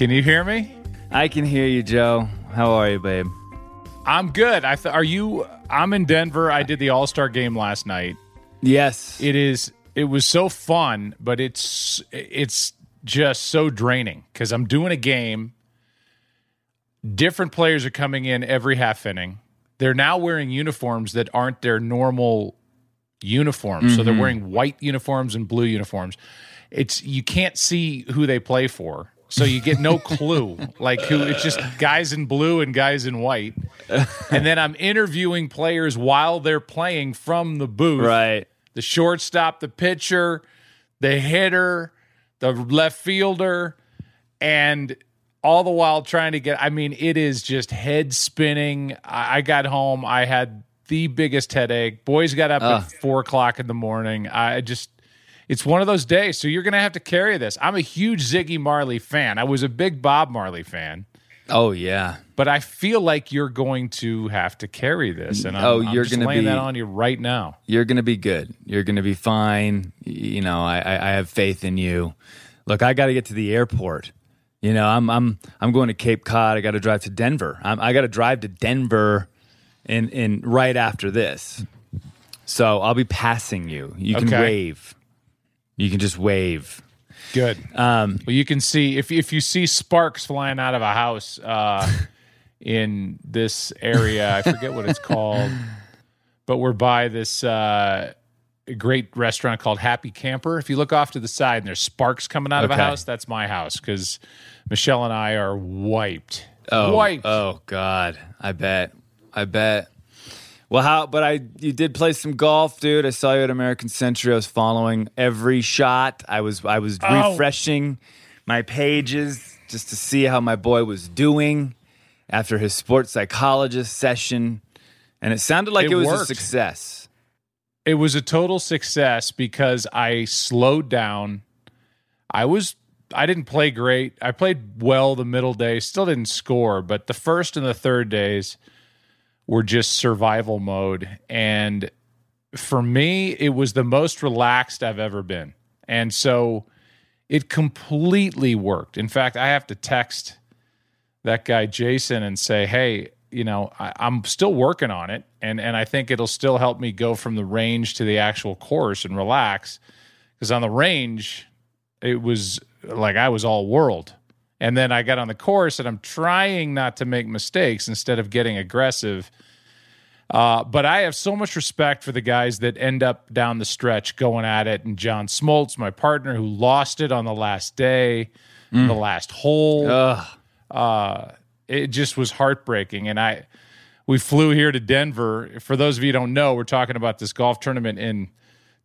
Can 0.00 0.08
you 0.08 0.22
hear 0.22 0.42
me? 0.44 0.74
I 1.10 1.28
can 1.28 1.44
hear 1.44 1.66
you, 1.66 1.82
Joe. 1.82 2.26
How 2.54 2.70
are 2.70 2.88
you, 2.88 2.98
babe? 2.98 3.26
I'm 4.06 4.32
good. 4.32 4.64
I 4.64 4.74
th- 4.74 4.94
are 4.94 5.04
you? 5.04 5.46
I'm 5.68 5.92
in 5.92 6.06
Denver. 6.06 6.50
I 6.50 6.62
did 6.62 6.78
the 6.78 6.88
All 6.88 7.06
Star 7.06 7.28
game 7.28 7.54
last 7.54 7.84
night. 7.84 8.16
Yes. 8.62 9.20
It 9.20 9.36
is. 9.36 9.72
It 9.94 10.04
was 10.04 10.24
so 10.24 10.48
fun, 10.48 11.14
but 11.20 11.38
it's 11.38 12.02
it's 12.12 12.72
just 13.04 13.42
so 13.42 13.68
draining 13.68 14.24
because 14.32 14.52
I'm 14.52 14.64
doing 14.64 14.90
a 14.90 14.96
game. 14.96 15.52
Different 17.14 17.52
players 17.52 17.84
are 17.84 17.90
coming 17.90 18.24
in 18.24 18.42
every 18.42 18.76
half 18.76 19.04
inning. 19.04 19.38
They're 19.76 19.92
now 19.92 20.16
wearing 20.16 20.48
uniforms 20.48 21.12
that 21.12 21.28
aren't 21.34 21.60
their 21.60 21.78
normal 21.78 22.56
uniforms. 23.20 23.96
So 23.96 24.02
they're 24.02 24.14
mm-hmm. 24.14 24.20
wearing 24.22 24.50
white 24.50 24.76
uniforms 24.80 25.34
and 25.34 25.46
blue 25.46 25.64
uniforms. 25.64 26.16
It's 26.70 27.02
you 27.02 27.22
can't 27.22 27.58
see 27.58 28.06
who 28.10 28.26
they 28.26 28.38
play 28.38 28.66
for. 28.66 29.12
So 29.30 29.44
you 29.44 29.60
get 29.60 29.78
no 29.78 29.98
clue 29.98 30.58
like 30.78 31.00
who 31.02 31.22
it's 31.22 31.42
just 31.42 31.60
guys 31.78 32.12
in 32.12 32.26
blue 32.26 32.60
and 32.60 32.74
guys 32.74 33.06
in 33.06 33.20
white. 33.20 33.54
And 33.88 34.44
then 34.44 34.58
I'm 34.58 34.76
interviewing 34.78 35.48
players 35.48 35.96
while 35.96 36.40
they're 36.40 36.60
playing 36.60 37.14
from 37.14 37.56
the 37.56 37.68
booth 37.68 38.04
right. 38.04 38.46
the 38.74 38.82
shortstop, 38.82 39.60
the 39.60 39.68
pitcher, 39.68 40.42
the 41.00 41.18
hitter, 41.18 41.92
the 42.40 42.52
left 42.52 42.98
fielder, 42.98 43.76
and 44.40 44.96
all 45.42 45.64
the 45.64 45.70
while 45.70 46.02
trying 46.02 46.32
to 46.32 46.40
get. 46.40 46.62
I 46.62 46.70
mean, 46.70 46.94
it 46.98 47.16
is 47.16 47.42
just 47.42 47.70
head 47.70 48.12
spinning. 48.12 48.96
I, 49.04 49.38
I 49.38 49.40
got 49.40 49.64
home, 49.64 50.04
I 50.04 50.24
had 50.24 50.64
the 50.88 51.06
biggest 51.06 51.52
headache. 51.52 52.04
Boys 52.04 52.34
got 52.34 52.50
up 52.50 52.62
Ugh. 52.62 52.82
at 52.82 52.92
four 53.00 53.20
o'clock 53.20 53.60
in 53.60 53.66
the 53.66 53.74
morning. 53.74 54.28
I 54.28 54.60
just. 54.60 54.90
It's 55.50 55.66
one 55.66 55.80
of 55.80 55.88
those 55.88 56.04
days, 56.04 56.38
so 56.38 56.46
you're 56.46 56.62
going 56.62 56.74
to 56.74 56.78
have 56.80 56.92
to 56.92 57.00
carry 57.00 57.36
this. 57.36 57.58
I'm 57.60 57.74
a 57.74 57.80
huge 57.80 58.22
Ziggy 58.22 58.56
Marley 58.58 59.00
fan. 59.00 59.36
I 59.36 59.42
was 59.42 59.64
a 59.64 59.68
big 59.68 60.00
Bob 60.00 60.30
Marley 60.30 60.62
fan, 60.62 61.06
Oh 61.48 61.72
yeah. 61.72 62.18
but 62.36 62.46
I 62.46 62.60
feel 62.60 63.00
like 63.00 63.32
you're 63.32 63.48
going 63.48 63.88
to 63.88 64.28
have 64.28 64.56
to 64.58 64.68
carry 64.68 65.10
this. 65.12 65.44
And 65.44 65.56
I'm, 65.56 65.64
Oh, 65.64 65.80
you're 65.80 66.04
just 66.04 66.14
gonna 66.14 66.28
laying 66.28 66.42
be- 66.42 66.46
that 66.46 66.58
on 66.58 66.76
you 66.76 66.84
right 66.84 67.18
now. 67.18 67.56
You're 67.66 67.84
gonna 67.84 68.04
be 68.04 68.16
good. 68.16 68.54
You're 68.64 68.84
gonna 68.84 69.02
be 69.02 69.14
fine. 69.14 69.92
You 70.04 70.40
know, 70.40 70.60
I, 70.62 70.78
I, 70.78 70.94
I 70.94 71.10
have 71.14 71.28
faith 71.28 71.64
in 71.64 71.76
you. 71.78 72.14
Look, 72.66 72.80
I 72.82 72.92
got 72.92 73.06
to 73.06 73.12
get 73.14 73.24
to 73.24 73.34
the 73.34 73.52
airport. 73.52 74.12
You 74.62 74.72
know, 74.72 74.86
I'm 74.86 75.10
I'm 75.10 75.40
I'm 75.60 75.72
going 75.72 75.88
to 75.88 75.94
Cape 75.94 76.24
Cod. 76.24 76.58
I 76.58 76.60
got 76.60 76.72
to 76.72 76.80
drive 76.80 77.00
to 77.02 77.10
Denver. 77.10 77.58
I'm, 77.64 77.80
I 77.80 77.92
got 77.92 78.02
to 78.02 78.08
drive 78.08 78.40
to 78.40 78.48
Denver, 78.48 79.28
in 79.84 80.10
in 80.10 80.42
right 80.42 80.76
after 80.76 81.10
this. 81.10 81.64
So 82.44 82.80
I'll 82.80 82.94
be 82.94 83.02
passing 83.04 83.68
you. 83.68 83.94
You 83.98 84.14
can 84.16 84.28
Okay. 84.28 84.40
wave. 84.40 84.94
You 85.80 85.88
can 85.88 85.98
just 85.98 86.18
wave. 86.18 86.82
Good. 87.32 87.56
Um, 87.74 88.18
Well, 88.26 88.34
you 88.34 88.44
can 88.44 88.60
see 88.60 88.98
if 88.98 89.10
if 89.10 89.32
you 89.32 89.40
see 89.40 89.66
sparks 89.66 90.26
flying 90.26 90.58
out 90.58 90.74
of 90.74 90.82
a 90.82 90.92
house 90.92 91.38
uh, 91.38 91.90
in 92.60 93.18
this 93.24 93.72
area, 93.80 94.36
I 94.36 94.42
forget 94.42 94.74
what 94.74 94.86
it's 94.86 94.98
called, 94.98 95.50
but 96.44 96.58
we're 96.58 96.74
by 96.74 97.08
this 97.08 97.42
uh, 97.42 98.12
great 98.76 99.16
restaurant 99.16 99.60
called 99.60 99.78
Happy 99.78 100.10
Camper. 100.10 100.58
If 100.58 100.68
you 100.68 100.76
look 100.76 100.92
off 100.92 101.12
to 101.12 101.20
the 101.20 101.28
side 101.28 101.58
and 101.58 101.66
there's 101.66 101.80
sparks 101.80 102.28
coming 102.28 102.52
out 102.52 102.64
of 102.64 102.70
a 102.70 102.76
house, 102.76 103.04
that's 103.04 103.26
my 103.26 103.46
house 103.46 103.80
because 103.80 104.18
Michelle 104.68 105.04
and 105.04 105.14
I 105.14 105.34
are 105.34 105.56
wiped. 105.56 106.46
Oh, 106.70 106.94
wiped. 106.94 107.24
oh 107.24 107.62
God, 107.64 108.18
I 108.38 108.52
bet, 108.52 108.92
I 109.32 109.46
bet. 109.46 109.88
Well, 110.70 110.82
how? 110.84 111.06
But 111.06 111.22
I, 111.24 111.40
you 111.58 111.72
did 111.72 111.94
play 111.94 112.12
some 112.12 112.36
golf, 112.36 112.78
dude. 112.80 113.04
I 113.04 113.10
saw 113.10 113.34
you 113.34 113.40
at 113.42 113.50
American 113.50 113.88
Century. 113.88 114.32
I 114.32 114.36
was 114.36 114.46
following 114.46 115.08
every 115.16 115.60
shot. 115.60 116.22
I 116.28 116.40
was, 116.40 116.64
I 116.64 116.78
was 116.78 116.98
Oh. 117.02 117.32
refreshing 117.32 117.98
my 118.46 118.62
pages 118.62 119.58
just 119.68 119.88
to 119.90 119.96
see 119.96 120.24
how 120.24 120.40
my 120.40 120.56
boy 120.56 120.84
was 120.84 121.08
doing 121.08 121.74
after 122.28 122.58
his 122.58 122.72
sports 122.72 123.10
psychologist 123.10 123.98
session, 123.98 124.62
and 125.20 125.32
it 125.32 125.40
sounded 125.40 125.72
like 125.72 125.86
It 125.86 125.92
it, 125.92 125.96
was 125.96 126.22
a 126.22 126.26
success. 126.26 127.08
It 127.84 127.94
was 127.94 128.14
a 128.14 128.20
total 128.22 128.60
success 128.60 129.32
because 129.32 129.86
I 129.92 130.24
slowed 130.26 130.88
down. 130.88 131.42
I 132.30 132.44
was 132.44 132.76
I 133.12 133.26
didn't 133.26 133.44
play 133.46 133.72
great. 133.72 134.12
I 134.22 134.30
played 134.30 134.80
well 134.80 135.16
the 135.16 135.24
middle 135.24 135.54
day, 135.54 135.80
still 135.80 136.06
didn't 136.06 136.26
score, 136.28 136.80
but 136.82 137.08
the 137.08 137.14
first 137.14 137.56
and 137.56 137.66
the 137.66 137.74
third 137.74 138.08
days 138.08 138.56
were 139.50 139.64
just 139.64 139.94
survival 139.94 140.60
mode 140.60 141.08
and 141.28 141.90
for 142.54 142.80
me 142.80 143.32
it 143.32 143.48
was 143.48 143.72
the 143.72 143.82
most 143.82 144.22
relaxed 144.22 144.84
I've 144.84 145.00
ever 145.00 145.24
been. 145.24 145.54
And 145.88 146.14
so 146.14 146.66
it 147.28 147.48
completely 147.48 148.54
worked. 148.54 148.96
In 148.96 149.08
fact, 149.08 149.36
I 149.36 149.48
have 149.48 149.66
to 149.66 149.74
text 149.74 150.38
that 151.24 151.44
guy 151.44 151.66
Jason 151.66 152.22
and 152.22 152.38
say, 152.38 152.64
"Hey, 152.64 153.08
you 153.32 153.42
know, 153.42 153.72
I, 153.76 153.92
I'm 153.96 154.22
still 154.22 154.54
working 154.54 154.92
on 154.92 155.10
it, 155.10 155.24
and 155.42 155.60
and 155.60 155.76
I 155.76 155.84
think 155.84 156.12
it'll 156.12 156.28
still 156.28 156.58
help 156.58 156.78
me 156.78 156.92
go 156.92 157.16
from 157.16 157.34
the 157.34 157.44
range 157.44 157.94
to 157.94 158.04
the 158.04 158.18
actual 158.18 158.54
course 158.54 159.04
and 159.04 159.16
relax. 159.16 159.80
Because 160.36 160.52
on 160.52 160.62
the 160.62 160.70
range, 160.70 161.48
it 162.00 162.22
was 162.22 162.60
like 162.84 163.16
I 163.16 163.28
was 163.28 163.44
all 163.44 163.66
world, 163.66 164.14
and 164.60 164.76
then 164.76 164.92
I 164.92 165.02
got 165.02 165.18
on 165.18 165.28
the 165.28 165.34
course, 165.34 165.78
and 165.78 165.88
I'm 165.88 165.98
trying 165.98 166.74
not 166.74 166.98
to 166.98 167.04
make 167.04 167.26
mistakes 167.26 167.88
instead 167.88 168.18
of 168.18 168.30
getting 168.30 168.58
aggressive. 168.58 169.30
Uh, 170.28 170.62
but 170.62 170.86
I 170.86 171.00
have 171.00 171.16
so 171.16 171.34
much 171.34 171.56
respect 171.56 172.04
for 172.04 172.12
the 172.12 172.20
guys 172.20 172.60
that 172.60 172.76
end 172.76 173.02
up 173.02 173.32
down 173.32 173.58
the 173.58 173.64
stretch 173.64 174.14
going 174.14 174.44
at 174.44 174.68
it. 174.68 174.84
And 174.84 174.96
John 174.96 175.26
Smoltz, 175.26 175.76
my 175.76 175.90
partner, 175.90 176.36
who 176.36 176.46
lost 176.46 177.00
it 177.00 177.10
on 177.10 177.24
the 177.24 177.34
last 177.34 177.74
day, 177.74 178.30
the 178.70 178.94
last 178.94 179.32
hole 179.32 179.90
Ugh. 179.90 180.26
uh, 180.70 181.32
it 181.66 181.88
just 181.88 182.16
was 182.16 182.30
heartbreaking. 182.30 183.08
And 183.08 183.18
I, 183.18 183.46
we 184.06 184.18
flew 184.18 184.50
here 184.50 184.70
to 184.70 184.78
Denver. 184.78 185.50
For 185.58 185.76
those 185.76 185.98
of 185.98 186.04
you 186.04 186.08
who 186.08 186.12
don't 186.12 186.32
know, 186.32 186.54
we're 186.54 186.62
talking 186.62 186.94
about 186.94 187.18
this 187.18 187.32
golf 187.32 187.58
tournament 187.58 187.98
in 187.98 188.28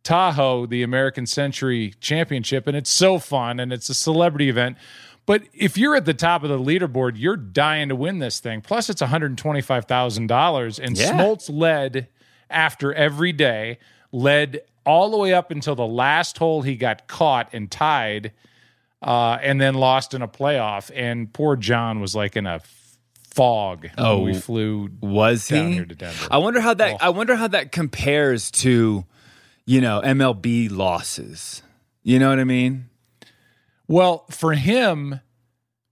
Tahoe, 0.02 0.66
the 0.66 0.82
American 0.82 1.26
Century 1.26 1.94
Championship, 2.00 2.66
and 2.66 2.76
it's 2.76 2.90
so 2.90 3.18
fun 3.20 3.60
and 3.60 3.72
it's 3.72 3.88
a 3.88 3.94
celebrity 3.94 4.48
event. 4.48 4.76
But 5.26 5.42
if 5.52 5.76
you're 5.76 5.96
at 5.96 6.04
the 6.04 6.14
top 6.14 6.44
of 6.44 6.48
the 6.48 6.58
leaderboard, 6.58 7.14
you're 7.16 7.36
dying 7.36 7.88
to 7.88 7.96
win 7.96 8.20
this 8.20 8.38
thing. 8.40 8.60
Plus, 8.60 8.88
it's 8.88 9.02
$125,000. 9.02 10.78
And 10.78 10.96
Yeah. 10.96 11.12
Smoltz 11.12 11.50
led 11.52 12.08
after 12.48 12.94
every 12.94 13.32
day, 13.32 13.78
led 14.12 14.60
all 14.84 15.10
the 15.10 15.16
way 15.16 15.34
up 15.34 15.50
until 15.50 15.74
the 15.74 15.86
last 15.86 16.38
hole 16.38 16.62
he 16.62 16.76
got 16.76 17.08
caught 17.08 17.48
and 17.52 17.70
tied 17.70 18.32
uh, 19.02 19.38
and 19.42 19.60
then 19.60 19.74
lost 19.74 20.14
in 20.14 20.22
a 20.22 20.28
playoff. 20.28 20.90
And 20.94 21.32
poor 21.32 21.56
John 21.56 22.00
was 22.00 22.14
like 22.14 22.36
in 22.36 22.46
a 22.46 22.60
fog. 23.34 23.88
Oh, 23.98 24.18
when 24.18 24.32
we 24.32 24.38
flew. 24.38 24.90
Was 25.00 25.48
down 25.48 25.66
he? 25.68 25.72
here 25.74 25.84
to 25.84 25.94
Denver. 25.94 26.28
I 26.30 26.38
wonder 26.38 26.60
how 26.60 26.74
that. 26.74 26.94
Oh. 26.94 26.98
I 27.00 27.08
wonder 27.10 27.34
how 27.34 27.48
that 27.48 27.72
compares 27.72 28.50
to, 28.52 29.04
you 29.66 29.80
know, 29.80 30.00
MLB 30.02 30.70
losses. 30.70 31.62
You 32.04 32.20
know 32.20 32.30
what 32.30 32.38
I 32.38 32.44
mean? 32.44 32.88
Well, 33.88 34.26
for 34.30 34.54
him, 34.54 35.20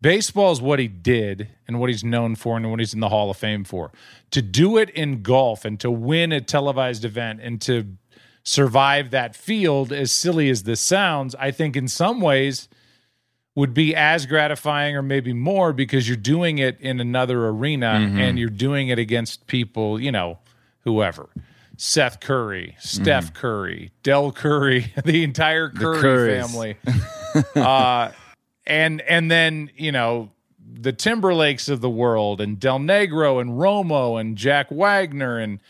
Baseball 0.05 0.53
is 0.53 0.61
what 0.61 0.79
he 0.79 0.87
did 0.87 1.49
and 1.67 1.81
what 1.81 1.89
he's 1.89 2.05
known 2.05 2.35
for 2.35 2.59
and 2.59 2.71
what 2.71 2.79
he's 2.79 2.93
in 2.93 3.01
the 3.01 3.09
Hall 3.09 3.31
of 3.31 3.39
Fame 3.39 3.65
for. 3.65 3.91
To 4.33 4.43
do 4.43 4.77
it 4.77 4.91
in 4.91 5.23
golf 5.23 5.65
and 5.65 5.81
to 5.81 5.91
win 5.91 6.31
a 6.31 6.43
televised 6.43 7.07
event 7.07 7.41
and 7.41 7.59
to 7.63 7.87
survive 8.43 9.13
that 9.13 9.35
field, 9.35 9.95
as 9.95 10.13
silly 10.13 10.51
as 10.51 10.65
this 10.65 10.83
sounds, 10.83 11.35
I 11.37 11.53
think 11.53 11.75
in 11.75 11.89
some 11.89 12.21
ways 12.21 12.69
would 13.55 13.73
be 13.73 13.97
as 13.97 14.27
gratifying 14.27 14.95
or 14.95 15.01
maybe 15.01 15.33
more 15.33 15.73
because 15.73 16.07
you're 16.07 16.19
doing 16.19 16.59
it 16.59 16.79
in 16.83 17.01
another 17.01 17.49
arena 17.49 17.99
mm-hmm. 17.99 18.19
and 18.19 18.39
you're 18.39 18.51
doing 18.51 18.89
it 18.89 18.99
against 18.99 19.47
people, 19.47 19.99
you 19.99 20.13
know, 20.13 20.39
whoever. 20.81 21.31
Seth 21.79 22.21
Curry, 22.21 22.77
Steph 22.79 23.29
mm-hmm. 23.29 23.37
Curry, 23.37 23.91
Dell 24.03 24.33
Curry, 24.33 24.93
the 25.07 25.25
entire 25.25 25.71
Curry 25.71 26.03
Currys. 26.03 26.43
family. 26.43 26.77
uh, 27.57 28.11
and 28.67 29.01
and 29.03 29.31
then, 29.31 29.71
you 29.77 29.93
know, 29.93 30.31
the 30.73 30.93
Timberlakes 30.93 31.69
of 31.69 31.81
the 31.81 31.91
world 31.91 32.41
and 32.41 32.59
Del 32.59 32.79
Negro 32.79 33.41
and 33.41 33.51
Romo 33.53 34.21
and 34.21 34.37
Jack 34.37 34.71
Wagner 34.71 35.39
and 35.39 35.61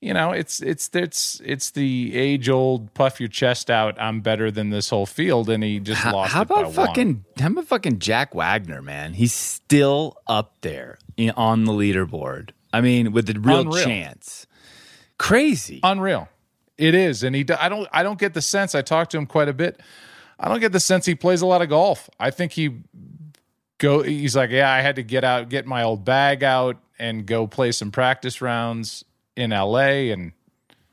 you 0.00 0.12
know, 0.12 0.32
it's 0.32 0.60
it's 0.60 0.90
it's 0.92 1.40
it's 1.46 1.70
the 1.70 2.14
age 2.14 2.50
old 2.50 2.92
puff 2.92 3.20
your 3.20 3.28
chest 3.30 3.70
out. 3.70 3.98
I'm 3.98 4.20
better 4.20 4.50
than 4.50 4.68
this 4.68 4.90
whole 4.90 5.06
field, 5.06 5.48
and 5.48 5.64
he 5.64 5.80
just 5.80 6.02
How, 6.02 6.12
lost. 6.12 6.32
how 6.34 6.42
about 6.42 6.64
one. 6.66 6.72
fucking 6.74 7.24
how 7.38 7.46
about 7.46 7.64
fucking 7.64 8.00
Jack 8.00 8.34
Wagner, 8.34 8.82
man? 8.82 9.14
He's 9.14 9.32
still 9.32 10.18
up 10.26 10.60
there 10.60 10.98
on 11.36 11.64
the 11.64 11.72
leaderboard. 11.72 12.50
I 12.70 12.82
mean, 12.82 13.12
with 13.12 13.28
the 13.32 13.40
real 13.40 13.60
Unreal. 13.60 13.82
chance. 13.82 14.46
Crazy. 15.16 15.80
unreal? 15.82 16.28
It 16.76 16.94
is, 16.94 17.22
and 17.22 17.34
he. 17.34 17.46
I 17.58 17.70
don't. 17.70 17.88
I 17.90 18.02
don't 18.02 18.18
get 18.18 18.34
the 18.34 18.42
sense. 18.42 18.74
I 18.74 18.82
talked 18.82 19.12
to 19.12 19.16
him 19.16 19.24
quite 19.24 19.48
a 19.48 19.54
bit. 19.54 19.80
I 20.38 20.48
don't 20.48 20.60
get 20.60 20.72
the 20.72 20.80
sense 20.80 21.06
he 21.06 21.14
plays 21.14 21.42
a 21.42 21.46
lot 21.46 21.62
of 21.62 21.68
golf. 21.68 22.08
I 22.18 22.30
think 22.30 22.52
he 22.52 22.80
go. 23.78 24.02
He's 24.02 24.34
like, 24.36 24.50
yeah, 24.50 24.70
I 24.70 24.80
had 24.80 24.96
to 24.96 25.02
get 25.02 25.24
out, 25.24 25.48
get 25.48 25.66
my 25.66 25.82
old 25.82 26.04
bag 26.04 26.42
out, 26.42 26.76
and 26.98 27.24
go 27.26 27.46
play 27.46 27.72
some 27.72 27.90
practice 27.90 28.40
rounds 28.40 29.04
in 29.36 29.52
L.A. 29.52 30.10
And 30.10 30.32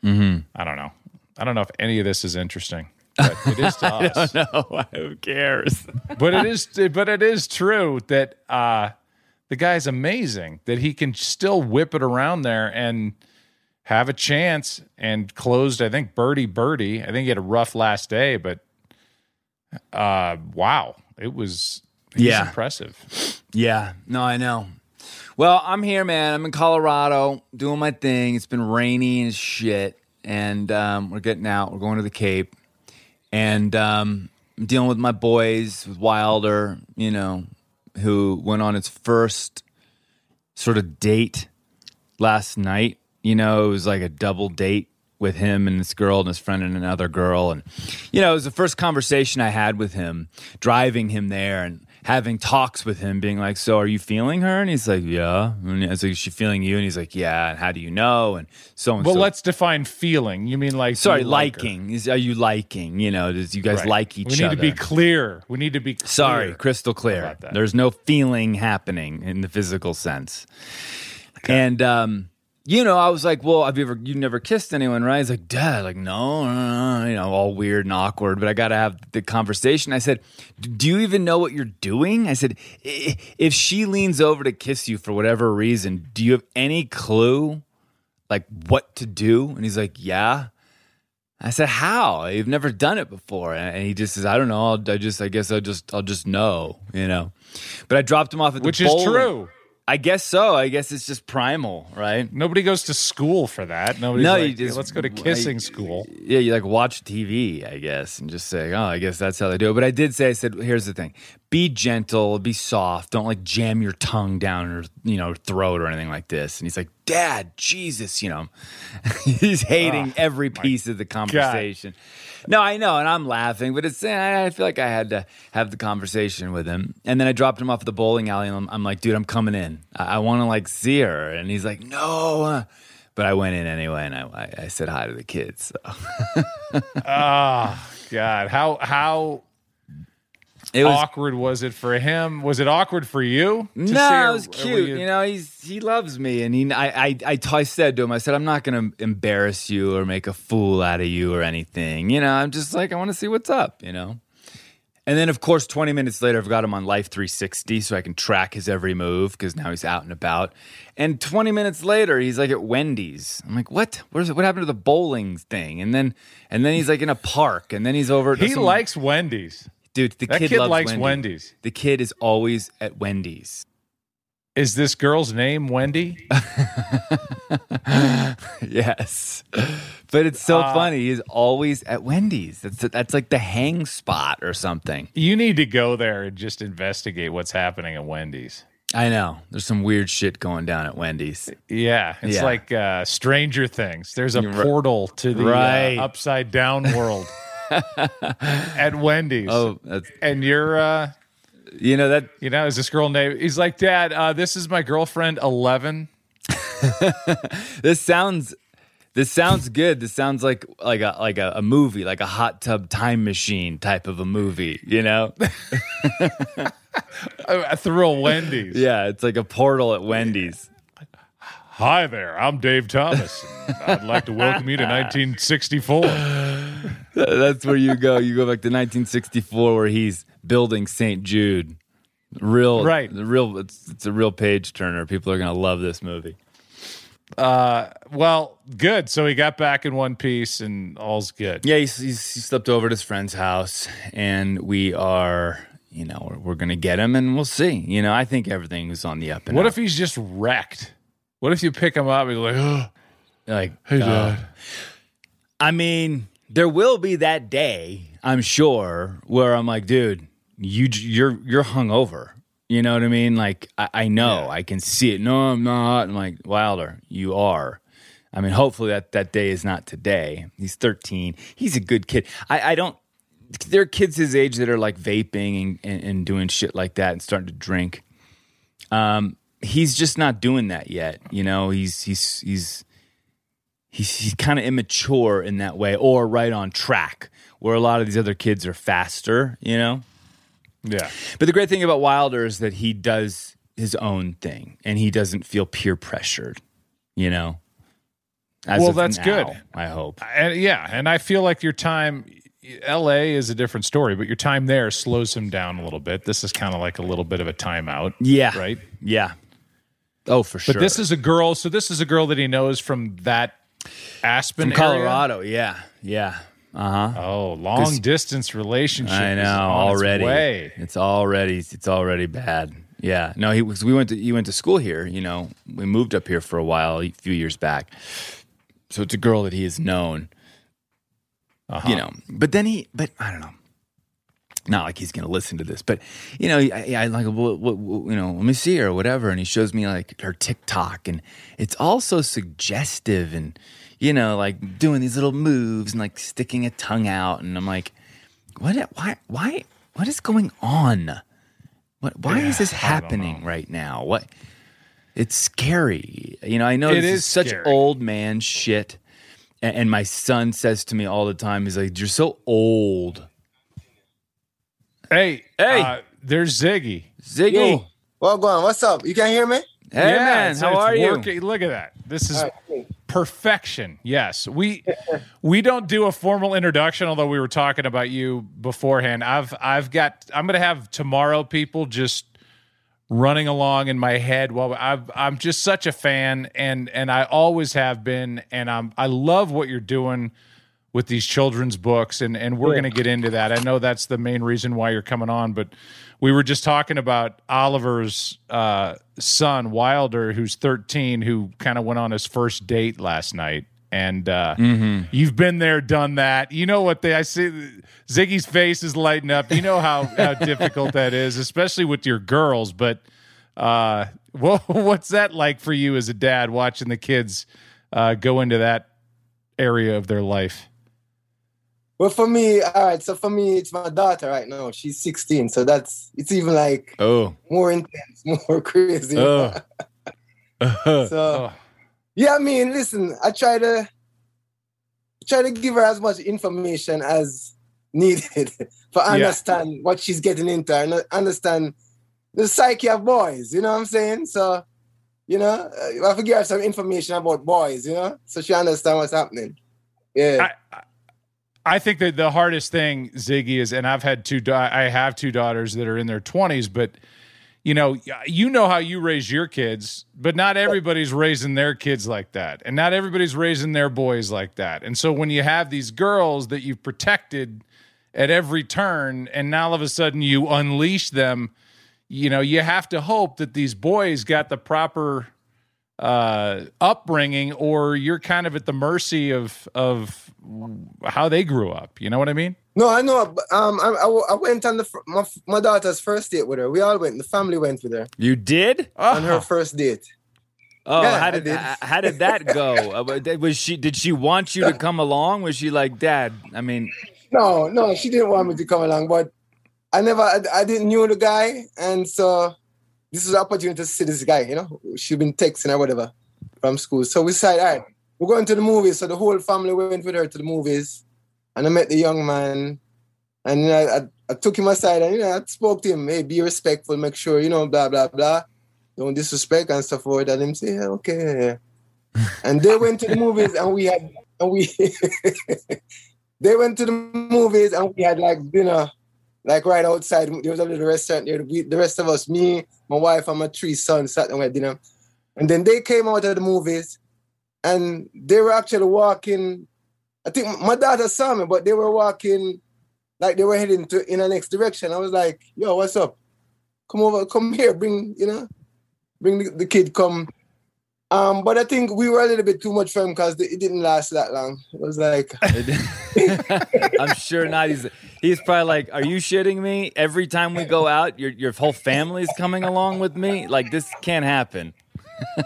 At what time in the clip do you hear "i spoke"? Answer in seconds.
515.31-515.81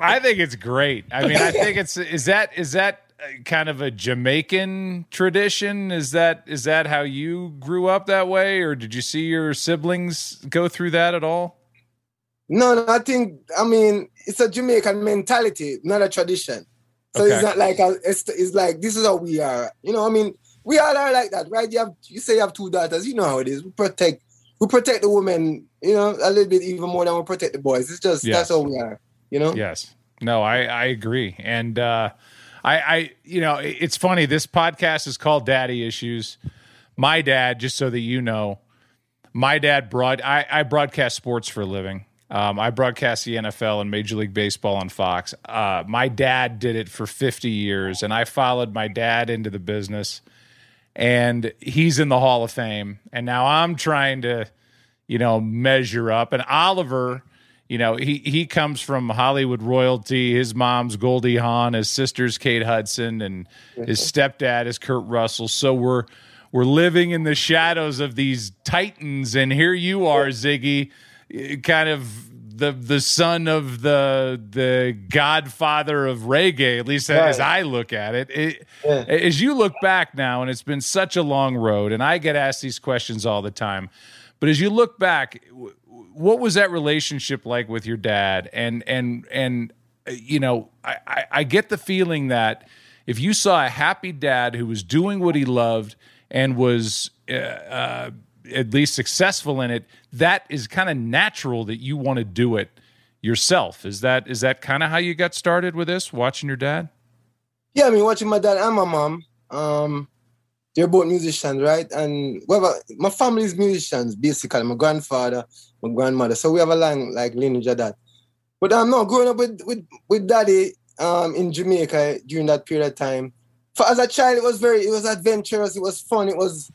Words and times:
I 0.00 0.18
think 0.20 0.38
it's 0.38 0.56
great. 0.56 1.04
I 1.12 1.26
mean, 1.26 1.36
I 1.36 1.50
think 1.50 1.76
it's 1.76 1.98
is 1.98 2.24
that 2.24 2.50
is 2.56 2.72
that 2.72 3.02
kind 3.44 3.68
of 3.68 3.82
a 3.82 3.90
Jamaican 3.90 5.04
tradition? 5.10 5.92
Is 5.92 6.12
that 6.12 6.44
is 6.46 6.64
that 6.64 6.86
how 6.86 7.02
you 7.02 7.54
grew 7.60 7.88
up 7.88 8.06
that 8.06 8.26
way, 8.26 8.60
or 8.60 8.74
did 8.74 8.94
you 8.94 9.02
see 9.02 9.26
your 9.26 9.52
siblings 9.52 10.36
go 10.48 10.66
through 10.68 10.92
that 10.92 11.14
at 11.14 11.22
all? 11.22 11.58
No, 12.48 12.74
no, 12.74 12.86
I 12.88 12.98
think 12.98 13.40
I 13.58 13.64
mean 13.64 14.08
it's 14.26 14.40
a 14.40 14.48
Jamaican 14.48 15.02
mentality, 15.02 15.78
not 15.84 16.02
a 16.02 16.08
tradition. 16.08 16.66
So 17.16 17.24
okay. 17.24 17.34
it's 17.34 17.44
not 17.44 17.56
like 17.56 17.78
a, 17.78 17.96
it's, 18.04 18.28
it's 18.28 18.54
like 18.54 18.80
this 18.80 18.96
is 18.96 19.06
how 19.06 19.16
we 19.16 19.40
are. 19.40 19.70
You 19.82 19.92
know, 19.92 20.06
I 20.06 20.10
mean, 20.10 20.34
we 20.64 20.78
all 20.78 20.96
are 20.96 21.12
like 21.12 21.30
that, 21.30 21.46
right? 21.50 21.70
You 21.70 21.78
have 21.80 21.94
you 22.06 22.20
say 22.20 22.34
you 22.34 22.40
have 22.40 22.52
two 22.52 22.70
daughters, 22.70 23.06
you 23.06 23.14
know 23.14 23.24
how 23.24 23.38
it 23.38 23.48
is. 23.48 23.62
We 23.62 23.70
protect 23.70 24.22
we 24.60 24.66
protect 24.66 25.02
the 25.02 25.10
women, 25.10 25.66
you 25.82 25.94
know, 25.94 26.10
a 26.10 26.30
little 26.30 26.48
bit 26.48 26.62
even 26.62 26.88
more 26.88 27.04
than 27.04 27.14
we 27.14 27.22
protect 27.22 27.52
the 27.52 27.58
boys. 27.58 27.90
It's 27.90 28.00
just 28.00 28.24
yes. 28.24 28.36
that's 28.36 28.48
how 28.48 28.60
we 28.60 28.76
are, 28.78 28.98
you 29.30 29.38
know? 29.38 29.54
Yes. 29.54 29.94
No, 30.20 30.42
I 30.42 30.64
I 30.64 30.84
agree. 30.86 31.36
And 31.38 31.78
uh 31.78 32.10
I 32.64 32.78
I 32.78 33.10
you 33.22 33.40
know, 33.40 33.56
it's 33.56 33.96
funny 33.96 34.26
this 34.26 34.46
podcast 34.46 35.06
is 35.06 35.16
called 35.16 35.46
Daddy 35.46 35.86
Issues. 35.86 36.38
My 36.96 37.22
dad, 37.22 37.60
just 37.60 37.76
so 37.76 37.90
that 37.90 38.00
you 38.00 38.22
know, 38.22 38.60
my 39.32 39.58
dad 39.58 39.90
brought 39.90 40.24
I, 40.24 40.46
I 40.50 40.62
broadcast 40.62 41.16
sports 41.16 41.48
for 41.48 41.60
a 41.60 41.66
living. 41.66 42.06
Um, 42.30 42.58
I 42.58 42.70
broadcast 42.70 43.24
the 43.24 43.36
NFL 43.36 43.80
and 43.80 43.90
Major 43.90 44.16
League 44.16 44.34
Baseball 44.34 44.76
on 44.76 44.88
Fox. 44.88 45.34
Uh, 45.44 45.84
my 45.86 46.08
dad 46.08 46.58
did 46.58 46.74
it 46.74 46.88
for 46.88 47.06
50 47.06 47.50
years, 47.50 48.02
and 48.02 48.14
I 48.14 48.24
followed 48.24 48.72
my 48.72 48.88
dad 48.88 49.30
into 49.30 49.50
the 49.50 49.58
business. 49.58 50.22
And 50.96 51.52
he's 51.60 51.98
in 51.98 52.08
the 52.08 52.18
Hall 52.20 52.44
of 52.44 52.50
Fame. 52.50 53.00
And 53.12 53.26
now 53.26 53.46
I'm 53.46 53.74
trying 53.76 54.22
to, 54.22 54.46
you 55.06 55.18
know, 55.18 55.40
measure 55.40 56.10
up. 56.10 56.32
And 56.32 56.42
Oliver, 56.42 57.22
you 57.68 57.78
know, 57.78 57.96
he 57.96 58.18
he 58.18 58.46
comes 58.46 58.80
from 58.80 59.08
Hollywood 59.08 59.60
royalty. 59.60 60.34
His 60.34 60.54
mom's 60.54 60.96
Goldie 60.96 61.36
Hawn, 61.36 61.72
his 61.72 61.88
sister's 61.90 62.38
Kate 62.38 62.62
Hudson, 62.62 63.22
and 63.22 63.48
his 63.74 64.00
stepdad 64.00 64.66
is 64.66 64.78
Kurt 64.78 65.04
Russell. 65.06 65.48
So 65.48 65.74
we're 65.74 66.04
we're 66.52 66.64
living 66.64 67.10
in 67.10 67.24
the 67.24 67.34
shadows 67.34 67.98
of 67.98 68.14
these 68.14 68.52
titans, 68.62 69.34
and 69.34 69.52
here 69.52 69.74
you 69.74 70.06
are, 70.06 70.26
Ziggy 70.26 70.90
kind 71.62 71.88
of 71.88 72.58
the 72.58 72.72
the 72.72 73.00
son 73.00 73.48
of 73.48 73.82
the 73.82 74.40
the 74.50 74.96
godfather 75.10 76.06
of 76.06 76.20
reggae 76.20 76.78
at 76.78 76.86
least 76.86 77.08
right. 77.08 77.18
as 77.18 77.40
i 77.40 77.62
look 77.62 77.92
at 77.92 78.14
it, 78.14 78.30
it 78.30 78.66
yeah. 78.84 79.04
as 79.08 79.40
you 79.40 79.54
look 79.54 79.72
back 79.82 80.14
now 80.14 80.40
and 80.40 80.50
it's 80.50 80.62
been 80.62 80.80
such 80.80 81.16
a 81.16 81.22
long 81.22 81.56
road 81.56 81.90
and 81.90 82.02
i 82.02 82.18
get 82.18 82.36
asked 82.36 82.62
these 82.62 82.78
questions 82.78 83.26
all 83.26 83.42
the 83.42 83.50
time 83.50 83.90
but 84.38 84.48
as 84.48 84.60
you 84.60 84.70
look 84.70 84.98
back 84.98 85.44
what 86.12 86.38
was 86.38 86.54
that 86.54 86.70
relationship 86.70 87.44
like 87.44 87.68
with 87.68 87.86
your 87.86 87.96
dad 87.96 88.48
and 88.52 88.84
and 88.86 89.26
and 89.32 89.72
you 90.08 90.38
know 90.38 90.68
i 90.84 90.96
i, 91.06 91.24
I 91.30 91.44
get 91.44 91.68
the 91.70 91.78
feeling 91.78 92.28
that 92.28 92.68
if 93.06 93.18
you 93.18 93.34
saw 93.34 93.66
a 93.66 93.68
happy 93.68 94.12
dad 94.12 94.54
who 94.54 94.66
was 94.66 94.82
doing 94.82 95.18
what 95.18 95.34
he 95.34 95.44
loved 95.44 95.96
and 96.30 96.56
was 96.56 97.10
uh, 97.28 97.34
uh, 97.34 98.10
at 98.52 98.72
least 98.72 98.94
successful 98.94 99.60
in 99.60 99.70
it, 99.70 99.86
that 100.12 100.46
is 100.50 100.66
kind 100.66 100.90
of 100.90 100.96
natural 100.96 101.64
that 101.64 101.78
you 101.78 101.96
want 101.96 102.18
to 102.18 102.24
do 102.24 102.56
it 102.56 102.70
yourself. 103.22 103.86
Is 103.86 104.00
that 104.02 104.28
is 104.28 104.40
that 104.42 104.60
kind 104.60 104.82
of 104.82 104.90
how 104.90 104.98
you 104.98 105.14
got 105.14 105.34
started 105.34 105.74
with 105.74 105.88
this? 105.88 106.12
Watching 106.12 106.48
your 106.48 106.56
dad? 106.56 106.88
Yeah, 107.74 107.86
I 107.86 107.90
mean, 107.90 108.04
watching 108.04 108.28
my 108.28 108.38
dad 108.38 108.58
and 108.58 108.76
my 108.76 108.84
mom. 108.84 109.24
Um, 109.50 110.08
they're 110.74 110.88
both 110.88 111.06
musicians, 111.06 111.62
right? 111.62 111.90
And 111.92 112.42
well, 112.48 112.78
my 112.96 113.10
family's 113.10 113.56
musicians, 113.56 114.16
basically. 114.16 114.62
My 114.62 114.74
grandfather, 114.74 115.44
my 115.82 115.90
grandmother. 115.92 116.34
So 116.34 116.50
we 116.50 116.60
have 116.60 116.68
a 116.68 116.74
long 116.74 117.14
like 117.14 117.34
lineage 117.34 117.66
of 117.66 117.78
that. 117.78 117.96
But 118.60 118.72
I'm 118.72 118.82
um, 118.82 118.90
not 118.90 119.04
growing 119.04 119.28
up 119.28 119.36
with 119.36 119.60
with 119.64 119.86
with 120.08 120.26
daddy 120.26 120.72
um 120.98 121.34
in 121.34 121.52
Jamaica 121.52 122.20
during 122.26 122.46
that 122.46 122.66
period 122.66 122.86
of 122.86 122.94
time. 122.94 123.32
For 123.74 123.86
as 123.86 123.98
a 123.98 124.06
child, 124.06 124.38
it 124.38 124.44
was 124.44 124.60
very, 124.60 124.82
it 124.82 124.90
was 124.90 125.04
adventurous, 125.04 125.76
it 125.76 125.82
was 125.82 126.00
fun, 126.00 126.28
it 126.28 126.36
was 126.36 126.70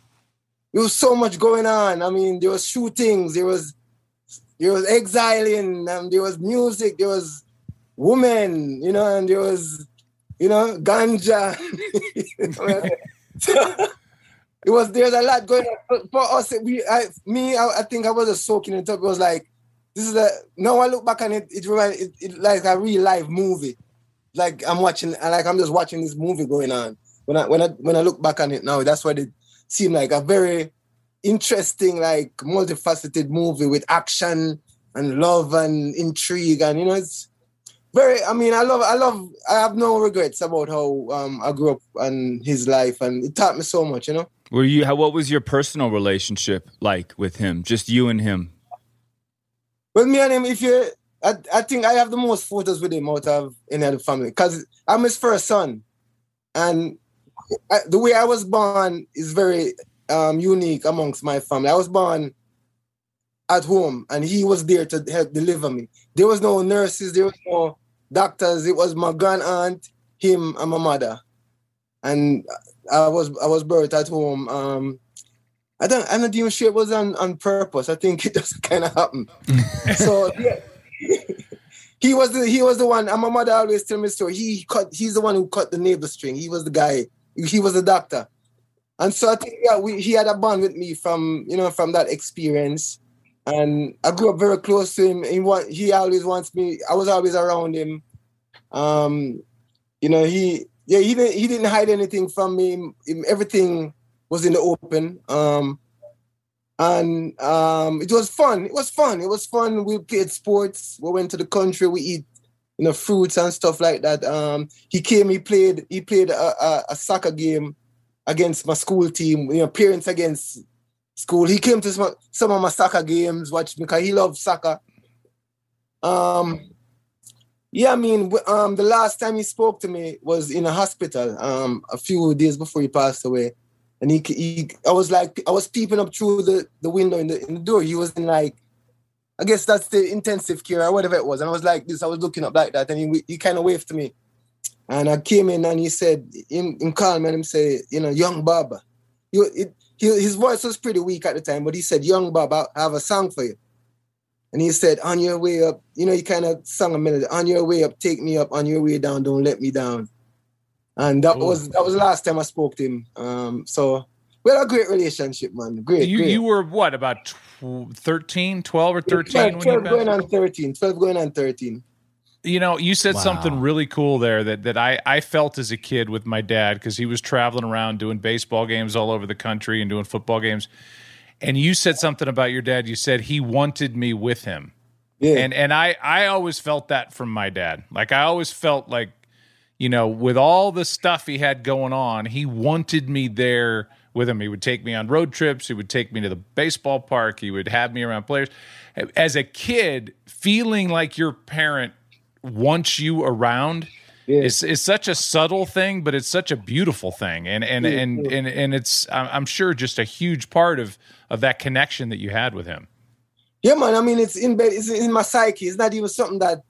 there 0.74 0.84
was 0.84 0.96
so 0.96 1.16
much 1.16 1.40
going 1.40 1.66
on. 1.66 2.02
I 2.02 2.10
mean, 2.10 2.40
there 2.40 2.52
was 2.52 2.66
shootings, 2.66 3.34
there 3.34 3.46
was 3.46 3.74
there 4.60 4.74
was 4.74 4.86
exiling, 4.88 5.88
um, 5.90 6.10
there 6.10 6.22
was 6.22 6.38
music, 6.38 6.98
there 6.98 7.08
was 7.08 7.44
women, 7.96 8.82
you 8.84 8.92
know, 8.92 9.18
and 9.18 9.28
there 9.28 9.40
was, 9.40 9.88
you 10.38 10.50
know, 10.50 10.78
ganja. 10.80 11.56
so, 13.40 13.88
it 14.66 14.70
was 14.70 14.92
there's 14.92 15.14
a 15.14 15.22
lot 15.22 15.46
going 15.46 15.66
on. 15.66 16.08
For 16.10 16.22
us, 16.22 16.54
we 16.64 16.84
I 16.86 17.06
me, 17.26 17.56
I, 17.56 17.80
I 17.80 17.84
think 17.84 18.06
I 18.06 18.12
was 18.12 18.28
just 18.28 18.46
soaking 18.46 18.76
it 18.76 18.90
up. 18.90 19.00
It 19.00 19.04
was 19.04 19.20
like 19.20 19.50
this 19.96 20.08
is 20.08 20.16
a 20.16 20.30
now 20.58 20.80
I 20.80 20.88
look 20.88 21.06
back 21.06 21.22
on 21.22 21.32
it, 21.32 21.48
it 21.50 21.66
reminds 21.66 22.00
it, 22.00 22.14
it 22.20 22.38
like 22.38 22.66
a 22.66 22.78
real 22.78 23.02
life 23.02 23.28
movie. 23.28 23.78
Like 24.36 24.62
I'm 24.68 24.80
watching 24.80 25.12
like 25.12 25.46
I'm 25.46 25.58
just 25.58 25.72
watching 25.72 26.02
this 26.02 26.16
movie 26.16 26.46
going 26.46 26.72
on. 26.72 26.98
When 27.26 27.38
I 27.38 27.48
when 27.48 27.62
I 27.62 27.68
when 27.68 27.96
I 27.96 28.02
look 28.02 28.22
back 28.22 28.40
on 28.40 28.52
it 28.52 28.64
now, 28.64 28.84
that's 28.84 29.04
what 29.04 29.20
it 29.20 29.30
seemed 29.70 29.94
like 29.94 30.12
a 30.12 30.20
very 30.20 30.72
interesting, 31.24 32.00
like 32.00 32.36
multifaceted 32.38 33.30
movie 33.30 33.68
with 33.68 33.86
action 33.88 34.60
and 34.96 35.20
love 35.20 35.54
and 35.54 35.96
intrigue, 35.96 36.62
and 36.62 36.80
you 36.80 36.86
know, 36.86 36.94
it's 36.94 37.30
very. 37.94 38.22
I 38.24 38.34
mean, 38.34 38.54
I 38.54 38.64
love, 38.64 38.82
I 38.82 38.96
love, 38.96 39.30
I 39.50 39.54
have 39.54 39.76
no 39.76 40.00
regrets 40.00 40.42
about 40.42 40.68
how 40.68 41.08
um, 41.12 41.42
I 41.42 41.52
grew 41.52 41.72
up 41.72 41.82
and 41.96 42.46
his 42.46 42.68
life, 42.68 43.00
and 43.02 43.24
it 43.24 43.36
taught 43.36 43.56
me 43.56 43.62
so 43.62 43.86
much, 43.86 44.08
you 44.08 44.16
know. 44.16 44.30
Were 44.52 44.64
you? 44.64 44.86
How, 44.86 44.96
what 44.96 45.14
was 45.14 45.30
your 45.30 45.42
personal 45.42 45.92
relationship 45.92 46.70
like 46.82 47.14
with 47.18 47.38
him? 47.38 47.64
Just 47.64 47.88
you 47.88 48.10
and 48.10 48.20
him. 48.20 48.52
With 49.94 50.08
me 50.08 50.20
and 50.20 50.34
him, 50.34 50.46
if 50.46 50.62
you, 50.62 50.86
I, 51.24 51.36
I 51.54 51.62
think 51.62 51.86
I 51.86 51.94
have 51.94 52.12
the 52.12 52.18
most 52.18 52.46
photos 52.48 52.82
with 52.82 52.94
him 52.94 53.10
out 53.10 53.28
of 53.28 53.56
any 53.72 53.86
other 53.86 54.00
family 54.00 54.30
because 54.30 54.66
I'm 54.88 55.04
his 55.04 55.18
first 55.18 55.46
son, 55.46 55.84
and 56.56 56.98
I, 57.72 57.80
the 57.88 58.00
way 58.00 58.14
I 58.14 58.24
was 58.24 58.44
born 58.44 59.08
is 59.16 59.34
very 59.34 59.74
um, 60.10 60.40
unique 60.40 60.86
amongst 60.86 61.24
my 61.24 61.40
family. 61.40 61.70
I 61.70 61.76
was 61.76 61.88
born 61.88 62.34
at 63.50 63.66
home, 63.66 64.06
and 64.10 64.24
he 64.24 64.44
was 64.44 64.66
there 64.66 64.86
to 64.86 65.04
help 65.12 65.34
deliver 65.34 65.70
me. 65.70 65.88
There 66.16 66.28
was 66.28 66.42
no 66.42 66.62
nurses, 66.62 67.14
there 67.14 67.26
was 67.26 67.38
no 67.46 67.78
doctors. 68.12 68.66
It 68.66 68.76
was 68.76 68.96
my 68.96 69.14
grand 69.14 69.42
aunt, 69.44 69.90
him, 70.18 70.56
and 70.60 70.70
my 70.70 70.78
mother. 70.78 71.20
And 72.04 72.46
I 72.92 73.08
was 73.08 73.30
I 73.42 73.48
was 73.48 73.64
birthed 73.64 74.00
at 74.00 74.08
home. 74.08 74.48
Um, 74.50 75.00
I 75.80 75.88
don't 75.88 76.06
I'm 76.12 76.22
not 76.22 76.36
even 76.36 76.50
sure 76.50 76.68
it 76.68 76.74
was 76.74 76.92
on, 76.92 77.16
on 77.16 77.38
purpose. 77.38 77.90
I 77.90 77.96
think 77.96 78.26
it 78.26 78.34
just 78.34 78.62
kind 78.64 78.84
of 78.84 78.94
happened. 78.94 79.30
so 79.96 80.32
yeah. 80.40 80.60
he 82.00 82.14
was 82.14 82.32
the 82.32 82.48
he 82.48 82.62
was 82.62 82.78
the 82.78 82.88
one. 82.88 83.10
And 83.10 83.22
my 83.22 83.30
mother 83.30 83.52
always 83.52 83.84
tell 83.84 83.98
me 83.98 84.08
story. 84.10 84.36
He 84.36 84.66
cut. 84.68 84.90
He's 84.94 85.16
the 85.16 85.22
one 85.22 85.36
who 85.36 85.48
cut 85.48 85.72
the 85.72 85.78
navel 85.78 86.08
string. 86.08 86.36
He 86.36 86.50
was 86.50 86.64
the 86.64 86.72
guy 86.72 87.08
he 87.36 87.60
was 87.60 87.76
a 87.76 87.82
doctor. 87.82 88.28
And 89.00 89.14
so 89.14 89.32
I 89.32 89.36
think 89.36 89.56
yeah, 89.64 89.80
we, 89.80 90.02
he 90.02 90.12
had 90.12 90.28
a 90.28 90.36
bond 90.36 90.62
with 90.62 90.76
me 90.76 90.94
from, 90.94 91.46
you 91.48 91.56
know, 91.56 91.70
from 91.70 91.94
that 91.94 92.10
experience. 92.10 93.00
And 93.46 93.96
I 94.04 94.12
grew 94.12 94.32
up 94.32 94.40
very 94.40 94.58
close 94.58 94.94
to 94.96 95.08
him. 95.08 95.24
He 95.24 95.40
want, 95.40 95.72
he 95.72 95.92
always 95.92 96.26
wants 96.26 96.54
me, 96.54 96.80
I 96.90 96.96
was 96.96 97.08
always 97.08 97.36
around 97.36 97.76
him. 97.76 98.04
Um, 98.72 99.42
you 100.02 100.10
know, 100.10 100.24
he 100.24 100.66
yeah, 100.90 101.00
he 101.00 101.14
didn't 101.14 101.34
he 101.34 101.48
didn't 101.48 101.70
hide 101.70 101.90
anything 101.90 102.28
from 102.30 102.56
me. 102.56 102.94
Everything 103.28 103.94
was 104.30 104.44
in 104.44 104.54
the 104.54 104.60
open. 104.60 105.20
Um, 105.30 105.80
and 106.80 107.40
um, 107.40 108.02
it 108.02 108.12
was 108.12 108.30
fun. 108.30 108.66
It 108.66 108.74
was 108.74 108.90
fun. 108.90 109.22
It 109.22 109.28
was 109.28 109.46
fun. 109.46 109.86
We 109.86 110.00
played 110.00 110.32
sports. 110.32 110.98
We 111.00 111.12
went 111.12 111.30
to 111.32 111.38
the 111.38 111.46
country. 111.46 111.88
We 111.88 112.02
eat 112.02 112.26
you 112.80 112.86
know, 112.86 112.94
fruits 112.94 113.36
and 113.36 113.54
stuff 113.54 113.82
like 113.82 114.02
that. 114.04 114.24
Um, 114.24 114.70
he 114.88 115.02
came, 115.02 115.28
he 115.28 115.38
played, 115.38 115.86
he 115.90 116.00
played 116.00 116.30
a, 116.30 116.64
a, 116.64 116.84
a, 116.92 116.96
soccer 116.96 117.30
game 117.30 117.76
against 118.26 118.66
my 118.66 118.74
school 118.74 119.10
team, 119.10 119.52
you 119.52 119.58
know, 119.58 119.68
parents 119.68 120.08
against 120.08 120.60
school. 121.14 121.46
He 121.46 121.58
came 121.58 121.82
to 121.82 121.92
some, 121.92 122.16
some 122.32 122.52
of 122.52 122.62
my 122.62 122.70
soccer 122.70 123.04
games, 123.04 123.52
watched 123.52 123.78
me 123.78 123.84
because 123.84 124.02
he 124.02 124.14
loves 124.14 124.40
soccer. 124.40 124.80
Um, 126.02 126.72
yeah, 127.74 127.92
I 127.92 127.98
mean, 127.98 128.32
um, 128.48 128.78
the 128.78 128.84
last 128.84 129.20
time 129.20 129.36
he 129.36 129.44
spoke 129.44 129.82
to 129.82 129.90
me 129.90 130.18
was 130.22 130.50
in 130.50 130.66
a 130.66 130.72
hospital, 130.72 131.38
um, 131.38 131.84
a 131.92 131.98
few 131.98 132.34
days 132.34 132.56
before 132.56 132.82
he 132.82 132.88
passed 132.88 133.26
away. 133.26 133.52
and 134.00 134.10
he, 134.10 134.24
he 134.26 134.70
I 134.88 134.94
was 134.94 135.12
like 135.12 135.42
I 135.46 135.52
was 135.52 135.68
peeping 135.68 136.00
up 136.00 136.16
through 136.16 136.44
the, 136.44 136.66
the 136.82 136.90
window 136.90 137.18
in 137.18 137.28
the 137.28 137.46
in 137.46 137.56
the 137.56 137.60
door. 137.60 137.84
He 137.84 137.96
was 137.96 138.14
in 138.14 138.26
like 138.26 138.56
I 139.40 139.46
guess 139.46 139.66
that's 139.66 139.88
the 139.88 140.12
intensive 140.12 140.64
care 140.64 140.84
or 140.84 140.92
whatever 140.92 141.16
it 141.16 141.26
was. 141.26 141.42
And 141.42 141.50
I 141.50 141.52
was 141.52 141.64
like 141.64 141.88
this, 141.88 142.04
I 142.04 142.08
was 142.08 142.20
looking 142.20 142.44
up 142.44 142.54
like 142.54 142.74
that, 142.74 142.90
and 142.90 143.00
he 143.00 143.24
he 143.28 143.38
kind 143.38 143.58
of 143.58 143.64
waved 143.64 143.88
to 143.88 143.94
me. 143.94 144.14
And 144.90 145.08
I 145.08 145.18
came 145.18 145.50
in 145.50 145.64
and 145.66 145.80
he 145.80 145.88
said, 145.88 146.28
in, 146.50 146.76
in 146.82 146.94
calm 146.94 147.24
and 147.26 147.36
him 147.36 147.44
say, 147.44 147.82
you 147.92 148.00
know, 148.00 148.10
young 148.10 148.44
Bob. 148.44 148.74
You, 149.32 149.48
it, 149.56 149.76
he, 149.98 150.08
his 150.08 150.34
voice 150.34 150.64
was 150.64 150.78
pretty 150.78 151.00
weak 151.00 151.28
at 151.28 151.36
the 151.36 151.42
time, 151.42 151.64
but 151.64 151.76
he 151.76 151.82
said, 151.82 152.04
young 152.04 152.34
Bob, 152.34 152.52
I 152.52 152.66
have 152.76 152.94
a 152.94 153.00
song 153.00 153.30
for 153.30 153.44
you. 153.44 153.56
And 154.52 154.64
he 154.64 154.72
said, 154.72 155.00
on 155.02 155.20
your 155.20 155.38
way 155.38 155.64
up, 155.64 155.84
you 155.94 156.08
know, 156.08 156.12
he 156.12 156.24
kind 156.24 156.44
of 156.44 156.66
sung 156.66 156.96
a 156.96 156.98
melody, 156.98 157.28
on 157.28 157.46
your 157.46 157.64
way 157.66 157.84
up, 157.84 158.00
take 158.00 158.20
me 158.20 158.36
up, 158.40 158.52
on 158.52 158.66
your 158.66 158.82
way 158.82 158.98
down, 158.98 159.22
don't 159.22 159.44
let 159.44 159.62
me 159.62 159.70
down. 159.70 160.10
And 160.98 161.24
that 161.24 161.38
Ooh. 161.38 161.46
was 161.46 161.70
that 161.70 161.86
was 161.86 161.94
the 161.94 162.00
last 162.00 162.26
time 162.26 162.40
I 162.40 162.44
spoke 162.44 162.76
to 162.78 162.84
him. 162.84 163.06
Um, 163.16 163.68
so 163.68 164.06
we 164.44 164.52
had 164.52 164.64
a 164.64 164.66
great 164.66 164.90
relationship, 164.90 165.52
man. 165.54 165.84
Great. 165.84 166.10
You, 166.10 166.18
great. 166.18 166.32
you 166.32 166.42
were 166.42 166.64
what, 166.64 166.96
about 166.96 167.32
13, 167.60 168.64
12 168.64 168.96
or 168.96 169.02
13? 169.02 169.60
12, 169.60 169.64
12 169.64 169.84
going 169.84 170.10
on 170.10 170.28
13. 170.28 170.74
12 170.74 171.00
going 171.00 171.18
on 171.18 171.32
13. 171.32 171.84
You 172.44 172.60
know, 172.60 172.78
you 172.78 172.96
said 172.96 173.16
wow. 173.16 173.22
something 173.22 173.60
really 173.60 173.86
cool 173.86 174.18
there 174.18 174.44
that, 174.46 174.64
that 174.64 174.78
I, 174.78 175.00
I 175.06 175.20
felt 175.20 175.58
as 175.58 175.72
a 175.72 175.78
kid 175.78 176.10
with 176.10 176.26
my 176.26 176.40
dad 176.40 176.76
because 176.76 176.96
he 176.96 177.06
was 177.06 177.20
traveling 177.20 177.66
around 177.66 178.00
doing 178.00 178.18
baseball 178.20 178.66
games 178.66 178.96
all 178.96 179.12
over 179.12 179.28
the 179.28 179.36
country 179.36 179.82
and 179.82 179.90
doing 179.90 180.06
football 180.06 180.40
games. 180.40 180.70
And 181.42 181.58
you 181.58 181.74
said 181.74 181.98
something 181.98 182.28
about 182.28 182.52
your 182.52 182.62
dad. 182.62 182.88
You 182.88 182.96
said 182.96 183.22
he 183.22 183.40
wanted 183.42 183.98
me 183.98 184.14
with 184.14 184.46
him. 184.46 184.72
Yeah. 185.20 185.38
And 185.40 185.54
and 185.54 185.74
I 185.74 185.98
I 186.02 186.28
always 186.28 186.60
felt 186.60 186.88
that 186.88 187.14
from 187.14 187.30
my 187.30 187.50
dad. 187.50 187.84
Like 187.92 188.12
I 188.12 188.24
always 188.24 188.52
felt 188.52 188.88
like, 188.88 189.10
you 189.78 189.90
know, 189.90 190.08
with 190.08 190.38
all 190.38 190.72
the 190.72 190.86
stuff 190.86 191.26
he 191.26 191.40
had 191.40 191.64
going 191.64 191.92
on, 191.92 192.26
he 192.26 192.46
wanted 192.46 193.10
me 193.10 193.28
there 193.28 193.90
with 194.14 194.30
him. 194.30 194.40
He 194.40 194.48
would 194.48 194.62
take 194.62 194.84
me 194.84 194.94
on 194.94 195.08
road 195.08 195.32
trips. 195.32 195.68
He 195.68 195.74
would 195.74 195.90
take 195.90 196.12
me 196.12 196.22
to 196.22 196.30
the 196.30 196.36
baseball 196.36 197.00
park. 197.00 197.40
He 197.40 197.52
would 197.52 197.68
have 197.68 197.94
me 197.94 198.04
around 198.04 198.24
players. 198.24 198.50
As 199.16 199.36
a 199.36 199.44
kid, 199.44 200.14
feeling 200.26 200.90
like 200.90 201.18
your 201.18 201.32
parent 201.32 201.94
wants 202.44 203.00
you 203.00 203.24
around 203.24 203.88
yeah. 204.30 204.42
is 204.42 204.62
is 204.62 204.82
such 204.82 205.08
a 205.08 205.16
subtle 205.16 205.66
thing, 205.66 206.04
but 206.04 206.14
it's 206.14 206.28
such 206.28 206.52
a 206.52 206.56
beautiful 206.56 207.12
thing, 207.12 207.48
and 207.48 207.64
and 207.64 207.86
yeah, 207.86 207.92
and, 207.92 208.26
yeah. 208.26 208.38
and 208.38 208.48
and 208.48 208.74
it's 208.76 209.08
I'm 209.12 209.46
sure 209.46 209.74
just 209.74 209.98
a 209.98 210.04
huge 210.04 210.50
part 210.50 210.80
of 210.80 210.98
of 211.30 211.42
that 211.42 211.60
connection 211.60 212.10
that 212.10 212.20
you 212.20 212.30
had 212.30 212.54
with 212.54 212.68
him. 212.68 212.88
Yeah, 213.64 213.76
man. 213.76 213.96
I 213.96 214.02
mean, 214.02 214.20
it's 214.20 214.36
in 214.36 214.56
bed. 214.56 214.72
It's 214.72 214.90
in 214.90 215.12
my 215.12 215.24
psyche. 215.24 215.66
It's 215.66 215.78
not 215.78 215.94
even 215.94 216.10
something 216.10 216.40
that 216.40 216.62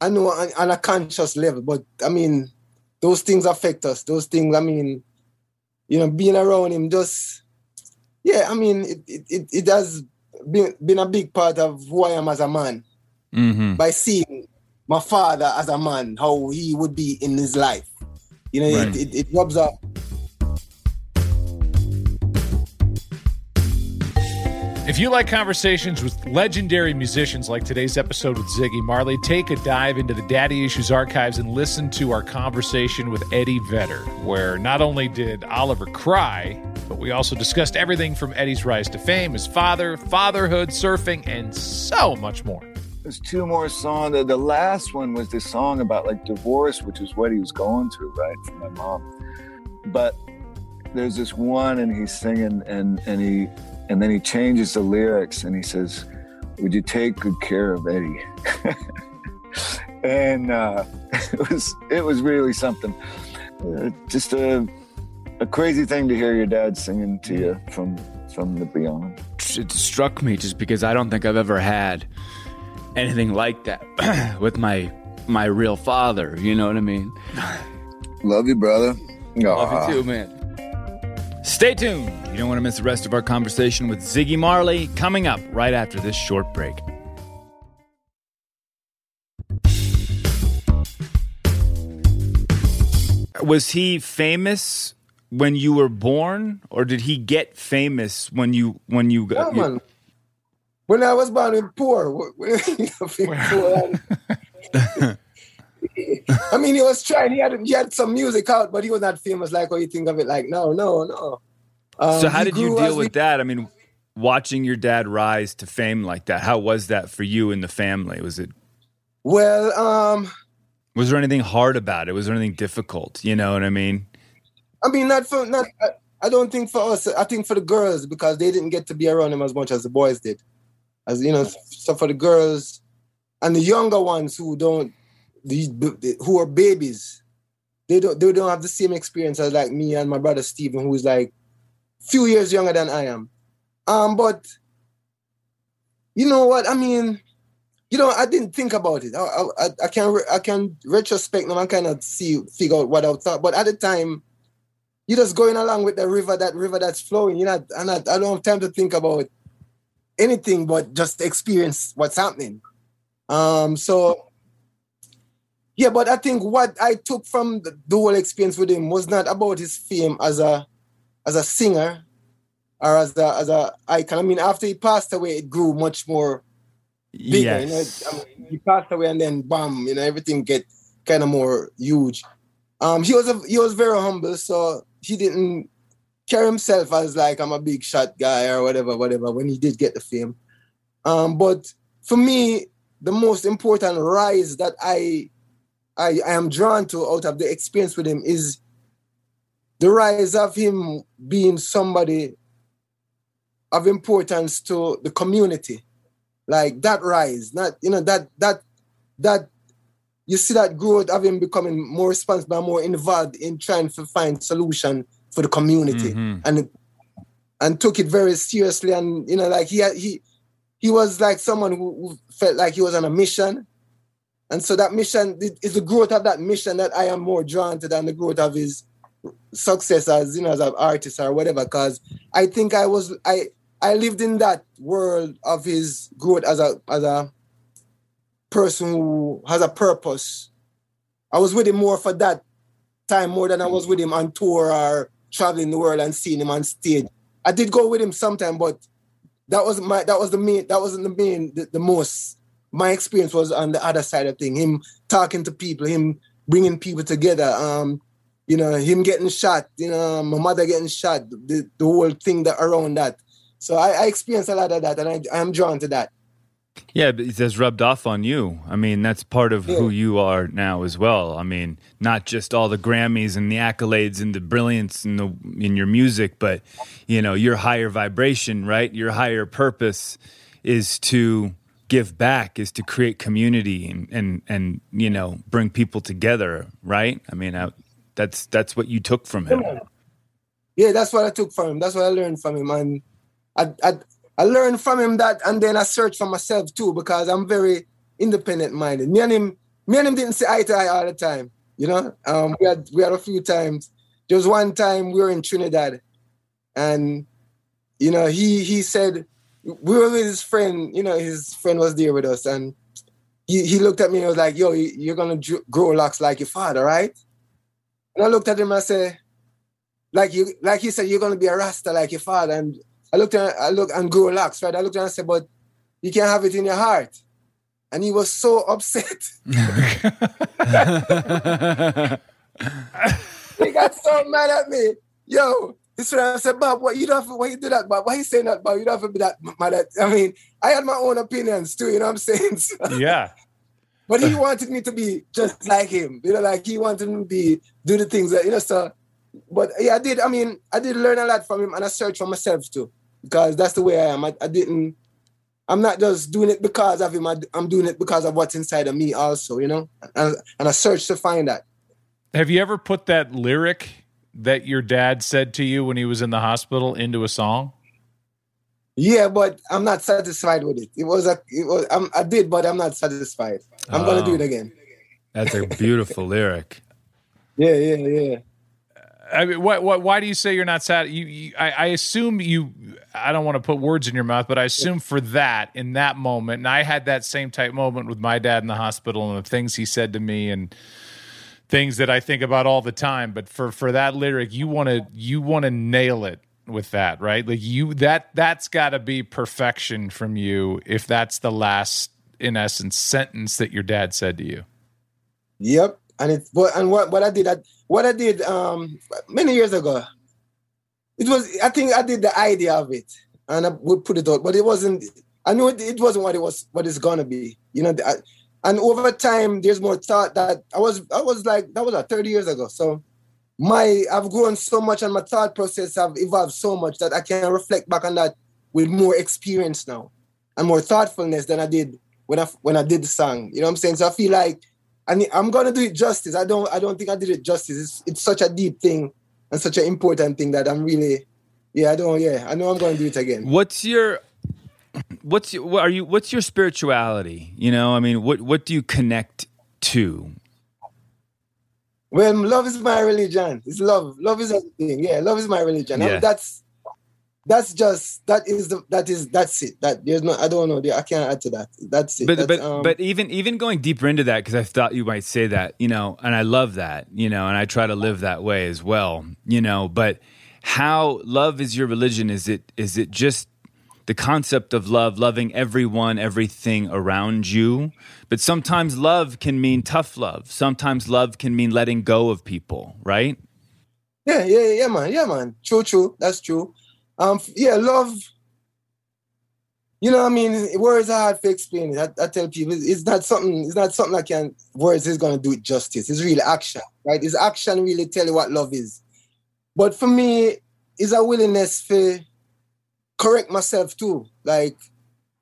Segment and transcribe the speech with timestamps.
[0.00, 2.48] I know on, on a conscious level, but I mean,
[3.02, 4.04] those things affect us.
[4.04, 4.54] Those things.
[4.54, 5.02] I mean,
[5.90, 7.42] you know, being around him just,
[8.22, 8.46] yeah.
[8.48, 10.04] I mean, it it it, has
[10.48, 12.84] been been a big part of who I am as a man
[13.34, 13.74] mm-hmm.
[13.74, 14.46] by seeing
[14.86, 17.90] my father as a man, how he would be in his life.
[18.52, 18.88] You know, right.
[18.94, 19.74] it, it, it rubs up.
[24.90, 29.56] If you like conversations with legendary musicians like today's episode with Ziggy Marley, take a
[29.58, 34.58] dive into the Daddy Issues archives and listen to our conversation with Eddie Vedder, where
[34.58, 39.32] not only did Oliver cry, but we also discussed everything from Eddie's rise to fame,
[39.32, 42.60] his father, fatherhood, surfing, and so much more.
[43.04, 44.14] There's two more songs.
[44.14, 47.52] The, the last one was this song about like divorce, which is what he was
[47.52, 49.80] going through, right, from my mom.
[49.86, 50.16] But
[50.94, 53.48] there's this one, and he's singing, and and he
[53.90, 56.06] and then he changes the lyrics, and he says,
[56.60, 58.22] "Would you take good care of Eddie?"
[60.04, 62.94] and uh, it was it was really something.
[63.60, 64.66] Uh, just a
[65.40, 67.98] a crazy thing to hear your dad singing to you from
[68.32, 69.20] from the beyond.
[69.56, 72.06] It struck me just because I don't think I've ever had
[72.94, 73.82] anything like that
[74.40, 74.92] with my
[75.26, 76.36] my real father.
[76.38, 77.12] You know what I mean?
[78.22, 78.94] Love you, brother.
[79.34, 80.39] Love you too, man.
[81.42, 82.08] Stay tuned.
[82.28, 85.40] You don't want to miss the rest of our conversation with Ziggy Marley coming up
[85.52, 86.76] right after this short break.
[93.42, 94.94] Was he famous
[95.30, 99.56] when you were born, or did he get famous when you when you got?
[99.56, 99.78] Yeah,
[100.86, 102.12] when I was born in poor,
[103.48, 103.92] poor
[106.52, 107.32] I mean, he was trying.
[107.32, 109.86] He had he had some music out, but he was not famous like what you
[109.86, 110.26] think of it.
[110.26, 111.40] Like, no, no, no.
[111.98, 113.40] Um, so how did you deal with we, that?
[113.40, 113.68] I mean,
[114.16, 116.42] watching your dad rise to fame like that.
[116.42, 118.20] How was that for you and the family?
[118.20, 118.50] Was it?
[119.22, 120.30] Well, um,
[120.94, 122.12] was there anything hard about it?
[122.12, 123.24] Was there anything difficult?
[123.24, 124.06] You know what I mean?
[124.82, 125.66] I mean, not for not.
[125.80, 125.88] I,
[126.22, 127.06] I don't think for us.
[127.06, 129.70] I think for the girls because they didn't get to be around him as much
[129.70, 130.42] as the boys did
[131.06, 132.80] as you know so for the girls
[133.42, 134.92] and the younger ones who don't
[135.44, 135.70] these
[136.20, 137.22] who are babies
[137.90, 140.86] they don't they don't have the same experience as like me and my brother Stephen
[140.86, 141.32] who's like
[142.00, 143.28] few years younger than I am.
[143.88, 144.46] Um but
[146.14, 146.68] you know what?
[146.68, 147.20] I mean
[147.90, 149.14] you know I didn't think about it.
[149.16, 153.12] I I, I can I can retrospect now and of see figure out what I
[153.14, 153.42] thought.
[153.42, 154.22] But at the time
[155.08, 157.38] you're just going along with the river that river that's flowing.
[157.38, 159.26] You know and I, I don't have time to think about
[160.16, 162.62] anything but just experience what's happening.
[163.28, 164.29] Um, so
[165.76, 169.08] yeah, but I think what I took from the, the whole experience with him was
[169.08, 170.66] not about his fame as a
[171.26, 172.04] as a singer
[172.80, 174.18] or as a as a icon.
[174.18, 176.42] I mean, after he passed away, it grew much more
[177.12, 177.60] bigger.
[177.60, 178.02] Yes.
[178.02, 180.64] You know, I mean, he passed away and then bam, you know, everything get
[181.04, 182.24] kind of more huge.
[182.80, 185.68] Um, he was a, he was very humble, so he didn't
[186.28, 189.76] carry himself as like I'm a big shot guy or whatever, whatever, when he did
[189.76, 190.36] get the fame.
[191.04, 192.66] Um, but for me,
[193.02, 195.30] the most important rise that I,
[196.00, 198.58] I I am drawn to out of the experience with him is
[199.78, 202.34] the rise of him being somebody
[203.72, 205.82] of importance to the community.
[206.46, 208.62] Like that rise, not you know, that that
[209.18, 209.48] that
[210.26, 214.42] you see that growth of him becoming more responsible, more involved in trying to find
[214.42, 216.40] solution for for the community, mm-hmm.
[216.44, 216.68] and
[217.60, 218.92] and took it very seriously.
[218.92, 220.22] And you know, like he he
[220.78, 223.66] he was like someone who, who felt like he was on a mission,
[224.50, 227.78] and so that mission is the growth of that mission that I am more drawn
[227.78, 228.82] to than the growth of his
[229.54, 231.64] success as you know as an artist or whatever.
[231.64, 232.00] Because
[232.34, 233.44] I think I was I
[233.80, 237.32] I lived in that world of his growth as a as a
[238.50, 240.50] person who has a purpose.
[241.32, 242.42] I was with him more for that
[243.06, 246.40] time more than I was with him on tour or traveling the world and seeing
[246.40, 247.06] him on stage.
[247.44, 248.78] I did go with him sometime, but
[249.46, 252.39] that was my that was the main that wasn't the main the, the most
[252.72, 254.56] my experience was on the other side of thing.
[254.56, 257.50] Him talking to people, him bringing people together.
[257.50, 258.00] Um,
[258.46, 259.68] you know, him getting shot.
[259.76, 261.30] You know, my mother getting shot.
[261.30, 263.16] The, the whole thing that around that.
[263.58, 266.10] So I, I experienced a lot of that, and I, I'm drawn to that.
[266.94, 268.60] Yeah, but it has rubbed off on you.
[268.68, 269.76] I mean, that's part of yeah.
[269.76, 271.36] who you are now as well.
[271.36, 275.32] I mean, not just all the Grammys and the accolades and the brilliance in the
[275.58, 276.62] in your music, but
[277.06, 278.92] you know, your higher vibration, right?
[278.92, 280.18] Your higher purpose
[280.62, 281.54] is to
[281.90, 287.20] give back, is to create community and and and you know, bring people together, right?
[287.30, 287.72] I mean, I,
[288.14, 289.62] that's that's what you took from him.
[290.76, 291.78] Yeah, that's what I took from him.
[291.78, 293.02] That's what I learned from him, and
[293.56, 293.98] I, I
[294.38, 297.86] I learned from him that, and then I searched for myself too because I'm very
[298.18, 299.10] independent minded.
[299.10, 301.50] Me and him, me and him didn't say eye to eye all the time.
[301.76, 303.90] You know, um, we had we had a few times.
[304.28, 306.00] There was one time we were in Trinidad,
[306.76, 307.26] and
[307.98, 309.26] you know he he said
[309.62, 310.94] we were with his friend.
[310.96, 312.74] You know, his friend was there with us, and
[313.46, 316.46] he, he looked at me and was like, "Yo, you're gonna grow locks like your
[316.46, 317.16] father, right?"
[318.14, 319.18] And I looked at him and I said,
[320.12, 322.76] "Like you, like he said, you're gonna be a rasta like your father." And
[323.12, 324.74] I looked at I looked and grew relaxed, right?
[324.74, 325.46] I looked at him and I said, but
[326.02, 327.16] you can't have it in your heart.
[327.92, 329.04] And he was so upset.
[333.58, 334.94] he got so mad at me.
[335.26, 337.88] Yo, this one I said, Bob, what you don't have to, why you do that,
[337.88, 338.06] Bob?
[338.06, 338.78] Why you saying that, Bob?
[338.78, 340.32] You don't have to be that mad at I mean,
[340.62, 342.56] I had my own opinions too, you know what I'm saying?
[342.58, 343.30] So, yeah.
[344.08, 346.20] But he wanted me to be just like him.
[346.24, 348.90] You know, like he wanted me to be do the things that, you know, so
[349.50, 350.20] but yeah, I did.
[350.20, 352.90] I mean, I did learn a lot from him and I searched for myself too
[353.22, 354.24] because that's the way I am.
[354.24, 354.96] I, I didn't.
[355.68, 357.26] I'm not just doing it because of him.
[357.26, 359.58] I, am doing it because of what's inside of me, also.
[359.58, 361.62] You know, and, and I searched to find that.
[362.34, 363.90] Have you ever put that lyric
[364.34, 367.72] that your dad said to you when he was in the hospital into a song?
[368.96, 370.90] Yeah, but I'm not satisfied with it.
[370.96, 371.86] It was a, it was.
[371.90, 373.60] I'm, i did, but I'm not satisfied.
[373.88, 374.44] I'm oh, gonna do it oh.
[374.44, 374.72] again.
[375.32, 376.82] That's a beautiful lyric.
[377.56, 378.38] Yeah, yeah, yeah.
[379.32, 381.08] I mean, what, what, why do you say you're not sad?
[381.08, 382.72] You, you I, I, assume you.
[383.14, 385.92] I don't want to put words in your mouth, but I assume for that in
[385.92, 389.34] that moment, and I had that same type moment with my dad in the hospital
[389.34, 390.74] and the things he said to me and
[391.70, 393.32] things that I think about all the time.
[393.32, 397.20] But for for that lyric, you want to you want to nail it with that,
[397.20, 397.46] right?
[397.46, 402.56] Like you that that's got to be perfection from you if that's the last, in
[402.56, 404.64] essence, sentence that your dad said to you.
[405.60, 407.46] Yep, and it's what and what what I did.
[407.46, 407.56] I,
[407.86, 410.02] what I did um, many years ago,
[411.18, 413.10] it was I think I did the idea of it
[413.48, 415.04] and I would put it out, but it wasn't.
[415.44, 417.58] I knew it, it wasn't what it was what it's gonna be.
[417.72, 417.94] You know,
[418.62, 422.08] and over time, there's more thought that I was I was like that was like
[422.08, 422.68] 30 years ago.
[422.68, 423.02] So
[423.58, 427.20] my I've grown so much and my thought process have evolved so much that I
[427.20, 428.34] can reflect back on that
[428.72, 430.10] with more experience now
[430.56, 433.50] and more thoughtfulness than I did when I when I did the song.
[433.52, 433.96] You know what I'm saying?
[433.96, 434.62] So I feel like
[435.08, 436.36] and I'm gonna do it justice.
[436.36, 437.78] I don't I don't think I did it justice.
[437.78, 439.10] It's, it's such a deep thing
[439.50, 441.26] and such an important thing that I'm really
[441.72, 443.48] yeah, I don't yeah, I know I'm gonna do it again.
[443.48, 444.20] What's your
[445.22, 447.52] what's your, what are you what's your spirituality?
[447.56, 449.46] You know, I mean, what what do you connect
[449.82, 450.32] to?
[452.10, 453.62] Well, love is my religion.
[453.64, 454.16] It's love.
[454.18, 455.04] Love is everything.
[455.04, 456.00] Yeah, love is my religion.
[456.00, 456.06] Yeah.
[456.06, 456.64] I mean, that's
[457.46, 459.80] that's just that is the that is that's it.
[459.80, 460.78] That there's no I don't know.
[460.78, 461.68] I can't add to that.
[461.88, 462.26] That's it.
[462.26, 465.04] But that's, but um, but even even going deeper into that because I thought you
[465.04, 467.94] might say that you know, and I love that you know, and I try to
[467.94, 469.24] live that way as well.
[469.46, 470.18] You know, but
[470.62, 472.28] how love is your religion?
[472.28, 473.48] Is it is it just
[474.10, 477.92] the concept of love, loving everyone, everything around you?
[478.28, 480.50] But sometimes love can mean tough love.
[480.50, 483.38] Sometimes love can mean letting go of people, right?
[484.26, 485.12] Yeah, yeah, yeah, man.
[485.12, 485.54] Yeah, man.
[485.64, 486.16] True, true.
[486.18, 486.74] That's true.
[487.18, 488.12] Um, yeah, love.
[490.00, 491.96] You know, I mean, words are hard to explain.
[491.96, 493.64] I, I tell people it's not something.
[493.64, 494.56] It's not something I can.
[494.74, 496.10] Words is to do it justice.
[496.10, 497.22] It's really action, right?
[497.22, 499.02] It's action really tell you what love is.
[499.76, 500.56] But for me,
[500.98, 502.18] it's a willingness to
[503.20, 504.26] correct myself too.
[504.44, 504.76] Like,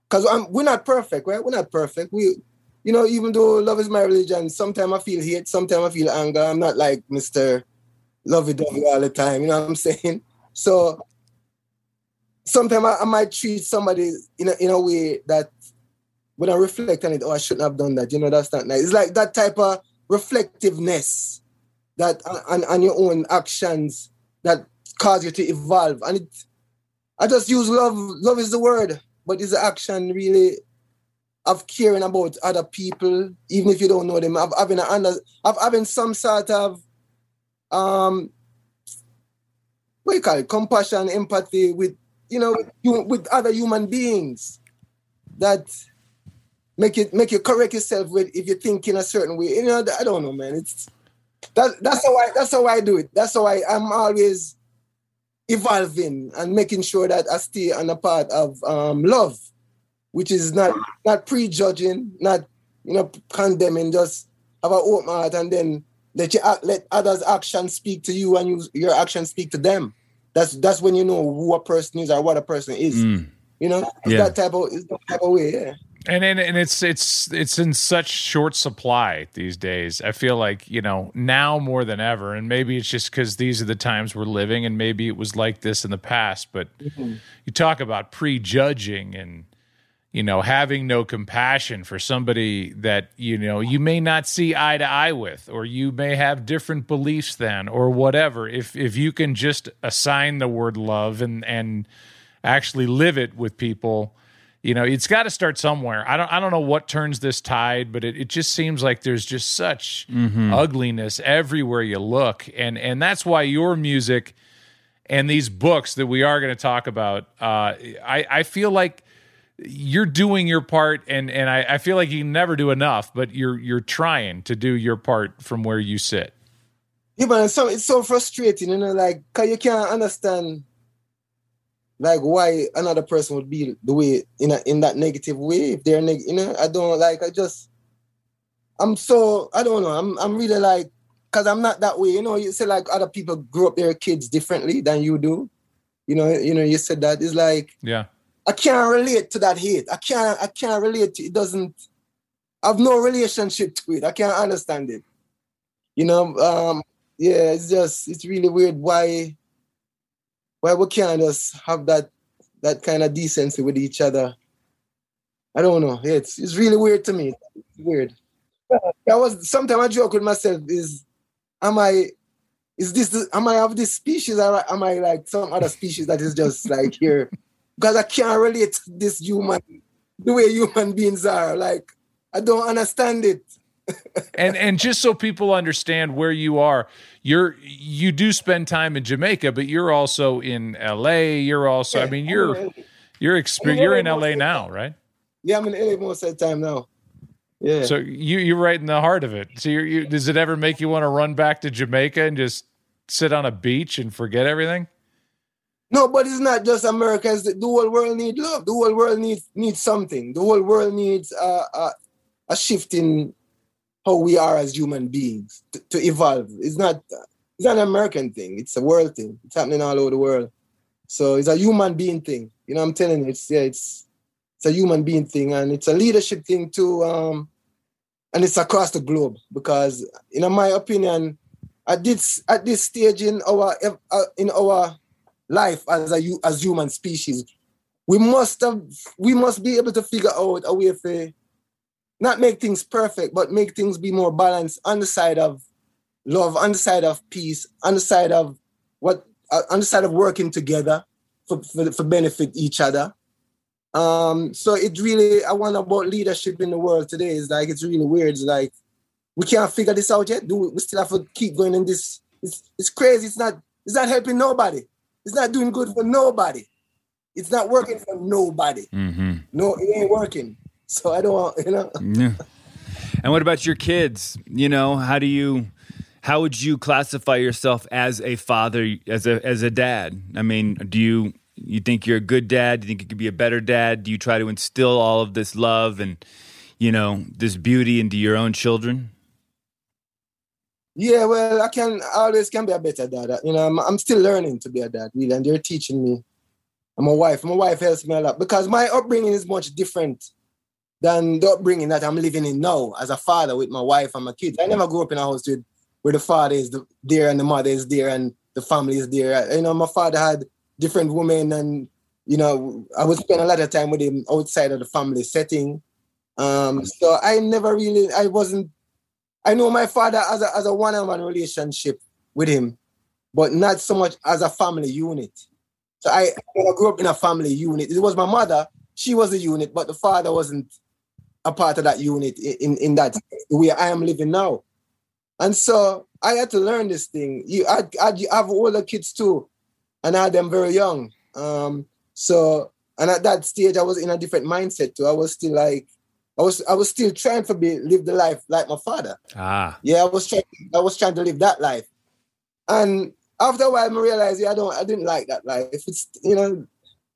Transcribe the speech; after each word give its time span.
because 0.08 0.26
we're 0.50 0.64
not 0.64 0.84
perfect, 0.84 1.26
right? 1.28 1.42
We're 1.42 1.52
not 1.52 1.70
perfect. 1.70 2.12
We, 2.12 2.36
you 2.82 2.92
know, 2.92 3.06
even 3.06 3.30
though 3.32 3.58
love 3.58 3.78
is 3.78 3.88
my 3.88 4.02
religion, 4.02 4.50
sometimes 4.50 4.92
I 4.92 4.98
feel 4.98 5.22
hate, 5.22 5.46
sometimes 5.46 5.84
I 5.84 5.90
feel 5.90 6.10
anger. 6.10 6.42
I'm 6.42 6.58
not 6.58 6.76
like 6.76 7.04
Mr 7.10 7.62
lovey 8.24 8.52
dovey 8.52 8.82
all 8.84 9.00
the 9.00 9.08
time. 9.08 9.42
You 9.42 9.48
know 9.48 9.60
what 9.60 9.68
I'm 9.68 9.76
saying? 9.88 10.22
So 10.52 11.06
sometimes 12.44 12.84
I, 12.84 12.96
I, 13.02 13.04
might 13.04 13.30
treat 13.30 13.62
somebody 13.62 14.12
in 14.38 14.48
a, 14.48 14.54
in 14.58 14.70
a 14.70 14.80
way 14.80 15.20
that 15.26 15.50
when 16.36 16.50
I 16.50 16.54
reflect 16.54 17.04
on 17.04 17.12
it, 17.12 17.22
oh, 17.24 17.30
I 17.30 17.38
shouldn't 17.38 17.62
have 17.62 17.76
done 17.76 17.94
that. 17.94 18.12
You 18.12 18.18
know, 18.18 18.30
that's 18.30 18.52
not 18.52 18.66
nice. 18.66 18.84
It's 18.84 18.92
like 18.92 19.14
that 19.14 19.34
type 19.34 19.58
of 19.58 19.80
reflectiveness 20.08 21.42
that 21.96 22.22
on, 22.48 22.64
on 22.64 22.82
your 22.82 22.98
own 22.98 23.24
actions 23.30 24.10
that 24.42 24.66
cause 24.98 25.24
you 25.24 25.30
to 25.30 25.42
evolve. 25.42 26.02
And 26.02 26.18
it, 26.18 26.44
I 27.18 27.26
just 27.26 27.48
use 27.48 27.68
love. 27.68 27.96
Love 27.96 28.38
is 28.38 28.50
the 28.50 28.58
word, 28.58 29.00
but 29.26 29.40
is 29.40 29.50
the 29.50 29.62
action 29.62 30.12
really 30.12 30.58
of 31.46 31.66
caring 31.66 32.02
about 32.02 32.36
other 32.42 32.62
people, 32.62 33.30
even 33.50 33.72
if 33.72 33.80
you 33.80 33.88
don't 33.88 34.06
know 34.06 34.20
them, 34.20 34.36
of 34.36 34.52
having 34.56 34.78
a 34.78 34.84
under, 34.84 35.12
of 35.44 35.56
having 35.60 35.84
some 35.84 36.14
sort 36.14 36.50
of 36.50 36.82
um 37.70 38.30
what 40.04 40.14
you 40.14 40.20
call 40.20 40.38
it, 40.38 40.48
compassion, 40.48 41.10
empathy 41.10 41.72
with 41.72 41.96
you 42.28 42.38
know 42.38 42.56
with, 42.84 43.06
with 43.06 43.26
other 43.28 43.52
human 43.52 43.86
beings 43.86 44.60
that 45.38 45.68
make 46.76 46.96
it 46.96 47.12
make 47.12 47.32
you 47.32 47.38
correct 47.38 47.74
yourself 47.74 48.08
with 48.08 48.34
if 48.34 48.46
you 48.46 48.54
think 48.54 48.86
in 48.88 48.96
a 48.96 49.02
certain 49.02 49.36
way. 49.36 49.46
You 49.46 49.64
know, 49.64 49.84
I 49.98 50.04
don't 50.04 50.22
know, 50.22 50.32
man. 50.32 50.54
It's 50.54 50.88
that 51.54 51.82
that's 51.82 52.06
how 52.06 52.16
I 52.16 52.28
that's 52.34 52.52
how 52.52 52.66
I 52.66 52.80
do 52.80 52.98
it. 52.98 53.10
That's 53.14 53.34
how 53.34 53.46
I 53.46 53.62
I'm 53.68 53.90
always 53.92 54.56
evolving 55.48 56.30
and 56.36 56.52
making 56.52 56.82
sure 56.82 57.08
that 57.08 57.26
I 57.30 57.38
stay 57.38 57.72
on 57.72 57.90
a 57.90 57.96
part 57.96 58.30
of 58.30 58.62
um, 58.64 59.02
love, 59.02 59.38
which 60.12 60.30
is 60.30 60.52
not 60.52 60.74
not 61.04 61.26
prejudging, 61.26 62.12
not 62.20 62.40
you 62.84 62.94
know 62.94 63.10
condemning, 63.32 63.92
just 63.92 64.28
have 64.62 64.72
an 64.72 64.80
open 64.82 65.08
heart 65.08 65.34
and 65.34 65.52
then 65.52 65.84
let 66.14 66.34
you 66.34 66.40
let 66.62 66.86
others' 66.90 67.22
actions 67.22 67.74
speak 67.74 68.02
to 68.04 68.12
you 68.12 68.36
and 68.36 68.48
you, 68.48 68.62
your 68.74 68.94
actions 68.94 69.30
speak 69.30 69.50
to 69.50 69.58
them. 69.58 69.94
That's 70.34 70.52
that's 70.52 70.82
when 70.82 70.94
you 70.94 71.04
know 71.04 71.22
who 71.22 71.54
a 71.54 71.60
person 71.60 72.00
is 72.00 72.10
or 72.10 72.22
what 72.22 72.36
a 72.36 72.42
person 72.42 72.74
is. 72.76 72.96
Mm. 72.96 73.28
You 73.60 73.68
know, 73.68 73.90
it's 74.04 74.12
yeah. 74.12 74.18
that 74.24 74.36
type 74.36 74.54
of 74.54 74.68
it's 74.72 74.84
that 74.84 75.00
type 75.08 75.20
of 75.22 75.30
way, 75.30 75.52
yeah 75.52 75.74
and, 76.08 76.24
and 76.24 76.40
and 76.40 76.56
it's 76.56 76.82
it's 76.82 77.30
it's 77.32 77.58
in 77.58 77.74
such 77.74 78.08
short 78.08 78.56
supply 78.56 79.26
these 79.34 79.58
days. 79.58 80.00
I 80.00 80.12
feel 80.12 80.36
like 80.36 80.68
you 80.68 80.80
know 80.80 81.12
now 81.14 81.58
more 81.58 81.84
than 81.84 82.00
ever, 82.00 82.34
and 82.34 82.48
maybe 82.48 82.78
it's 82.78 82.88
just 82.88 83.10
because 83.10 83.36
these 83.36 83.60
are 83.60 83.66
the 83.66 83.74
times 83.74 84.14
we're 84.14 84.24
living, 84.24 84.64
and 84.64 84.78
maybe 84.78 85.06
it 85.06 85.18
was 85.18 85.36
like 85.36 85.60
this 85.60 85.84
in 85.84 85.90
the 85.90 85.98
past. 85.98 86.48
But 86.50 86.76
mm-hmm. 86.78 87.16
you 87.44 87.52
talk 87.52 87.80
about 87.80 88.10
prejudging 88.10 89.14
and 89.14 89.44
you 90.10 90.22
know 90.22 90.40
having 90.40 90.86
no 90.86 91.04
compassion 91.04 91.84
for 91.84 91.98
somebody 91.98 92.72
that 92.72 93.10
you 93.16 93.36
know 93.36 93.60
you 93.60 93.78
may 93.78 94.00
not 94.00 94.26
see 94.26 94.56
eye 94.56 94.78
to 94.78 94.90
eye 94.90 95.12
with, 95.12 95.50
or 95.52 95.66
you 95.66 95.92
may 95.92 96.16
have 96.16 96.46
different 96.46 96.86
beliefs 96.86 97.36
than, 97.36 97.68
or 97.68 97.90
whatever. 97.90 98.48
If 98.48 98.74
if 98.74 98.96
you 98.96 99.12
can 99.12 99.34
just 99.34 99.68
assign 99.82 100.38
the 100.38 100.48
word 100.48 100.78
love 100.78 101.20
and 101.20 101.44
and 101.44 101.86
actually 102.42 102.86
live 102.86 103.18
it 103.18 103.36
with 103.36 103.58
people 103.58 104.14
you 104.62 104.74
know 104.74 104.84
it's 104.84 105.06
got 105.06 105.24
to 105.24 105.30
start 105.30 105.58
somewhere. 105.58 106.04
I 106.08 106.16
don't 106.16 106.32
i 106.32 106.40
don't 106.40 106.50
know 106.50 106.60
what 106.60 106.88
turns 106.88 107.20
this 107.20 107.40
tide 107.40 107.92
but 107.92 108.04
it, 108.04 108.16
it 108.16 108.28
just 108.28 108.52
seems 108.52 108.82
like 108.82 109.02
there's 109.02 109.24
just 109.24 109.52
such 109.52 110.06
mm-hmm. 110.10 110.52
ugliness 110.52 111.20
everywhere 111.24 111.82
you 111.82 111.98
look. 111.98 112.48
And 112.56 112.78
and 112.78 113.00
that's 113.00 113.24
why 113.24 113.42
your 113.42 113.76
music 113.76 114.34
and 115.06 115.28
these 115.28 115.48
books 115.48 115.94
that 115.94 116.06
we 116.06 116.22
are 116.22 116.40
going 116.40 116.54
to 116.54 116.60
talk 116.60 116.86
about 116.86 117.24
uh, 117.40 117.74
i 118.04 118.26
i 118.30 118.42
feel 118.42 118.70
like 118.70 119.02
you're 119.58 120.06
doing 120.06 120.46
your 120.46 120.60
part 120.60 121.02
and 121.08 121.30
and 121.30 121.50
I, 121.50 121.66
I 121.68 121.78
feel 121.78 121.96
like 121.96 122.10
you 122.10 122.22
never 122.22 122.54
do 122.54 122.70
enough 122.70 123.12
but 123.12 123.34
you're 123.34 123.58
you're 123.58 123.80
trying 123.80 124.42
to 124.42 124.54
do 124.54 124.72
your 124.72 124.96
part 124.96 125.42
from 125.42 125.62
where 125.62 125.80
you 125.80 125.98
sit. 125.98 126.32
Yeah 127.16 127.26
but 127.26 127.44
it's 127.44 127.54
so 127.54 127.66
it's 127.66 127.84
so 127.84 128.02
frustrating 128.02 128.70
you 128.70 128.78
know 128.78 128.92
like 128.92 129.22
cause 129.32 129.48
you 129.48 129.58
can't 129.58 129.90
understand 129.90 130.62
like 131.98 132.20
why 132.20 132.66
another 132.74 133.02
person 133.02 133.36
would 133.36 133.50
be 133.50 133.74
the 133.82 133.92
way 133.92 134.22
in 134.38 134.52
a, 134.52 134.60
in 134.66 134.80
that 134.80 134.96
negative 134.96 135.36
way 135.36 135.72
if 135.72 135.84
they're 135.84 136.00
neg- 136.00 136.22
you 136.26 136.34
know? 136.34 136.54
I 136.58 136.68
don't 136.68 136.98
like 136.98 137.22
I 137.22 137.30
just 137.30 137.70
I'm 138.80 138.96
so 138.96 139.50
I 139.52 139.62
don't 139.62 139.82
know. 139.82 139.90
I'm 139.90 140.16
I'm 140.18 140.36
really 140.36 140.58
like 140.58 140.90
because 141.30 141.46
I'm 141.46 141.60
not 141.60 141.80
that 141.80 141.98
way 141.98 142.10
you 142.10 142.22
know? 142.22 142.36
You 142.36 142.52
say 142.52 142.66
like 142.66 142.86
other 142.92 143.08
people 143.08 143.36
grow 143.36 143.68
up 143.68 143.76
their 143.76 143.94
kids 143.94 144.28
differently 144.28 144.80
than 144.80 145.02
you 145.02 145.18
do. 145.18 145.50
You 146.06 146.14
know 146.14 146.30
you 146.30 146.54
know 146.54 146.62
you 146.62 146.78
said 146.78 147.00
that. 147.00 147.20
It's 147.20 147.34
like 147.34 147.76
yeah. 147.82 148.04
I 148.46 148.52
can't 148.52 148.90
relate 148.90 149.30
to 149.32 149.38
that 149.40 149.58
hate. 149.58 149.88
I 149.90 149.96
can't 149.96 150.40
I 150.40 150.46
can't 150.46 150.82
relate 150.82 151.14
to 151.14 151.24
it 151.24 151.32
doesn't 151.32 151.74
I 152.62 152.68
have 152.68 152.78
no 152.78 152.98
relationship 152.98 153.74
to 153.74 153.92
it. 153.92 154.04
I 154.04 154.12
can't 154.12 154.34
understand 154.34 154.90
it. 154.90 155.02
You 155.96 156.04
know 156.04 156.36
um 156.36 156.82
yeah 157.18 157.50
it's 157.50 157.68
just 157.68 158.06
it's 158.06 158.24
really 158.24 158.48
weird 158.48 158.76
why 158.76 159.36
why 160.60 160.74
we 160.74 160.86
can't 160.86 161.20
just 161.20 161.56
have 161.64 161.86
that 161.86 162.10
that 162.62 162.82
kind 162.82 163.02
of 163.02 163.14
decency 163.14 163.62
with 163.62 163.76
each 163.76 164.00
other? 164.00 164.34
I 165.56 165.62
don't 165.62 165.80
know. 165.80 166.00
It's 166.02 166.38
it's 166.38 166.56
really 166.56 166.76
weird 166.76 167.04
to 167.04 167.12
me. 167.12 167.34
It's 167.54 167.78
weird. 167.78 168.14
I 169.10 169.14
was 169.14 169.48
sometimes 169.48 169.80
I 169.80 169.88
joke 169.88 170.12
with 170.12 170.22
myself 170.22 170.62
is 170.68 171.04
am 171.62 171.78
I 171.78 172.10
is 172.76 172.92
this 172.92 173.28
am 173.32 173.48
I 173.48 173.60
of 173.60 173.76
this 173.76 173.94
species 173.94 174.38
or 174.38 174.62
am 174.70 174.82
I 174.82 174.94
like 174.94 175.26
some 175.26 175.52
other 175.52 175.68
species 175.68 176.06
that 176.06 176.20
is 176.20 176.34
just 176.34 176.68
like 176.68 176.94
here? 177.00 177.30
Because 177.76 177.96
I 177.96 178.02
can't 178.02 178.40
relate 178.40 178.80
this 178.86 179.18
human 179.18 179.60
the 180.18 180.32
way 180.32 180.50
human 180.52 180.92
beings 180.92 181.24
are. 181.24 181.56
Like 181.56 181.90
I 182.32 182.40
don't 182.40 182.68
understand 182.68 183.24
it. 183.24 183.42
And 184.34 184.56
and 184.56 184.78
just 184.78 185.00
so 185.00 185.14
people 185.14 185.52
understand 185.52 186.14
where 186.16 186.32
you 186.32 186.58
are, 186.58 186.88
you're 187.22 187.56
you 187.60 188.12
do 188.12 188.32
spend 188.32 188.68
time 188.68 188.96
in 188.96 189.04
Jamaica, 189.04 189.52
but 189.52 189.66
you're 189.66 189.90
also 189.90 190.40
in 190.40 190.76
LA. 190.80 191.38
You're 191.38 191.68
also, 191.68 191.98
yeah, 191.98 192.04
I 192.04 192.10
mean, 192.10 192.26
you're 192.26 192.70
you're 193.18 193.40
exper- 193.40 193.78
you're 193.78 193.96
in 193.96 194.06
LA 194.06 194.34
now, 194.34 194.70
right? 194.70 194.94
Yeah, 195.42 195.58
I'm 195.58 195.66
in 195.66 195.72
LA 195.72 195.96
most 195.96 196.22
of 196.22 196.36
the 196.36 196.44
time 196.44 196.60
now. 196.60 196.88
Yeah. 197.60 197.84
So 197.84 197.96
you 197.96 198.38
you're 198.38 198.56
right 198.56 198.78
in 198.78 198.86
the 198.86 199.00
heart 199.00 199.24
of 199.24 199.34
it. 199.34 199.48
So 199.56 199.68
you 199.68 200.06
does 200.06 200.28
it 200.28 200.36
ever 200.36 200.56
make 200.56 200.80
you 200.80 200.88
want 200.88 201.02
to 201.02 201.08
run 201.08 201.34
back 201.34 201.60
to 201.62 201.70
Jamaica 201.70 202.22
and 202.22 202.36
just 202.36 202.66
sit 203.08 203.32
on 203.32 203.46
a 203.46 203.50
beach 203.50 203.98
and 203.98 204.14
forget 204.14 204.46
everything? 204.46 204.86
No, 205.90 206.06
but 206.06 206.26
it's 206.26 206.38
not 206.38 206.64
just 206.64 206.84
Americans. 206.84 207.44
The, 207.44 207.54
the 207.54 207.66
whole 207.66 207.90
world 207.90 208.16
needs 208.16 208.38
love. 208.38 208.66
The 208.66 208.72
whole 208.72 208.94
world 208.94 209.18
needs 209.18 209.48
needs 209.54 209.80
something. 209.80 210.34
The 210.34 210.40
whole 210.40 210.62
world 210.62 210.94
needs 210.94 211.32
uh, 211.32 211.62
uh, 211.72 211.90
a 212.48 212.56
shift 212.56 212.94
in 212.94 213.34
how 214.04 214.16
we 214.16 214.38
are 214.38 214.56
as 214.56 214.76
human 214.76 215.08
beings 215.08 215.62
to, 215.72 215.80
to 215.90 215.98
evolve. 215.98 216.48
It's 216.60 216.76
not 216.76 217.02
it's 217.58 217.66
not 217.66 217.76
an 217.76 217.88
American 217.88 218.32
thing. 218.32 218.58
It's 218.58 218.76
a 218.76 218.82
world 218.82 219.16
thing. 219.16 219.38
It's 219.44 219.56
happening 219.56 219.82
all 219.82 219.98
over 219.98 220.10
the 220.10 220.18
world. 220.18 220.50
So 221.08 221.34
it's 221.34 221.48
a 221.48 221.56
human 221.56 221.94
being 221.94 222.20
thing. 222.20 222.50
You 222.66 222.74
know, 222.74 222.82
I'm 222.82 222.94
telling 222.94 223.24
you, 223.24 223.30
it's 223.30 223.50
yeah, 223.50 223.60
it's 223.60 224.06
it's 224.56 224.66
a 224.66 224.72
human 224.72 225.02
being 225.02 225.26
thing, 225.26 225.52
and 225.54 225.72
it's 225.72 225.88
a 225.88 225.94
leadership 225.94 226.44
thing 226.44 226.70
too. 226.70 227.02
Um, 227.04 227.48
and 228.34 228.44
it's 228.44 228.56
across 228.56 228.90
the 228.90 229.00
globe 229.00 229.36
because, 229.52 230.08
in 230.30 230.50
my 230.52 230.68
opinion, 230.68 231.38
at 231.86 232.04
this 232.04 232.42
at 232.48 232.64
this 232.64 232.82
stage 232.82 233.22
in 233.22 233.40
our 233.48 233.74
in 234.36 234.50
our 234.50 234.96
life 235.48 235.82
as 235.88 236.12
a 236.12 236.20
as 236.44 236.62
human 236.62 236.90
species, 236.90 237.44
we 238.06 238.18
must 238.18 238.60
have 238.60 238.82
we 239.16 239.34
must 239.34 239.62
be 239.62 239.76
able 239.78 239.92
to 239.92 240.02
figure 240.02 240.30
out 240.36 240.62
a 240.66 240.74
way 240.74 240.92
for 240.92 241.28
not 242.20 242.40
make 242.40 242.60
things 242.60 242.82
perfect, 242.82 243.34
but 243.34 243.52
make 243.52 243.74
things 243.74 243.98
be 243.98 244.12
more 244.12 244.32
balanced 244.32 244.80
on 244.84 245.00
the 245.00 245.06
side 245.06 245.38
of 245.38 245.62
love, 246.24 246.56
on 246.56 246.72
the 246.72 246.78
side 246.78 247.04
of 247.04 247.28
peace, 247.30 247.66
on 247.82 247.94
the 247.94 248.00
side 248.00 248.32
of 248.32 248.58
what, 248.98 249.26
uh, 249.50 249.62
on 249.70 249.80
the 249.80 249.86
side 249.86 250.04
of 250.04 250.12
working 250.12 250.50
together 250.50 251.04
for, 251.46 251.62
for, 251.62 251.90
for 251.92 252.04
benefit 252.04 252.50
each 252.54 252.80
other. 252.80 253.14
Um, 253.94 254.52
so 254.52 254.74
it 254.74 254.98
really, 255.00 255.44
I 255.44 255.52
wonder 255.52 255.78
about 255.78 256.08
leadership 256.08 256.60
in 256.60 256.70
the 256.70 256.78
world 256.78 257.08
today. 257.08 257.28
Is 257.28 257.50
like 257.50 257.68
it's 257.68 257.84
really 257.84 258.04
weird. 258.04 258.30
It's 258.30 258.42
like 258.42 258.72
we 259.34 259.46
can't 259.46 259.72
figure 259.72 259.94
this 259.94 260.10
out 260.10 260.28
yet. 260.28 260.46
Do 260.46 260.56
we, 260.56 260.68
we 260.68 260.78
still 260.80 261.00
have 261.00 261.08
to 261.08 261.26
keep 261.34 261.56
going 261.56 261.74
in 261.74 261.86
this? 261.86 262.20
It's, 262.42 262.62
it's 262.78 262.90
crazy. 262.90 263.26
It's 263.26 263.38
not. 263.38 263.54
It's 263.86 263.94
not 263.94 264.08
helping 264.08 264.36
nobody. 264.36 264.82
It's 265.24 265.34
not 265.34 265.50
doing 265.50 265.70
good 265.70 265.88
for 265.94 266.04
nobody. 266.04 266.64
It's 267.34 267.50
not 267.50 267.70
working 267.70 267.98
for 267.98 268.16
nobody. 268.16 268.86
Mm-hmm. 268.92 269.36
No, 269.52 269.74
it 269.76 269.96
ain't 269.96 270.10
working. 270.10 270.56
So 270.88 271.12
I 271.12 271.20
don't 271.20 271.34
want, 271.34 271.56
you 271.64 271.70
know. 271.70 271.90
Yeah. 272.00 272.32
And 273.22 273.32
what 273.32 273.42
about 273.42 273.66
your 273.66 273.74
kids? 273.74 274.38
You 274.46 274.68
know, 274.68 274.96
how 274.96 275.18
do 275.18 275.26
you 275.26 275.68
how 276.22 276.40
would 276.40 276.60
you 276.60 276.78
classify 276.78 277.36
yourself 277.36 277.86
as 277.92 278.20
a 278.22 278.36
father 278.36 278.96
as 279.06 279.26
a 279.26 279.44
as 279.46 279.62
a 279.62 279.70
dad? 279.70 280.20
I 280.34 280.42
mean, 280.42 280.74
do 280.74 280.98
you 280.98 281.34
you 281.54 281.80
think 281.80 282.06
you're 282.06 282.16
a 282.16 282.20
good 282.20 282.48
dad? 282.48 282.80
Do 282.80 282.86
you 282.86 282.88
think 282.88 283.02
you 283.02 283.08
could 283.08 283.18
be 283.18 283.26
a 283.26 283.32
better 283.32 283.60
dad? 283.60 284.02
Do 284.02 284.10
you 284.10 284.18
try 284.18 284.38
to 284.38 284.48
instill 284.48 284.98
all 284.98 285.20
of 285.20 285.34
this 285.34 285.54
love 285.54 286.00
and 286.00 286.24
you 286.78 286.92
know, 286.92 287.24
this 287.36 287.56
beauty 287.56 288.00
into 288.00 288.16
your 288.16 288.36
own 288.36 288.52
children? 288.52 289.10
Yeah, 290.94 291.26
well, 291.26 291.60
I 291.60 291.68
can 291.68 292.00
I 292.02 292.18
always 292.18 292.48
can 292.48 292.66
be 292.66 292.72
a 292.72 292.78
better 292.78 293.06
dad. 293.06 293.30
You 293.44 293.52
know, 293.52 293.66
I'm, 293.66 293.78
I'm 293.78 293.98
still 293.98 294.20
learning 294.20 294.60
to 294.60 294.70
be 294.70 294.80
a 294.80 294.88
dad, 294.88 295.10
really, 295.14 295.32
and 295.32 295.44
they're 295.44 295.58
teaching 295.58 296.02
me. 296.02 296.24
And 296.96 297.06
my 297.06 297.12
wife, 297.12 297.44
my 297.44 297.54
wife 297.54 297.80
helps 297.80 298.06
me 298.06 298.16
a 298.16 298.20
lot 298.20 298.38
because 298.38 298.66
my 298.66 298.88
upbringing 298.88 299.32
is 299.32 299.46
much 299.46 299.74
different 299.74 300.24
than 301.00 301.40
the 301.40 301.50
upbringing 301.50 301.88
that 301.88 302.04
I'm 302.04 302.16
living 302.16 302.44
in 302.44 302.60
now 302.60 302.92
as 303.00 303.10
a 303.10 303.16
father 303.16 303.56
with 303.56 303.68
my 303.68 303.80
wife 303.80 304.10
and 304.14 304.24
my 304.24 304.32
kids. 304.32 304.58
I 304.60 304.66
never 304.66 304.86
grew 304.86 305.02
up 305.02 305.12
in 305.12 305.18
a 305.18 305.22
house 305.22 305.46
with 305.46 305.64
where 306.02 306.12
the 306.12 306.18
father 306.18 306.54
is 306.54 306.70
the, 306.70 306.86
there 307.02 307.28
and 307.28 307.38
the 307.38 307.44
mother 307.44 307.70
is 307.70 307.86
there 307.86 308.08
and 308.08 308.34
the 308.54 308.62
family 308.62 308.98
is 308.98 309.08
there. 309.10 309.54
You 309.54 309.62
know, 309.62 309.74
my 309.74 309.86
father 309.86 310.18
had 310.18 310.44
different 310.78 311.12
women 311.12 311.52
and 311.52 311.88
you 312.28 312.36
know, 312.36 312.86
I 312.96 313.06
would 313.06 313.16
spend 313.16 313.40
a 313.40 313.46
lot 313.46 313.58
of 313.58 313.70
time 313.70 313.88
with 313.88 314.02
him 314.02 314.22
outside 314.30 314.70
of 314.70 314.80
the 314.80 314.84
family 314.84 315.22
setting. 315.22 315.82
Um, 316.36 316.84
so 316.84 317.16
I 317.22 317.38
never 317.38 317.74
really, 317.74 318.12
I 318.12 318.26
wasn't, 318.26 318.70
I 319.46 319.54
know 319.54 319.70
my 319.70 319.86
father 319.86 320.20
as 320.30 320.42
a, 320.42 320.54
as 320.54 320.66
a 320.66 320.74
one-on-one 320.74 321.22
relationship 321.22 322.02
with 322.34 322.50
him, 322.50 322.76
but 323.32 323.54
not 323.54 323.80
so 323.80 323.94
much 323.94 324.16
as 324.26 324.42
a 324.42 324.50
family 324.50 324.90
unit. 324.90 325.32
So 326.00 326.10
I, 326.10 326.28
I 326.54 326.72
grew 326.76 326.90
up 326.90 327.00
in 327.00 327.06
a 327.06 327.14
family 327.14 327.54
unit. 327.54 327.90
It 327.90 327.98
was 327.98 328.14
my 328.14 328.26
mother, 328.26 328.66
she 328.94 329.14
was 329.14 329.32
a 329.32 329.38
unit, 329.38 329.72
but 329.72 329.86
the 329.86 329.94
father 329.94 330.30
wasn't 330.30 330.70
a 331.48 331.52
part 331.52 331.78
of 331.78 331.84
that 331.84 331.98
unit 332.00 332.38
in, 332.38 332.76
in 332.78 332.94
that 332.96 333.16
where 333.48 333.78
I 333.78 333.88
am 333.88 334.00
living 334.00 334.30
now. 334.30 334.62
And 335.40 335.54
so 335.54 336.06
I 336.22 336.32
had 336.32 336.50
to 336.50 336.58
learn 336.58 336.88
this 336.88 337.06
thing. 337.06 337.44
You, 337.46 337.66
I, 337.66 337.82
I, 338.00 338.12
I 338.32 338.36
have 338.36 338.50
older 338.50 338.82
kids 338.82 339.12
too, 339.12 339.48
and 340.02 340.16
I 340.16 340.24
had 340.24 340.32
them 340.32 340.50
very 340.50 340.70
young. 340.70 341.12
Um, 341.34 341.86
so, 342.14 342.72
and 342.98 343.10
at 343.10 343.22
that 343.22 343.44
stage, 343.44 343.76
I 343.76 343.82
was 343.82 343.98
in 343.98 344.10
a 344.10 344.18
different 344.18 344.46
mindset 344.46 344.94
too. 344.94 345.06
I 345.06 345.12
was 345.12 345.32
still 345.32 345.54
like, 345.54 345.86
I 346.38 346.42
was, 346.42 346.62
I 346.68 346.74
was 346.74 346.88
still 346.90 347.12
trying 347.12 347.44
to 347.44 347.54
be 347.54 347.78
live 347.78 348.04
the 348.04 348.14
life 348.14 348.42
like 348.48 348.68
my 348.68 348.76
father. 348.84 349.16
Ah, 349.36 349.78
Yeah, 349.82 350.02
I 350.02 350.04
was 350.04 350.26
trying, 350.26 350.42
I 350.74 350.80
was 350.80 350.96
trying 350.96 351.14
to 351.14 351.22
live 351.22 351.38
that 351.38 351.60
life. 351.60 351.86
And 352.68 353.12
after 353.40 353.64
a 353.64 353.70
while, 353.70 353.88
I 353.90 354.00
realized, 354.00 354.40
yeah, 354.40 354.50
I 354.50 354.54
don't, 354.54 354.74
I 354.74 354.84
didn't 354.84 355.04
like 355.04 355.28
that 355.28 355.46
life. 355.46 355.68
It's, 355.72 356.08
you 356.22 356.34
know, 356.34 356.66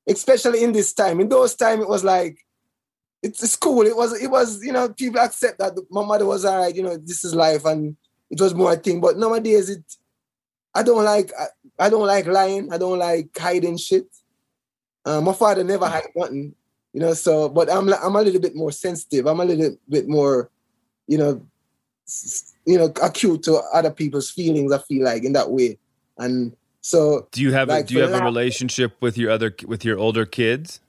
especially 0.09 0.63
in 0.63 0.73
this 0.73 0.93
time. 0.93 1.21
In 1.21 1.29
those 1.29 1.55
time, 1.55 1.81
it 1.81 1.89
was 1.89 2.05
like, 2.05 2.39
it's, 3.23 3.43
it's 3.43 3.57
cool. 3.57 3.87
It 3.87 3.97
was, 3.97 4.21
it 4.21 4.31
was, 4.31 4.63
you 4.65 4.73
know, 4.73 4.89
people 4.89 5.21
accept 5.21 5.59
that 5.59 5.79
my 5.91 6.05
mother 6.05 6.27
was 6.27 6.45
all 6.45 6.59
right. 6.59 6.75
You 6.75 6.83
know, 6.83 6.97
this 6.97 7.25
is 7.25 7.35
life, 7.35 7.65
and 7.65 7.97
it 8.31 8.41
was 8.41 8.55
more 8.55 8.73
a 8.73 8.77
thing. 8.77 9.01
But 9.01 9.17
nowadays, 9.17 9.71
it, 9.71 9.85
I 10.75 10.83
don't 10.83 11.05
like, 11.05 11.33
I, 11.39 11.47
I 11.79 11.91
don't 11.91 12.07
like 12.07 12.27
lying. 12.27 12.73
I 12.73 12.79
don't 12.79 12.99
like 12.99 13.29
hiding 13.39 13.77
shit. 13.77 14.07
Uh, 15.05 15.21
my 15.21 15.33
father 15.33 15.65
never 15.65 15.89
had 15.89 16.05
nothing, 16.15 16.55
you 16.93 17.01
know. 17.01 17.15
So, 17.15 17.49
but 17.49 17.71
I'm 17.71 17.93
I'm 17.93 18.17
a 18.17 18.23
little 18.23 18.41
bit 18.41 18.55
more 18.55 18.71
sensitive. 18.73 19.27
I'm 19.27 19.41
a 19.41 19.45
little 19.45 19.77
bit 19.89 20.09
more, 20.09 20.51
you 21.09 21.19
know, 21.19 21.47
you 22.67 22.79
know, 22.79 22.93
acute 23.03 23.43
to 23.45 23.61
other 23.73 23.91
people's 23.91 24.31
feelings. 24.31 24.73
I 24.73 24.79
feel 24.79 25.05
like 25.05 25.25
in 25.25 25.33
that 25.33 25.51
way, 25.51 25.79
and 26.19 26.57
so 26.83 27.27
do 27.33 27.43
you 27.43 27.53
have 27.53 27.69
a, 27.69 27.73
Like 27.73 27.87
do 27.87 27.95
you 27.95 28.03
have 28.03 28.15
a 28.15 28.25
relationship 28.25 28.95
with 29.01 29.19
your 29.19 29.33
other 29.33 29.53
with 29.67 29.85
your 29.85 29.99
older 29.99 30.25
kids? 30.25 30.81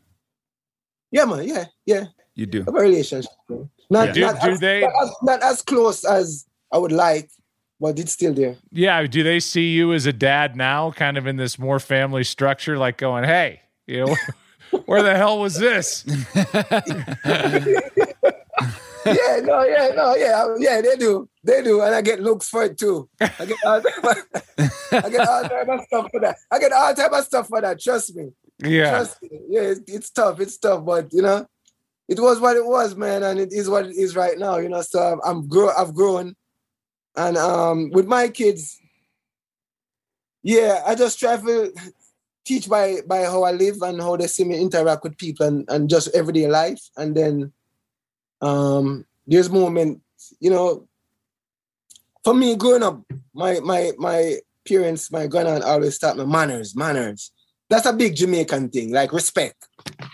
yeah, 1.14 1.26
man, 1.26 1.48
yeah, 1.48 1.66
yeah, 1.86 2.06
You 2.36 2.46
do. 2.48 2.62
I 2.62 2.66
have 2.66 2.76
a 2.76 2.80
relationship. 2.80 3.32
bro. 3.48 3.70
Not, 3.90 4.14
Do- 4.14 4.22
not, 4.22 4.42
do 4.42 4.50
as, 4.52 4.60
they- 4.60 4.82
not, 4.82 5.04
as, 5.04 5.12
not 5.22 5.44
as 5.44 5.62
close 5.62 6.04
as 6.04 6.46
I 6.72 6.78
would 6.78 6.92
like, 6.92 7.30
but 7.80 8.00
it's 8.00 8.14
still 8.14 8.34
there. 8.34 8.56
Yeah, 8.72 9.06
do 9.06 9.24
they 9.24 9.40
see 9.40 9.72
you 9.72 9.94
as 9.94 10.06
a 10.06 10.14
dad 10.14 10.56
now, 10.56 10.92
kind 10.92 11.18
of 11.18 11.28
in 11.28 11.36
this 11.38 11.60
more 11.60 11.80
family 11.80 12.24
structure, 12.24 12.78
like 12.78 12.98
going, 12.98 13.24
"Hey, 13.26 13.62
you 13.88 14.06
know, 14.06 14.16
where 14.86 15.04
the 15.04 15.16
hell 15.16 15.40
was 15.40 15.56
this?" 15.60 16.04
yeah, 19.06 19.40
no, 19.44 19.64
yeah, 19.64 19.90
no, 19.96 20.16
yeah, 20.16 20.56
yeah, 20.60 20.82
they 20.82 20.96
do, 20.96 21.28
they 21.44 21.62
do, 21.62 21.82
and 21.82 21.94
I 21.94 22.02
get 22.02 22.22
looks 22.22 22.48
for 22.50 22.64
it 22.64 22.78
too. 22.78 23.10
I 23.20 23.28
get 23.46 23.58
all 23.66 23.82
type 23.82 24.04
of, 24.04 24.18
I 24.92 25.10
get 25.10 25.28
all 25.28 25.44
type 25.44 25.68
of 25.68 25.82
stuff 25.86 26.08
for 26.12 26.20
that. 26.22 26.38
I 26.52 26.60
get 26.60 26.72
all 26.72 26.94
type 26.96 27.12
of 27.12 27.26
stuff 27.26 27.48
for 27.50 27.62
that. 27.62 27.80
Trust 27.82 28.16
me. 28.16 28.30
Yeah, 28.64 28.92
Trust 28.92 29.22
me. 29.24 29.30
Yeah, 29.50 29.62
it's, 29.62 29.82
it's 29.88 30.10
tough. 30.10 30.40
It's 30.40 30.58
tough, 30.58 30.86
but 30.86 31.12
you 31.12 31.22
know, 31.22 31.46
it 32.08 32.20
was 32.20 32.40
what 32.40 32.56
it 32.56 32.66
was, 32.66 32.96
man, 32.96 33.24
and 33.24 33.40
it 33.40 33.54
is 33.54 33.70
what 33.70 33.86
it 33.86 33.96
is 33.96 34.16
right 34.16 34.38
now. 34.38 34.58
You 34.58 34.70
know, 34.70 34.82
so 34.82 35.20
I'm, 35.26 35.48
grow. 35.48 35.70
I've 35.78 35.94
grown, 35.94 36.36
and 37.16 37.38
um, 37.38 37.92
with 37.92 38.08
my 38.08 38.28
kids, 38.28 38.80
yeah, 40.42 40.84
I 40.86 40.96
just 40.96 41.20
try 41.20 41.38
to 41.38 41.74
teach 42.46 42.68
by 42.70 42.98
by 43.08 43.24
how 43.24 43.44
I 43.44 43.52
live 43.52 43.82
and 43.82 44.02
how 44.02 44.18
they 44.18 44.28
see 44.28 44.44
me 44.44 44.60
interact 44.60 45.04
with 45.04 45.18
people 45.18 45.48
and, 45.48 45.66
and 45.70 45.90
just 45.90 46.14
everyday 46.14 46.48
life, 46.48 46.82
and 46.98 47.16
then 47.16 47.54
um, 48.42 49.06
there's 49.28 49.50
moments, 49.50 50.34
you 50.40 50.50
know. 50.50 50.88
For 52.24 52.34
me, 52.34 52.56
growing 52.56 52.84
up, 52.84 53.02
my 53.34 53.60
my 53.60 53.92
my 53.98 54.38
parents, 54.68 55.12
my 55.12 55.28
grandaunt 55.28 55.64
always 55.64 55.98
taught 56.00 56.18
me 56.18 56.26
manners, 56.26 56.74
manners 56.74 57.32
that's 57.74 57.88
a 57.88 57.94
big 57.94 58.16
Jamaican 58.16 58.70
thing, 58.70 58.92
like 58.92 59.12
respect. 59.12 59.68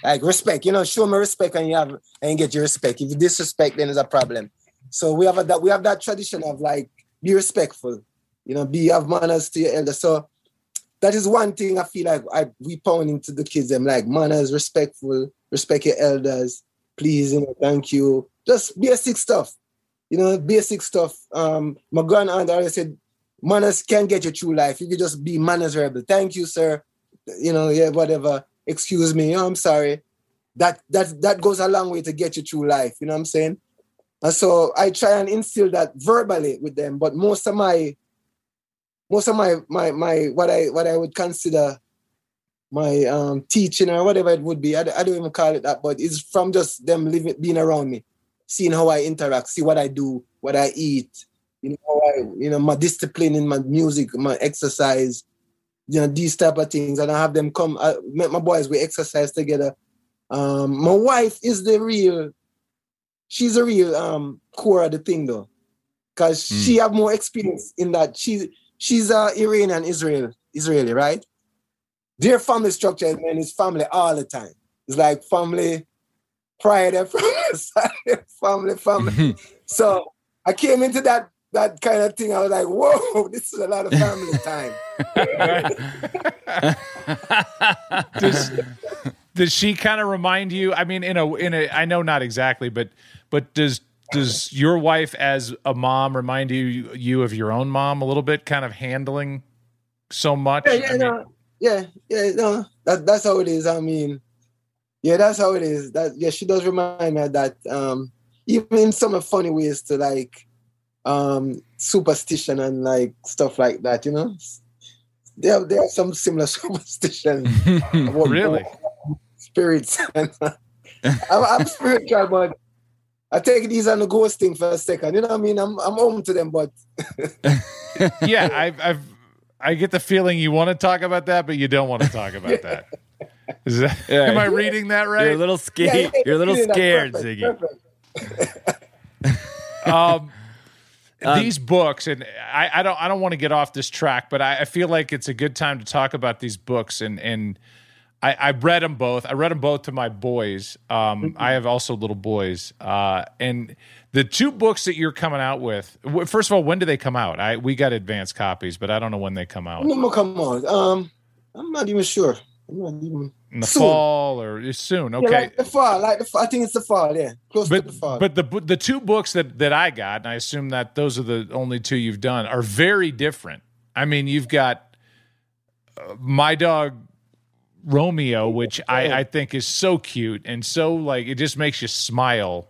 Like 0.03 0.23
respect, 0.23 0.65
you 0.65 0.71
know, 0.71 0.83
show 0.83 1.05
me 1.05 1.17
respect 1.17 1.55
and 1.55 1.67
you 1.67 1.75
have 1.75 1.89
and 2.21 2.31
you 2.31 2.37
get 2.37 2.53
your 2.53 2.63
respect. 2.63 3.01
If 3.01 3.09
you 3.09 3.15
disrespect, 3.15 3.77
then 3.77 3.87
there's 3.87 3.97
a 3.97 4.03
problem. 4.03 4.49
So 4.89 5.13
we 5.13 5.25
have 5.25 5.37
a, 5.37 5.43
that 5.43 5.61
we 5.61 5.69
have 5.69 5.83
that 5.83 6.01
tradition 6.01 6.43
of 6.43 6.61
like 6.61 6.89
be 7.21 7.33
respectful, 7.33 8.01
you 8.45 8.55
know, 8.55 8.65
be 8.65 8.87
have 8.87 9.09
manners 9.09 9.49
to 9.51 9.59
your 9.59 9.75
elder. 9.75 9.93
So 9.93 10.29
that 11.01 11.13
is 11.13 11.27
one 11.27 11.53
thing 11.53 11.77
I 11.77 11.83
feel 11.83 12.05
like 12.05 12.23
I 12.33 12.47
we 12.59 12.77
pound 12.77 13.09
into 13.09 13.31
the 13.31 13.43
kids 13.43 13.69
them 13.69 13.85
like 13.85 14.07
manners, 14.07 14.53
respectful, 14.53 15.31
respect 15.51 15.85
your 15.85 15.97
elders, 15.99 16.63
please, 16.97 17.33
you 17.33 17.41
know, 17.41 17.55
thank 17.61 17.91
you. 17.91 18.29
Just 18.47 18.79
basic 18.79 19.17
stuff. 19.17 19.53
You 20.09 20.17
know, 20.17 20.39
basic 20.39 20.81
stuff. 20.81 21.15
Um 21.33 21.77
my 21.91 22.03
grandaunt 22.03 22.49
always 22.49 22.73
said 22.73 22.97
manners 23.41 23.83
can 23.83 24.07
get 24.07 24.23
you 24.23 24.31
through 24.31 24.55
life. 24.55 24.79
You 24.79 24.87
can 24.87 24.97
just 24.97 25.23
be 25.23 25.37
manners. 25.37 25.75
Thank 26.07 26.35
you, 26.35 26.45
sir 26.45 26.83
you 27.37 27.53
know, 27.53 27.69
yeah, 27.69 27.89
whatever. 27.89 28.43
Excuse 28.69 29.15
me, 29.15 29.35
oh, 29.35 29.47
I'm 29.47 29.55
sorry. 29.55 30.01
That 30.55 30.81
that 30.91 31.19
that 31.21 31.41
goes 31.41 31.59
a 31.59 31.67
long 31.67 31.89
way 31.89 32.03
to 32.03 32.13
get 32.13 32.37
you 32.37 32.43
through 32.43 32.67
life. 32.67 32.95
You 33.01 33.07
know 33.07 33.13
what 33.13 33.19
I'm 33.19 33.25
saying? 33.25 33.57
And 34.21 34.33
so 34.33 34.71
I 34.77 34.91
try 34.91 35.17
and 35.19 35.27
instill 35.27 35.71
that 35.71 35.93
verbally 35.95 36.59
with 36.61 36.75
them. 36.75 36.99
But 36.99 37.15
most 37.15 37.47
of 37.47 37.55
my 37.55 37.95
most 39.09 39.27
of 39.27 39.35
my 39.35 39.55
my 39.67 39.89
my 39.89 40.25
what 40.33 40.51
I 40.51 40.65
what 40.65 40.85
I 40.85 40.97
would 40.97 41.15
consider 41.15 41.79
my 42.71 43.05
um 43.05 43.41
teaching 43.49 43.89
or 43.89 44.03
whatever 44.03 44.29
it 44.29 44.41
would 44.41 44.61
be. 44.61 44.75
I, 44.75 44.81
I 44.81 45.01
don't 45.03 45.17
even 45.17 45.31
call 45.31 45.55
it 45.55 45.63
that, 45.63 45.81
but 45.81 45.99
it's 45.99 46.21
from 46.21 46.51
just 46.51 46.85
them 46.85 47.09
living 47.09 47.33
being 47.41 47.57
around 47.57 47.89
me, 47.89 48.03
seeing 48.45 48.71
how 48.71 48.89
I 48.89 49.01
interact, 49.01 49.47
see 49.49 49.63
what 49.63 49.79
I 49.79 49.87
do, 49.87 50.23
what 50.41 50.55
I 50.55 50.71
eat, 50.75 51.25
you 51.63 51.71
know, 51.71 52.01
I, 52.05 52.19
you 52.37 52.49
know, 52.51 52.59
my 52.59 52.75
discipline 52.75 53.33
in 53.33 53.47
my 53.47 53.59
music, 53.59 54.15
my 54.15 54.35
exercise, 54.35 55.23
you 55.91 55.99
know 55.99 56.07
these 56.07 56.35
type 56.37 56.57
of 56.57 56.69
things 56.69 56.99
and 56.99 57.11
i 57.11 57.17
have 57.19 57.33
them 57.33 57.49
come 57.51 57.77
i 57.81 57.95
met 58.13 58.31
my 58.31 58.39
boys 58.39 58.69
we 58.69 58.77
exercise 58.79 59.31
together. 59.31 59.75
Um 60.29 60.79
my 60.79 60.93
wife 60.93 61.39
is 61.43 61.63
the 61.63 61.81
real 61.81 62.29
she's 63.27 63.57
a 63.57 63.63
real 63.65 63.95
um 63.95 64.39
core 64.55 64.83
of 64.83 64.91
the 64.91 64.99
thing 64.99 65.25
though 65.25 65.49
because 66.13 66.43
Mm. 66.43 66.63
she 66.65 66.75
have 66.77 66.93
more 66.93 67.11
experience 67.13 67.73
in 67.77 67.91
that. 67.93 68.15
She 68.15 68.33
she's 68.77 69.09
uh 69.09 69.31
iranian 69.35 69.83
israel 69.83 70.31
israeli 70.53 70.93
right? 70.93 71.25
Their 72.19 72.39
family 72.39 72.71
structure 72.71 73.17
man 73.19 73.37
is 73.39 73.51
family 73.53 73.85
all 73.91 74.15
the 74.15 74.25
time. 74.25 74.53
It's 74.87 74.97
like 74.97 75.23
family 75.23 75.87
pride 76.59 76.93
and 76.93 77.09
family 77.73 78.23
family 78.39 78.75
family. 78.77 79.35
So 79.65 80.13
i 80.45 80.53
came 80.53 80.83
into 80.83 81.01
that 81.01 81.29
that 81.51 81.79
kind 81.81 82.01
of 82.01 82.15
thing 82.15 82.33
i 82.33 82.39
was 82.39 82.51
like 82.51 82.67
whoa 82.67 83.27
this 83.31 83.53
is 83.53 83.59
a 83.59 83.67
lot 83.67 83.85
of 83.85 83.93
family 83.93 84.37
time 84.43 84.73
does, 88.19 88.51
does 89.35 89.53
she 89.53 89.73
kind 89.73 90.01
of 90.01 90.07
remind 90.07 90.51
you? 90.51 90.73
I 90.73 90.83
mean, 90.83 91.03
in 91.03 91.17
a 91.17 91.33
in 91.35 91.53
a 91.53 91.69
I 91.69 91.85
know 91.85 92.01
not 92.01 92.21
exactly, 92.21 92.69
but 92.69 92.89
but 93.29 93.53
does 93.53 93.81
does 94.11 94.51
your 94.51 94.77
wife 94.77 95.15
as 95.15 95.53
a 95.65 95.73
mom 95.73 96.15
remind 96.15 96.51
you 96.51 96.91
you 96.93 97.23
of 97.23 97.33
your 97.33 97.51
own 97.51 97.69
mom 97.69 98.01
a 98.01 98.05
little 98.05 98.23
bit, 98.23 98.45
kind 98.45 98.65
of 98.65 98.73
handling 98.73 99.43
so 100.11 100.35
much? 100.35 100.63
Yeah, 100.65 100.71
I 100.71 100.75
yeah, 100.75 100.89
mean, 100.89 100.99
no, 100.99 101.33
yeah, 101.59 101.83
yeah, 102.09 102.31
no. 102.35 102.65
That 102.85 103.05
that's 103.05 103.23
how 103.23 103.39
it 103.39 103.47
is. 103.47 103.65
I 103.65 103.79
mean, 103.79 104.19
yeah, 105.01 105.17
that's 105.17 105.37
how 105.37 105.53
it 105.53 105.61
is. 105.61 105.91
That 105.91 106.13
yeah, 106.17 106.31
she 106.31 106.45
does 106.45 106.65
remind 106.65 107.15
me 107.15 107.21
of 107.21 107.33
that. 107.33 107.55
Um, 107.69 108.11
even 108.45 108.77
in 108.77 108.91
some 108.91 109.19
funny 109.21 109.51
ways 109.51 109.81
to 109.83 109.97
like 109.97 110.47
um 111.05 111.61
superstition 111.77 112.59
and 112.59 112.83
like 112.83 113.13
stuff 113.25 113.57
like 113.59 113.81
that, 113.83 114.05
you 114.05 114.11
know. 114.11 114.35
There, 115.37 115.63
there 115.65 115.81
are 115.81 115.87
some 115.87 116.13
similar 116.13 116.47
superstitions 116.57 117.49
really? 117.93 118.63
spirits. 119.37 119.99
I'm, 120.15 120.29
I'm 121.31 121.65
spiritual, 121.65 122.27
but 122.27 122.57
I 123.31 123.39
take 123.39 123.69
these 123.69 123.87
on 123.87 123.99
the 123.99 124.07
ghost 124.07 124.39
thing 124.39 124.55
for 124.55 124.71
a 124.71 124.77
second. 124.77 125.15
You 125.15 125.21
know 125.21 125.27
what 125.29 125.39
I 125.39 125.43
mean? 125.43 125.57
I'm 125.57 125.79
I'm 125.79 125.93
home 125.93 126.21
to 126.23 126.33
them, 126.33 126.49
but 126.49 126.71
yeah, 128.21 128.49
I've, 128.51 128.79
I've 128.81 129.01
I 129.61 129.73
get 129.75 129.91
the 129.91 129.99
feeling 129.99 130.37
you 130.39 130.51
want 130.51 130.69
to 130.69 130.75
talk 130.75 131.01
about 131.01 131.25
that, 131.27 131.45
but 131.47 131.57
you 131.57 131.67
don't 131.67 131.87
want 131.89 132.01
to 132.03 132.09
talk 132.09 132.33
about 132.33 132.61
that. 132.63 132.85
Is 133.65 133.79
that 133.79 133.97
Yeah. 134.09 134.23
am 134.29 134.37
I 134.37 134.45
reading 134.45 134.87
that 134.89 135.03
You're 135.03 135.11
right? 135.11 135.31
a 135.31 135.35
little 135.35 135.55
Yeah, 135.55 135.61
scared. 135.61 135.95
yeah, 136.13 136.21
You're 136.25 136.35
a 136.35 136.39
little 136.39 136.55
scared, 136.55 137.13
perfect, 137.13 137.39
Ziggy. 137.39 137.57
perfect. 139.23 139.87
um, 139.87 140.31
Um, 141.23 141.39
these 141.39 141.59
books, 141.59 142.07
and 142.07 142.25
I, 142.53 142.69
I 142.75 142.83
don't 142.83 143.01
I 143.01 143.07
don't 143.07 143.19
want 143.19 143.33
to 143.33 143.37
get 143.37 143.51
off 143.51 143.73
this 143.73 143.89
track, 143.89 144.29
but 144.29 144.41
I, 144.41 144.59
I 144.59 144.65
feel 144.65 144.87
like 144.87 145.11
it's 145.11 145.27
a 145.27 145.33
good 145.33 145.55
time 145.55 145.79
to 145.79 145.85
talk 145.85 146.13
about 146.13 146.39
these 146.39 146.55
books, 146.57 147.01
and 147.01 147.19
and 147.19 147.59
I, 148.23 148.33
I 148.33 148.51
read 148.51 148.83
them 148.83 148.95
both. 148.95 149.25
I 149.25 149.33
read 149.33 149.51
them 149.51 149.59
both 149.59 149.83
to 149.83 149.91
my 149.91 150.09
boys. 150.09 150.77
Um, 150.89 151.23
Mm-hmm. 151.23 151.37
I 151.37 151.51
have 151.51 151.65
also 151.65 151.95
little 151.95 152.15
boys, 152.15 152.73
uh, 152.79 153.25
and 153.39 153.75
the 154.11 154.23
two 154.23 154.51
books 154.51 154.85
that 154.85 154.95
you're 154.95 155.11
coming 155.11 155.41
out 155.41 155.59
with. 155.61 155.97
First 156.25 156.49
of 156.49 156.53
all, 156.53 156.63
when 156.63 156.79
do 156.79 156.85
they 156.85 156.97
come 156.97 157.15
out? 157.15 157.39
I 157.39 157.57
we 157.57 157.75
got 157.75 157.91
advanced 157.93 158.35
copies, 158.35 158.77
but 158.77 158.89
I 158.89 158.99
don't 158.99 159.11
know 159.11 159.17
when 159.17 159.33
they 159.33 159.45
come 159.45 159.67
out. 159.67 159.85
Will 159.85 160.11
come 160.11 160.39
on. 160.39 160.65
Um, 160.65 161.11
I'm 161.55 161.71
not 161.71 161.89
even 161.89 162.03
sure. 162.03 162.37
I'm 162.69 162.79
not 162.79 163.03
even. 163.03 163.31
In 163.51 163.59
the 163.61 163.67
soon. 163.67 163.81
fall 163.81 164.41
or 164.41 164.71
soon? 164.73 165.11
Yeah, 165.13 165.17
Okay. 165.19 165.41
like 165.41 165.57
the 165.57 165.65
fall, 165.65 165.99
like 165.99 166.19
the 166.19 166.25
fall. 166.25 166.41
I 166.41 166.45
think 166.45 166.63
it's 166.63 166.73
the 166.73 166.81
fall. 166.81 167.15
Yeah, 167.15 167.31
close 167.51 167.67
to 167.69 167.75
the 167.75 167.81
but 167.81 167.93
fall. 167.95 168.19
but 168.19 168.35
the 168.35 168.43
the 168.63 168.77
two 168.77 169.01
books 169.01 169.33
that 169.33 169.57
that 169.59 169.73
I 169.73 169.89
got, 169.89 170.21
and 170.21 170.27
I 170.27 170.35
assume 170.35 170.69
that 170.69 170.95
those 170.95 171.17
are 171.17 171.23
the 171.23 171.47
only 171.51 171.79
two 171.79 171.95
you've 171.97 172.21
done, 172.21 172.45
are 172.45 172.61
very 172.61 173.11
different. 173.11 173.63
I 173.95 174.05
mean, 174.05 174.27
you've 174.27 174.47
got 174.47 174.95
uh, 175.97 176.15
my 176.19 176.55
dog 176.55 176.93
Romeo, 177.83 178.49
which 178.49 178.79
I, 178.87 179.19
I 179.19 179.23
think 179.23 179.53
is 179.53 179.65
so 179.65 179.97
cute 179.97 180.41
and 180.45 180.65
so 180.65 180.93
like 180.93 181.27
it 181.27 181.35
just 181.35 181.57
makes 181.57 181.81
you 181.81 181.87
smile 181.87 182.69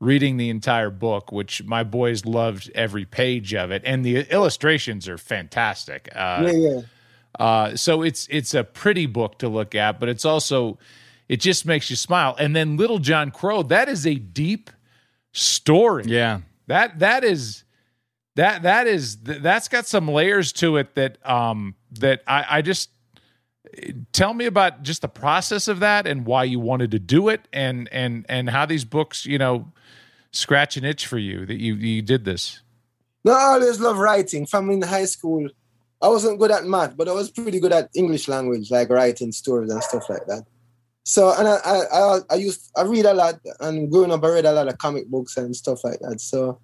reading 0.00 0.36
the 0.38 0.48
entire 0.48 0.90
book, 0.90 1.30
which 1.32 1.62
my 1.64 1.82
boys 1.82 2.24
loved 2.24 2.70
every 2.74 3.04
page 3.04 3.52
of 3.54 3.70
it, 3.70 3.82
and 3.84 4.04
the 4.04 4.20
illustrations 4.32 5.08
are 5.08 5.18
fantastic. 5.18 6.08
Uh, 6.14 6.44
yeah, 6.46 6.52
yeah. 6.52 6.80
Uh, 7.38 7.76
so 7.76 8.02
it's 8.02 8.26
it's 8.30 8.54
a 8.54 8.64
pretty 8.64 9.06
book 9.06 9.38
to 9.38 9.48
look 9.48 9.74
at, 9.74 10.00
but 10.00 10.08
it's 10.08 10.24
also 10.24 10.78
it 11.28 11.40
just 11.40 11.64
makes 11.64 11.90
you 11.90 11.96
smile. 11.96 12.34
And 12.38 12.56
then 12.56 12.76
Little 12.76 12.98
John 12.98 13.30
Crow, 13.30 13.62
that 13.64 13.88
is 13.88 14.06
a 14.06 14.16
deep 14.16 14.70
story. 15.32 16.04
Yeah. 16.06 16.40
That 16.66 16.98
that 16.98 17.24
is 17.24 17.64
that 18.36 18.62
that 18.62 18.86
is 18.86 19.16
that's 19.18 19.68
got 19.68 19.86
some 19.86 20.08
layers 20.08 20.52
to 20.54 20.76
it 20.76 20.94
that 20.96 21.24
um 21.28 21.74
that 21.92 22.22
I, 22.26 22.46
I 22.48 22.62
just 22.62 22.90
tell 24.12 24.34
me 24.34 24.46
about 24.46 24.82
just 24.82 25.02
the 25.02 25.08
process 25.08 25.68
of 25.68 25.80
that 25.80 26.06
and 26.06 26.26
why 26.26 26.44
you 26.44 26.58
wanted 26.58 26.90
to 26.92 26.98
do 26.98 27.28
it 27.28 27.46
and 27.52 27.88
and 27.92 28.26
and 28.28 28.50
how 28.50 28.66
these 28.66 28.84
books 28.84 29.26
you 29.26 29.38
know 29.38 29.72
scratch 30.32 30.76
an 30.76 30.84
itch 30.84 31.06
for 31.06 31.18
you 31.18 31.46
that 31.46 31.60
you 31.60 31.74
you 31.74 32.02
did 32.02 32.24
this. 32.24 32.60
No, 33.24 33.32
I 33.32 33.42
always 33.54 33.80
love 33.80 33.98
writing. 33.98 34.46
From 34.46 34.70
in 34.70 34.80
high 34.82 35.04
school, 35.04 35.48
I 36.02 36.08
wasn't 36.08 36.38
good 36.38 36.50
at 36.50 36.64
math, 36.64 36.96
but 36.96 37.08
I 37.08 37.12
was 37.12 37.30
pretty 37.30 37.60
good 37.60 37.72
at 37.72 37.90
English 37.94 38.28
language, 38.28 38.70
like 38.70 38.88
writing 38.88 39.32
stories 39.32 39.70
and 39.70 39.82
stuff 39.82 40.08
like 40.08 40.26
that. 40.26 40.44
So, 41.02 41.34
and 41.36 41.48
I, 41.48 41.56
I, 41.64 42.18
I, 42.30 42.34
used, 42.36 42.70
I 42.76 42.82
read 42.82 43.04
a 43.04 43.14
lot, 43.14 43.40
and 43.60 43.90
growing 43.90 44.12
up, 44.12 44.24
I 44.24 44.28
read 44.28 44.44
a 44.44 44.52
lot 44.52 44.68
of 44.68 44.78
comic 44.78 45.08
books 45.08 45.36
and 45.36 45.54
stuff 45.54 45.84
like 45.84 45.98
that. 46.00 46.20
So, 46.20 46.60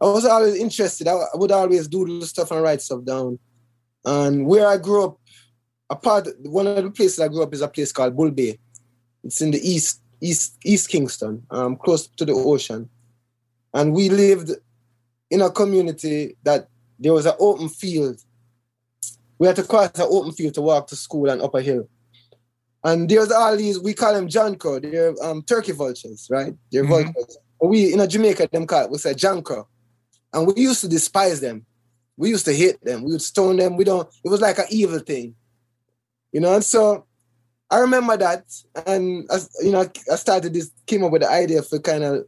I 0.00 0.06
was 0.06 0.24
always 0.24 0.56
interested. 0.56 1.08
I, 1.08 1.16
would 1.34 1.52
always 1.52 1.86
doodle 1.86 2.22
stuff 2.22 2.50
and 2.50 2.62
write 2.62 2.80
stuff 2.80 3.04
down. 3.04 3.38
And 4.04 4.46
where 4.46 4.66
I 4.66 4.78
grew 4.78 5.04
up, 5.04 5.18
a 5.90 5.96
part, 5.96 6.28
one 6.42 6.66
of 6.66 6.82
the 6.82 6.90
places 6.90 7.20
I 7.20 7.28
grew 7.28 7.42
up 7.42 7.52
is 7.52 7.60
a 7.60 7.68
place 7.68 7.92
called 7.92 8.16
Bull 8.16 8.30
Bay. 8.30 8.58
It's 9.22 9.42
in 9.42 9.50
the 9.50 9.58
east, 9.58 10.00
east, 10.20 10.56
East 10.64 10.88
Kingston, 10.88 11.44
um, 11.50 11.76
close 11.76 12.06
to 12.06 12.24
the 12.24 12.32
ocean. 12.32 12.88
And 13.74 13.92
we 13.92 14.08
lived 14.08 14.52
in 15.30 15.42
a 15.42 15.50
community 15.50 16.36
that 16.44 16.68
there 16.98 17.12
was 17.12 17.26
an 17.26 17.34
open 17.38 17.68
field. 17.68 18.20
We 19.40 19.46
had 19.46 19.56
to 19.56 19.64
cross 19.64 19.98
an 19.98 20.06
open 20.08 20.32
field 20.32 20.52
to 20.54 20.60
walk 20.60 20.86
to 20.88 20.96
school 20.96 21.30
and 21.30 21.40
up 21.40 21.54
a 21.54 21.62
hill. 21.62 21.88
And 22.84 23.08
there's 23.08 23.32
all 23.32 23.56
these, 23.56 23.80
we 23.80 23.94
call 23.94 24.12
them 24.12 24.28
Crow, 24.58 24.78
they're 24.78 25.14
um, 25.22 25.42
turkey 25.42 25.72
vultures, 25.72 26.28
right? 26.30 26.54
They're 26.70 26.84
Mhm. 26.84 27.04
vultures. 27.04 27.38
We, 27.62 27.92
in 27.94 28.00
a 28.00 28.06
Jamaica, 28.06 28.50
them 28.52 28.66
call 28.66 28.84
it, 28.84 28.90
we 28.90 28.98
say 28.98 29.14
Crow. 29.14 29.66
And 30.34 30.46
we 30.46 30.62
used 30.62 30.82
to 30.82 30.88
despise 30.88 31.40
them. 31.40 31.64
We 32.18 32.28
used 32.28 32.44
to 32.44 32.54
hate 32.54 32.84
them. 32.84 33.02
We 33.02 33.12
would 33.12 33.22
stone 33.22 33.56
them. 33.56 33.78
We 33.78 33.84
don't, 33.84 34.06
it 34.22 34.28
was 34.28 34.42
like 34.42 34.58
an 34.58 34.66
evil 34.68 34.98
thing. 34.98 35.34
You 36.32 36.40
know, 36.40 36.54
and 36.54 36.64
so 36.64 37.06
I 37.70 37.78
remember 37.78 38.18
that. 38.18 38.44
And, 38.86 39.26
as, 39.30 39.50
you 39.62 39.72
know, 39.72 39.88
I 40.12 40.16
started 40.16 40.52
this, 40.52 40.70
came 40.86 41.02
up 41.02 41.12
with 41.12 41.22
the 41.22 41.30
idea 41.30 41.62
for 41.62 41.78
kind 41.78 42.04
of 42.04 42.26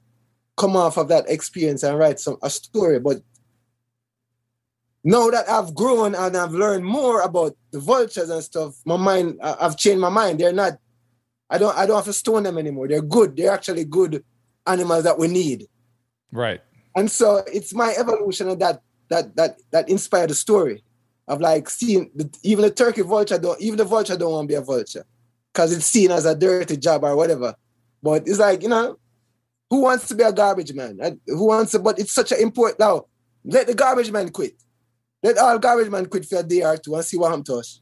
come 0.56 0.76
off 0.76 0.96
of 0.96 1.08
that 1.08 1.28
experience 1.28 1.82
and 1.82 1.98
write 1.98 2.20
some 2.20 2.38
a 2.42 2.48
story. 2.48 3.00
But 3.00 3.20
now 5.04 5.30
that 5.30 5.48
I've 5.48 5.74
grown 5.74 6.14
and 6.14 6.36
I've 6.36 6.52
learned 6.52 6.84
more 6.84 7.22
about 7.22 7.56
the 7.72 7.80
vultures 7.80 8.30
and 8.30 8.42
stuff, 8.42 8.76
my 8.84 8.96
mind 8.96 9.38
I've 9.42 9.76
changed 9.76 10.00
my 10.00 10.08
mind. 10.08 10.38
They're 10.38 10.52
not. 10.52 10.74
I 11.50 11.58
don't. 11.58 11.76
I 11.76 11.86
don't 11.86 11.96
have 11.96 12.04
to 12.04 12.12
stone 12.12 12.44
them 12.44 12.58
anymore. 12.58 12.88
They're 12.88 13.02
good. 13.02 13.36
They're 13.36 13.52
actually 13.52 13.84
good 13.84 14.24
animals 14.66 15.04
that 15.04 15.18
we 15.18 15.28
need. 15.28 15.66
Right. 16.30 16.60
And 16.94 17.10
so 17.10 17.42
it's 17.46 17.74
my 17.74 17.94
evolution 17.98 18.48
of 18.48 18.58
that 18.60 18.80
that 19.08 19.34
that 19.36 19.58
that 19.72 19.88
inspired 19.88 20.30
the 20.30 20.34
story 20.34 20.82
of 21.28 21.40
like 21.40 21.68
seeing 21.68 22.10
the, 22.14 22.30
even 22.42 22.62
the 22.62 22.70
turkey 22.70 23.02
vulture 23.02 23.38
don't 23.38 23.60
even 23.60 23.78
the 23.78 23.84
vulture 23.84 24.16
don't 24.16 24.32
want 24.32 24.48
to 24.48 24.52
be 24.52 24.56
a 24.56 24.60
vulture 24.60 25.04
because 25.52 25.72
it's 25.72 25.86
seen 25.86 26.10
as 26.10 26.24
a 26.24 26.34
dirty 26.34 26.76
job 26.76 27.04
or 27.04 27.16
whatever. 27.16 27.54
But 28.02 28.26
it's 28.26 28.38
like 28.38 28.62
you 28.62 28.68
know, 28.68 28.98
who 29.68 29.82
wants 29.82 30.08
to 30.08 30.14
be 30.14 30.22
a 30.22 30.32
garbage 30.32 30.72
man? 30.72 31.20
Who 31.26 31.46
wants 31.46 31.72
to? 31.72 31.80
But 31.80 31.98
it's 31.98 32.12
such 32.12 32.32
an 32.32 32.40
important 32.40 32.78
now. 32.78 33.06
Let 33.44 33.66
the 33.66 33.74
garbage 33.74 34.12
man 34.12 34.28
quit. 34.28 34.54
Let 35.22 35.38
all 35.38 35.58
garbage 35.58 35.90
man 35.90 36.06
quit 36.06 36.26
for 36.26 36.38
a 36.38 36.42
day 36.42 36.62
or 36.62 36.76
two 36.76 36.94
and 36.94 37.04
see 37.04 37.16
what 37.16 37.28
happens 37.28 37.46
to 37.46 37.54
us. 37.56 37.80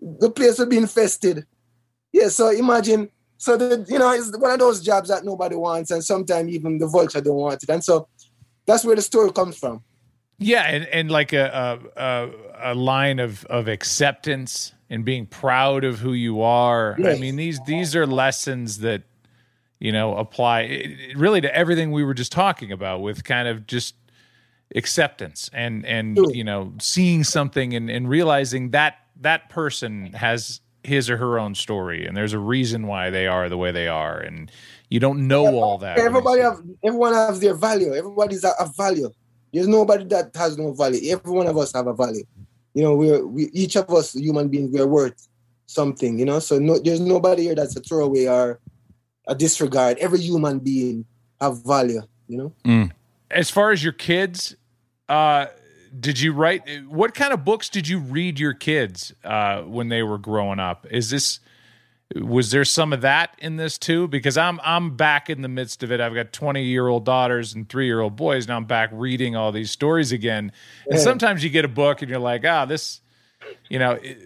The 0.00 0.30
place 0.30 0.58
will 0.58 0.66
be 0.66 0.76
infested. 0.76 1.46
Yeah. 2.12 2.28
So 2.28 2.50
imagine. 2.50 3.08
So 3.38 3.56
the 3.56 3.84
you 3.88 3.98
know 3.98 4.10
it's 4.12 4.36
one 4.36 4.52
of 4.52 4.58
those 4.58 4.82
jobs 4.82 5.08
that 5.08 5.24
nobody 5.24 5.56
wants, 5.56 5.90
and 5.90 6.04
sometimes 6.04 6.50
even 6.50 6.78
the 6.78 6.86
vulture 6.86 7.20
don't 7.20 7.36
want 7.36 7.62
it, 7.62 7.68
and 7.68 7.82
so 7.82 8.08
that's 8.66 8.84
where 8.84 8.96
the 8.96 9.02
story 9.02 9.32
comes 9.32 9.58
from. 9.58 9.82
Yeah, 10.38 10.62
and, 10.62 10.86
and 10.86 11.10
like 11.10 11.32
a, 11.32 11.80
a 11.96 12.02
a 12.02 12.72
a 12.72 12.74
line 12.74 13.18
of 13.18 13.44
of 13.46 13.68
acceptance 13.68 14.72
and 14.90 15.04
being 15.04 15.26
proud 15.26 15.84
of 15.84 15.98
who 15.98 16.12
you 16.12 16.42
are. 16.42 16.96
I 17.04 17.18
mean 17.18 17.36
these 17.36 17.60
these 17.64 17.96
are 17.96 18.06
lessons 18.06 18.78
that 18.78 19.02
you 19.80 19.90
know 19.90 20.16
apply 20.16 20.96
really 21.16 21.40
to 21.40 21.54
everything 21.54 21.92
we 21.92 22.04
were 22.04 22.14
just 22.14 22.30
talking 22.30 22.70
about 22.70 23.00
with 23.00 23.24
kind 23.24 23.48
of 23.48 23.66
just 23.66 23.94
acceptance 24.74 25.50
and 25.52 25.84
and 25.84 26.18
you 26.32 26.44
know 26.44 26.72
seeing 26.80 27.24
something 27.24 27.74
and, 27.74 27.90
and 27.90 28.08
realizing 28.08 28.70
that 28.70 28.96
that 29.20 29.48
person 29.50 30.12
has 30.12 30.60
his 30.82 31.10
or 31.10 31.16
her 31.16 31.38
own 31.38 31.54
story 31.54 32.06
and 32.06 32.16
there's 32.16 32.32
a 32.32 32.38
reason 32.38 32.86
why 32.86 33.10
they 33.10 33.26
are 33.26 33.48
the 33.48 33.58
way 33.58 33.70
they 33.70 33.86
are 33.86 34.18
and 34.18 34.50
you 34.92 35.00
don't 35.00 35.26
know 35.26 35.46
all 35.46 35.78
that 35.78 35.96
Everybody 35.96 36.42
have 36.42 36.60
everyone 36.84 37.14
has 37.14 37.40
their 37.40 37.54
value. 37.54 37.94
Everybody's 37.94 38.44
a, 38.44 38.52
a 38.60 38.70
value. 38.76 39.10
There's 39.50 39.66
nobody 39.66 40.04
that 40.04 40.36
has 40.36 40.58
no 40.58 40.74
value. 40.74 41.10
Every 41.10 41.32
one 41.32 41.46
of 41.46 41.56
us 41.56 41.72
have 41.72 41.86
a 41.86 41.94
value. 41.94 42.24
You 42.74 42.82
know, 42.82 42.94
we're 42.94 43.26
we 43.26 43.48
each 43.54 43.74
of 43.76 43.88
us 43.88 44.12
human 44.12 44.48
beings 44.48 44.70
we're 44.70 44.86
worth 44.86 45.28
something. 45.64 46.18
You 46.18 46.26
know, 46.26 46.40
so 46.40 46.58
no, 46.58 46.78
there's 46.78 47.00
nobody 47.00 47.44
here 47.44 47.54
that's 47.54 47.74
a 47.74 47.80
throwaway 47.80 48.26
or 48.26 48.60
a 49.26 49.34
disregard. 49.34 49.96
Every 49.96 50.18
human 50.20 50.58
being 50.58 51.06
have 51.40 51.64
value. 51.64 52.02
You 52.28 52.36
know. 52.36 52.52
Mm. 52.66 52.92
as 53.30 53.50
far 53.50 53.72
as 53.72 53.82
your 53.82 53.94
kids 53.94 54.56
uh 55.08 55.46
did 55.98 56.18
you 56.20 56.32
write 56.32 56.62
what 56.88 57.14
kind 57.14 57.32
of 57.32 57.44
books 57.44 57.68
did 57.68 57.86
you 57.86 57.98
read 57.98 58.38
your 58.40 58.54
kids 58.54 59.12
uh 59.24 59.62
when 59.62 59.88
they 59.88 60.02
were 60.02 60.18
growing 60.18 60.58
up? 60.58 60.86
Is 60.90 61.10
this 61.10 61.40
was 62.14 62.50
there 62.50 62.64
some 62.64 62.92
of 62.92 63.00
that 63.02 63.34
in 63.38 63.56
this 63.56 63.78
too? 63.78 64.06
Because 64.08 64.36
i'm 64.36 64.60
i'm 64.62 64.96
back 64.96 65.28
in 65.30 65.42
the 65.42 65.48
midst 65.48 65.82
of 65.82 65.90
it. 65.92 66.00
I've 66.00 66.14
got 66.14 66.32
20 66.32 66.62
year 66.64 66.86
old 66.88 67.04
daughters 67.04 67.54
and 67.54 67.68
3 67.68 67.86
year 67.86 68.00
old 68.00 68.16
boys. 68.16 68.48
Now 68.48 68.56
i'm 68.56 68.64
back 68.64 68.90
reading 68.92 69.36
all 69.36 69.52
these 69.52 69.70
stories 69.70 70.12
again. 70.12 70.52
And 70.86 70.98
Yeah. 70.98 71.04
sometimes 71.04 71.42
you 71.44 71.50
get 71.50 71.64
a 71.64 71.68
book 71.68 72.00
and 72.02 72.10
you're 72.10 72.18
like 72.20 72.44
ah 72.46 72.64
this 72.64 73.00
you 73.68 73.78
know 73.78 73.92
it- 73.92 74.18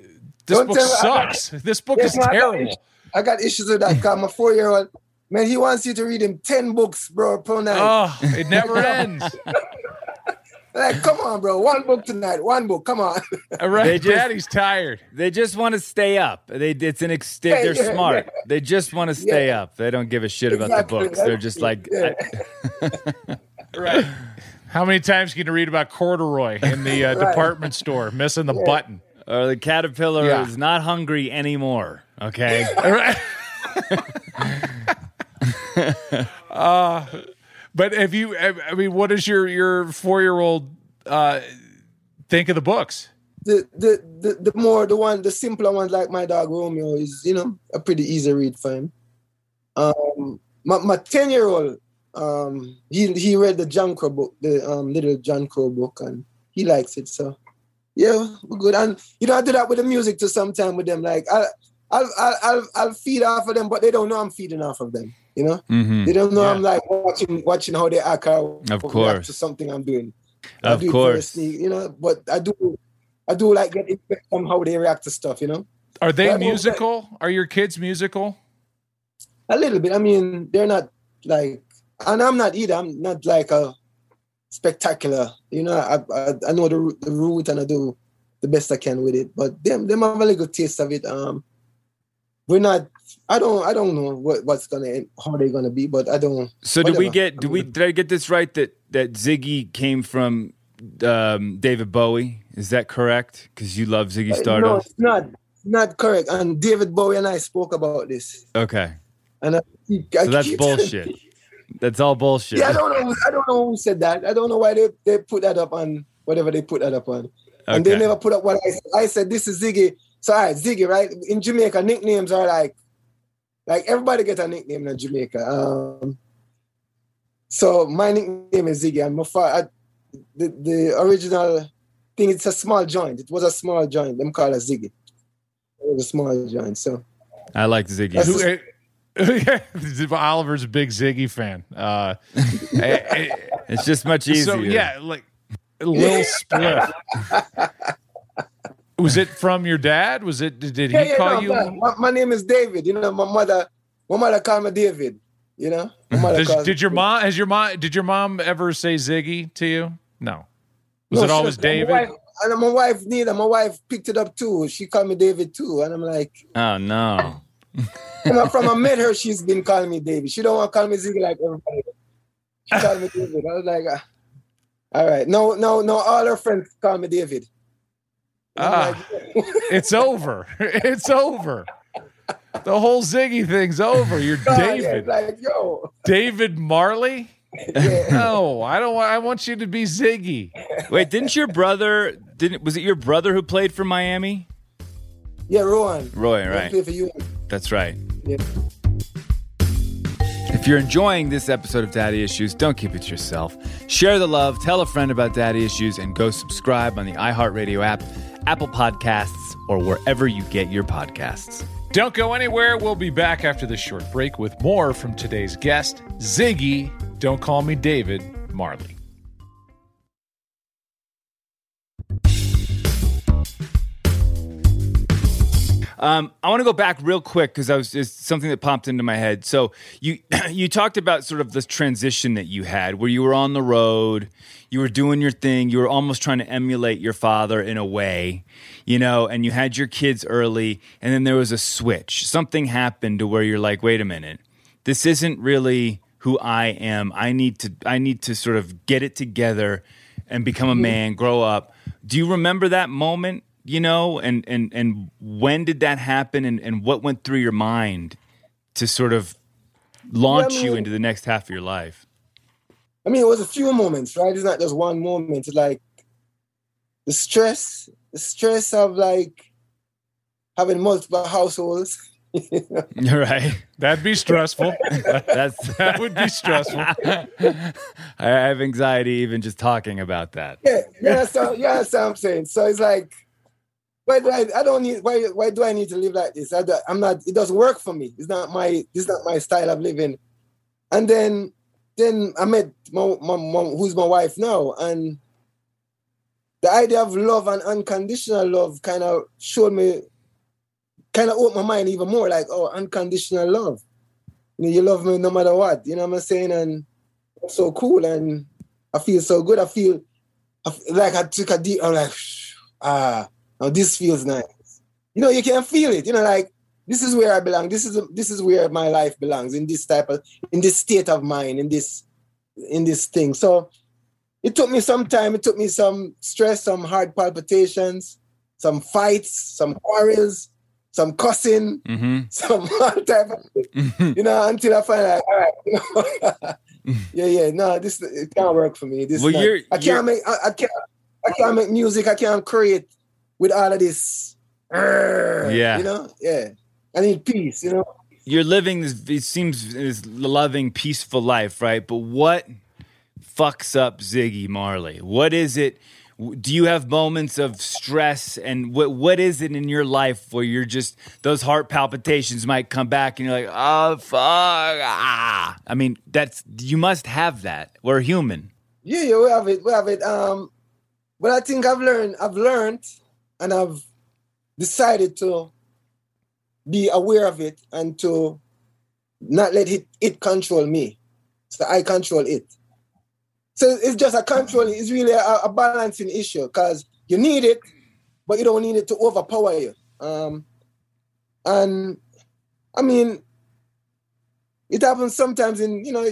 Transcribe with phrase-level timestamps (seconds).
[0.46, 1.48] this Don't book tell me- I- sucks.
[1.64, 2.82] This book Yes, is no, I got terrible.
[3.16, 4.88] I got issues with that because my four year old
[5.30, 7.78] man, he wants you to read him ten books, bro, per night.
[7.80, 9.24] oh it never ends
[10.76, 13.18] Like, come on, bro, one book tonight, one book, come on.
[13.60, 16.46] all right They just- daddy's tired They just want to stay up.
[16.48, 18.30] They it's an ex- they- they're Yeah, yeah, smart.
[18.46, 19.62] They just want to stay Yeah.
[19.62, 19.76] up.
[19.76, 21.18] They don't give a shit about the books.
[21.18, 22.12] They're just like Yeah.
[23.76, 24.06] Right.
[24.68, 27.28] How many times can you read about corduroy in the uh, Right.
[27.28, 29.00] department store missing the button?
[29.26, 30.46] or the caterpillar Yeah.
[30.46, 32.02] is not hungry anymore.
[32.22, 32.64] Okay.
[32.76, 33.16] Right.
[36.50, 37.06] uh,
[37.76, 38.36] but have you?
[38.36, 40.74] I mean, what does your your four year old
[41.06, 41.40] uh,
[42.28, 43.10] think of the books?
[43.46, 47.22] the, the the the more the one the simpler ones like my dog Romeo is
[47.24, 48.92] you know a pretty easy read for him.
[49.76, 51.78] Um, my my ten year old
[52.14, 56.24] um he he read the John Crow book the um little John Crow book and
[56.50, 57.36] he likes it so
[57.94, 60.86] yeah we're good and you know I do that with the music to sometime with
[60.86, 61.44] them like I
[61.88, 64.80] I'll, I'll, I'll, I'll feed off of them, but they don't know I'm feeding off
[64.80, 65.14] of them.
[65.36, 66.06] You know, Mhm.
[66.06, 66.52] they don't know Yeah.
[66.52, 69.26] I'm like watching, watching how they act or Of course.
[69.26, 70.12] to something I'm doing.
[70.64, 71.28] I Of do course.
[71.30, 71.94] sneak, you know.
[72.00, 72.52] But I do,
[73.28, 75.40] I do like get impact from how they react to stuff.
[75.42, 75.66] You know,
[76.00, 77.08] Are they Well, well, musical?
[77.20, 78.36] Are your kids musical?
[79.48, 79.92] a little bit.
[79.92, 80.90] I mean, they're not
[81.24, 81.62] like,
[82.06, 82.74] and I'm not either.
[82.74, 83.74] I'm not like a
[84.50, 85.30] spectacular.
[85.50, 87.96] You know, I I, I know the ru- the route and I do
[88.40, 89.30] the best I can with it.
[89.36, 91.04] But them them have a little taste of it.
[91.04, 91.44] Um,
[92.48, 92.88] we're not.
[93.28, 93.66] I don't.
[93.66, 96.50] I don't know what, what's gonna end- how they're gonna be, but I don't.
[96.62, 97.38] So did we get?
[97.38, 97.62] Did we?
[97.62, 98.52] Did I get this right?
[98.54, 100.52] That that Ziggy came from
[101.02, 102.42] um, David Bowie.
[102.54, 103.48] Is that correct?
[103.54, 105.26] Because you love Ziggy Uh, No, it's not.
[105.64, 106.28] Not correct.
[106.28, 108.94] And David Bowie and I spoke about this, Okay,
[109.42, 111.10] and I, I so that's bullshit.
[111.80, 112.60] That's all bullshit.
[112.60, 113.14] Yeah, I don't know.
[113.26, 114.24] I don't know who said that.
[114.24, 117.08] I don't know why they, they put that up on whatever they put that up
[117.08, 117.28] on.
[117.66, 118.82] And they never put up what I said.
[118.94, 119.96] I said this is Ziggy.
[120.26, 121.08] So all right, Ziggy, right?
[121.28, 122.74] In Jamaica, nicknames are like
[123.64, 125.38] like everybody gets a nickname in Jamaica.
[125.38, 126.18] Um
[127.46, 129.06] so my nickname is Ziggy.
[129.06, 129.70] And my father
[130.34, 131.70] the, the original
[132.16, 133.20] thing, it's a small joint.
[133.20, 134.18] It was a small joint.
[134.18, 134.86] Them call it Ziggy.
[134.86, 134.92] It
[135.78, 136.76] was a small joint.
[136.76, 137.04] So
[137.54, 138.14] I like Ziggy.
[138.24, 138.58] Who,
[139.38, 141.62] just- Oliver's a big Ziggy fan.
[141.72, 142.40] Uh, eh,
[142.82, 143.28] eh,
[143.68, 144.54] It's just much easier.
[144.54, 145.22] so yeah, like
[145.80, 146.92] Lil Spliff.
[148.98, 150.24] Was it from your dad?
[150.24, 150.58] Was it?
[150.58, 151.70] Did he yeah, yeah, call no, you?
[151.80, 152.86] my, my name is David.
[152.86, 153.66] You know, my mother,
[154.08, 155.20] my mother called me David.
[155.58, 157.22] You know, Does, did your mom?
[157.22, 157.78] Has your mom?
[157.78, 159.92] Did your mom ever say Ziggy to you?
[160.20, 160.46] No.
[161.10, 161.90] Was No, it she- always my David?
[161.90, 162.08] wife-
[162.44, 163.32] and my wife neither.
[163.32, 164.68] My wife picked it up too.
[164.68, 167.40] She called me David too, and I'm like, Oh no.
[168.24, 170.30] from, from I met her, she's been calling me David.
[170.30, 171.82] She don't want to call me Ziggy like everybody.
[172.66, 173.44] She called me David.
[173.50, 174.04] I was like, ah,
[174.92, 175.96] all right, no, no, no.
[175.96, 177.46] All her friends call me David.
[178.58, 179.06] And Ah.
[179.70, 180.46] It's over.
[180.60, 181.66] It's over.
[182.64, 184.18] The whole Ziggy thing's over.
[184.18, 185.06] You're God, yeah, David.
[185.06, 187.30] like yo, David Marley?
[187.74, 188.08] yeah.
[188.10, 190.50] No, I don't want I want you to be Ziggy.
[190.90, 192.16] Wait, didn't your brother?
[192.36, 194.48] Didn't was it your brother who played for Miami?
[195.48, 196.10] yeah, Rohan.
[196.14, 196.70] Roy, right?
[196.70, 197.10] play for you.
[197.48, 197.94] That's right.
[198.24, 198.38] Yeah.
[200.48, 203.56] If you're enjoying this episode of Daddy Issues, don't keep it to yourself.
[203.88, 207.84] Share the love, tell a friend about Daddy Issues, and go subscribe on the iHeartRadio
[207.84, 208.02] app,
[208.46, 211.64] Apple Podcasts, or wherever you get your podcasts.
[211.92, 212.76] Don't go anywhere.
[212.76, 216.90] We'll be back after this short break with more from today's guest, Ziggy.
[217.18, 218.22] Don't call me David
[218.52, 218.95] Marley.
[225.98, 228.88] Um, I want to go back real quick because I was just something that popped
[228.88, 229.44] into my head.
[229.44, 230.18] So you
[230.50, 233.62] you talked about sort of this transition that you had, where you were on the
[233.62, 234.28] road,
[234.70, 237.84] you were doing your thing, you were almost trying to emulate your father in a
[237.84, 238.44] way,
[238.84, 242.26] you know, and you had your kids early, and then there was a switch.
[242.26, 244.40] Something happened to where you're like, wait a minute,
[244.84, 247.12] this isn't really who I am.
[247.14, 249.82] I need to I need to sort of get it together
[250.28, 251.72] and become a man, grow up.
[252.04, 253.44] Do you remember that moment?
[253.68, 257.52] You know, and and and when did that happen, and and what went through your
[257.52, 258.16] mind
[258.74, 259.36] to sort of
[260.12, 262.06] launch Yeah, I you into the next half of your life?
[263.04, 264.34] I mean, it was a few moments, right?
[264.34, 265.46] It's not just one moment.
[265.46, 265.80] It's like
[267.06, 269.52] the stress, the stress of like
[270.56, 271.98] having multiple households.
[272.32, 272.64] You're
[273.20, 273.62] right.
[273.78, 274.74] That'd be stressful.
[274.90, 276.80] That's that would be stressful.
[276.80, 277.72] I
[278.18, 280.58] have anxiety even just talking about that.
[280.64, 282.46] yeah, yeah, so yeah, that's what I'm saying.
[282.46, 283.14] So it's like,
[284.06, 284.46] why do I?
[284.54, 285.02] I don't need.
[285.02, 285.24] Why?
[285.34, 286.52] Why do I need to live like this?
[286.52, 287.26] I, I'm not.
[287.26, 288.14] It doesn't work for me.
[288.16, 288.84] It's not my.
[288.94, 290.16] It's not my style of living.
[290.92, 291.52] And then,
[291.96, 295.18] then I met my, my who's my wife now, and
[296.62, 300.02] the idea of love and unconditional love kind of showed me,
[301.12, 302.28] kind of opened my mind even more.
[302.28, 303.82] Like, oh, unconditional love.
[304.56, 305.84] You know, you love me no matter what.
[305.84, 306.52] You know what I'm saying?
[306.52, 306.84] And
[307.48, 308.46] so cool, and
[308.94, 309.58] I feel so good.
[309.58, 310.00] I feel
[310.64, 311.80] I f- like I took a deep.
[311.82, 312.12] I'm like,
[312.80, 313.28] ah,
[313.60, 314.80] now this feels nice.
[315.14, 316.06] You know, you can feel it.
[316.06, 316.50] You know, like
[316.86, 317.68] this is where I belong.
[317.68, 321.08] This is this is where my life belongs in this type of in this state
[321.08, 322.04] of mind in this
[322.70, 323.34] in this thing.
[323.34, 323.70] So
[324.42, 325.34] it took me some time.
[325.34, 328.18] It took me some stress, some heart palpitations,
[328.58, 330.50] some fights, some quarrels,
[330.92, 332.20] some cussing, Mm-hmm.
[332.30, 336.54] some all type of you know, until I find out, all right, you know,
[337.12, 339.04] yeah, yeah, no, this it can't work for me.
[339.06, 340.70] This Well, not- I can't make, I, I can't,
[341.26, 342.06] I can't make music.
[342.06, 342.86] I can't create
[343.38, 344.36] with all of this.
[344.72, 345.78] Yeah.
[345.78, 346.48] you know, yeah.
[346.94, 347.62] I need peace.
[347.62, 347.84] You know,
[348.24, 349.02] You're living this.
[349.08, 351.86] It seems this loving, peaceful life, right?
[351.86, 352.46] But what
[353.20, 354.98] fucks up Ziggy Marley?
[354.98, 355.78] What is it?
[356.40, 360.42] do you have moments of stress and what what is it in your life where
[360.42, 365.74] you're just those heart palpitations might come back and you're like oh fuck ah i
[365.74, 368.50] mean that's you must have that we're human
[368.82, 369.62] Yeah, yeah, we have it.
[369.62, 370.02] We have it.
[370.02, 370.50] Um,
[371.20, 372.16] but I think I've learned.
[372.18, 372.80] I've learned,
[373.40, 373.84] and I've
[374.58, 375.52] decided to
[376.68, 378.40] be aware of it and to
[379.20, 380.98] not let it it control me.
[381.48, 382.52] So I control it.
[383.54, 384.68] So it's just a control.
[384.68, 387.60] It's really a, a balancing issue because you need it,
[388.26, 389.74] but you don't need it to overpower you.
[390.00, 390.44] Um,
[391.44, 391.98] and
[392.76, 393.22] I mean,
[394.68, 396.06] it happens sometimes in you know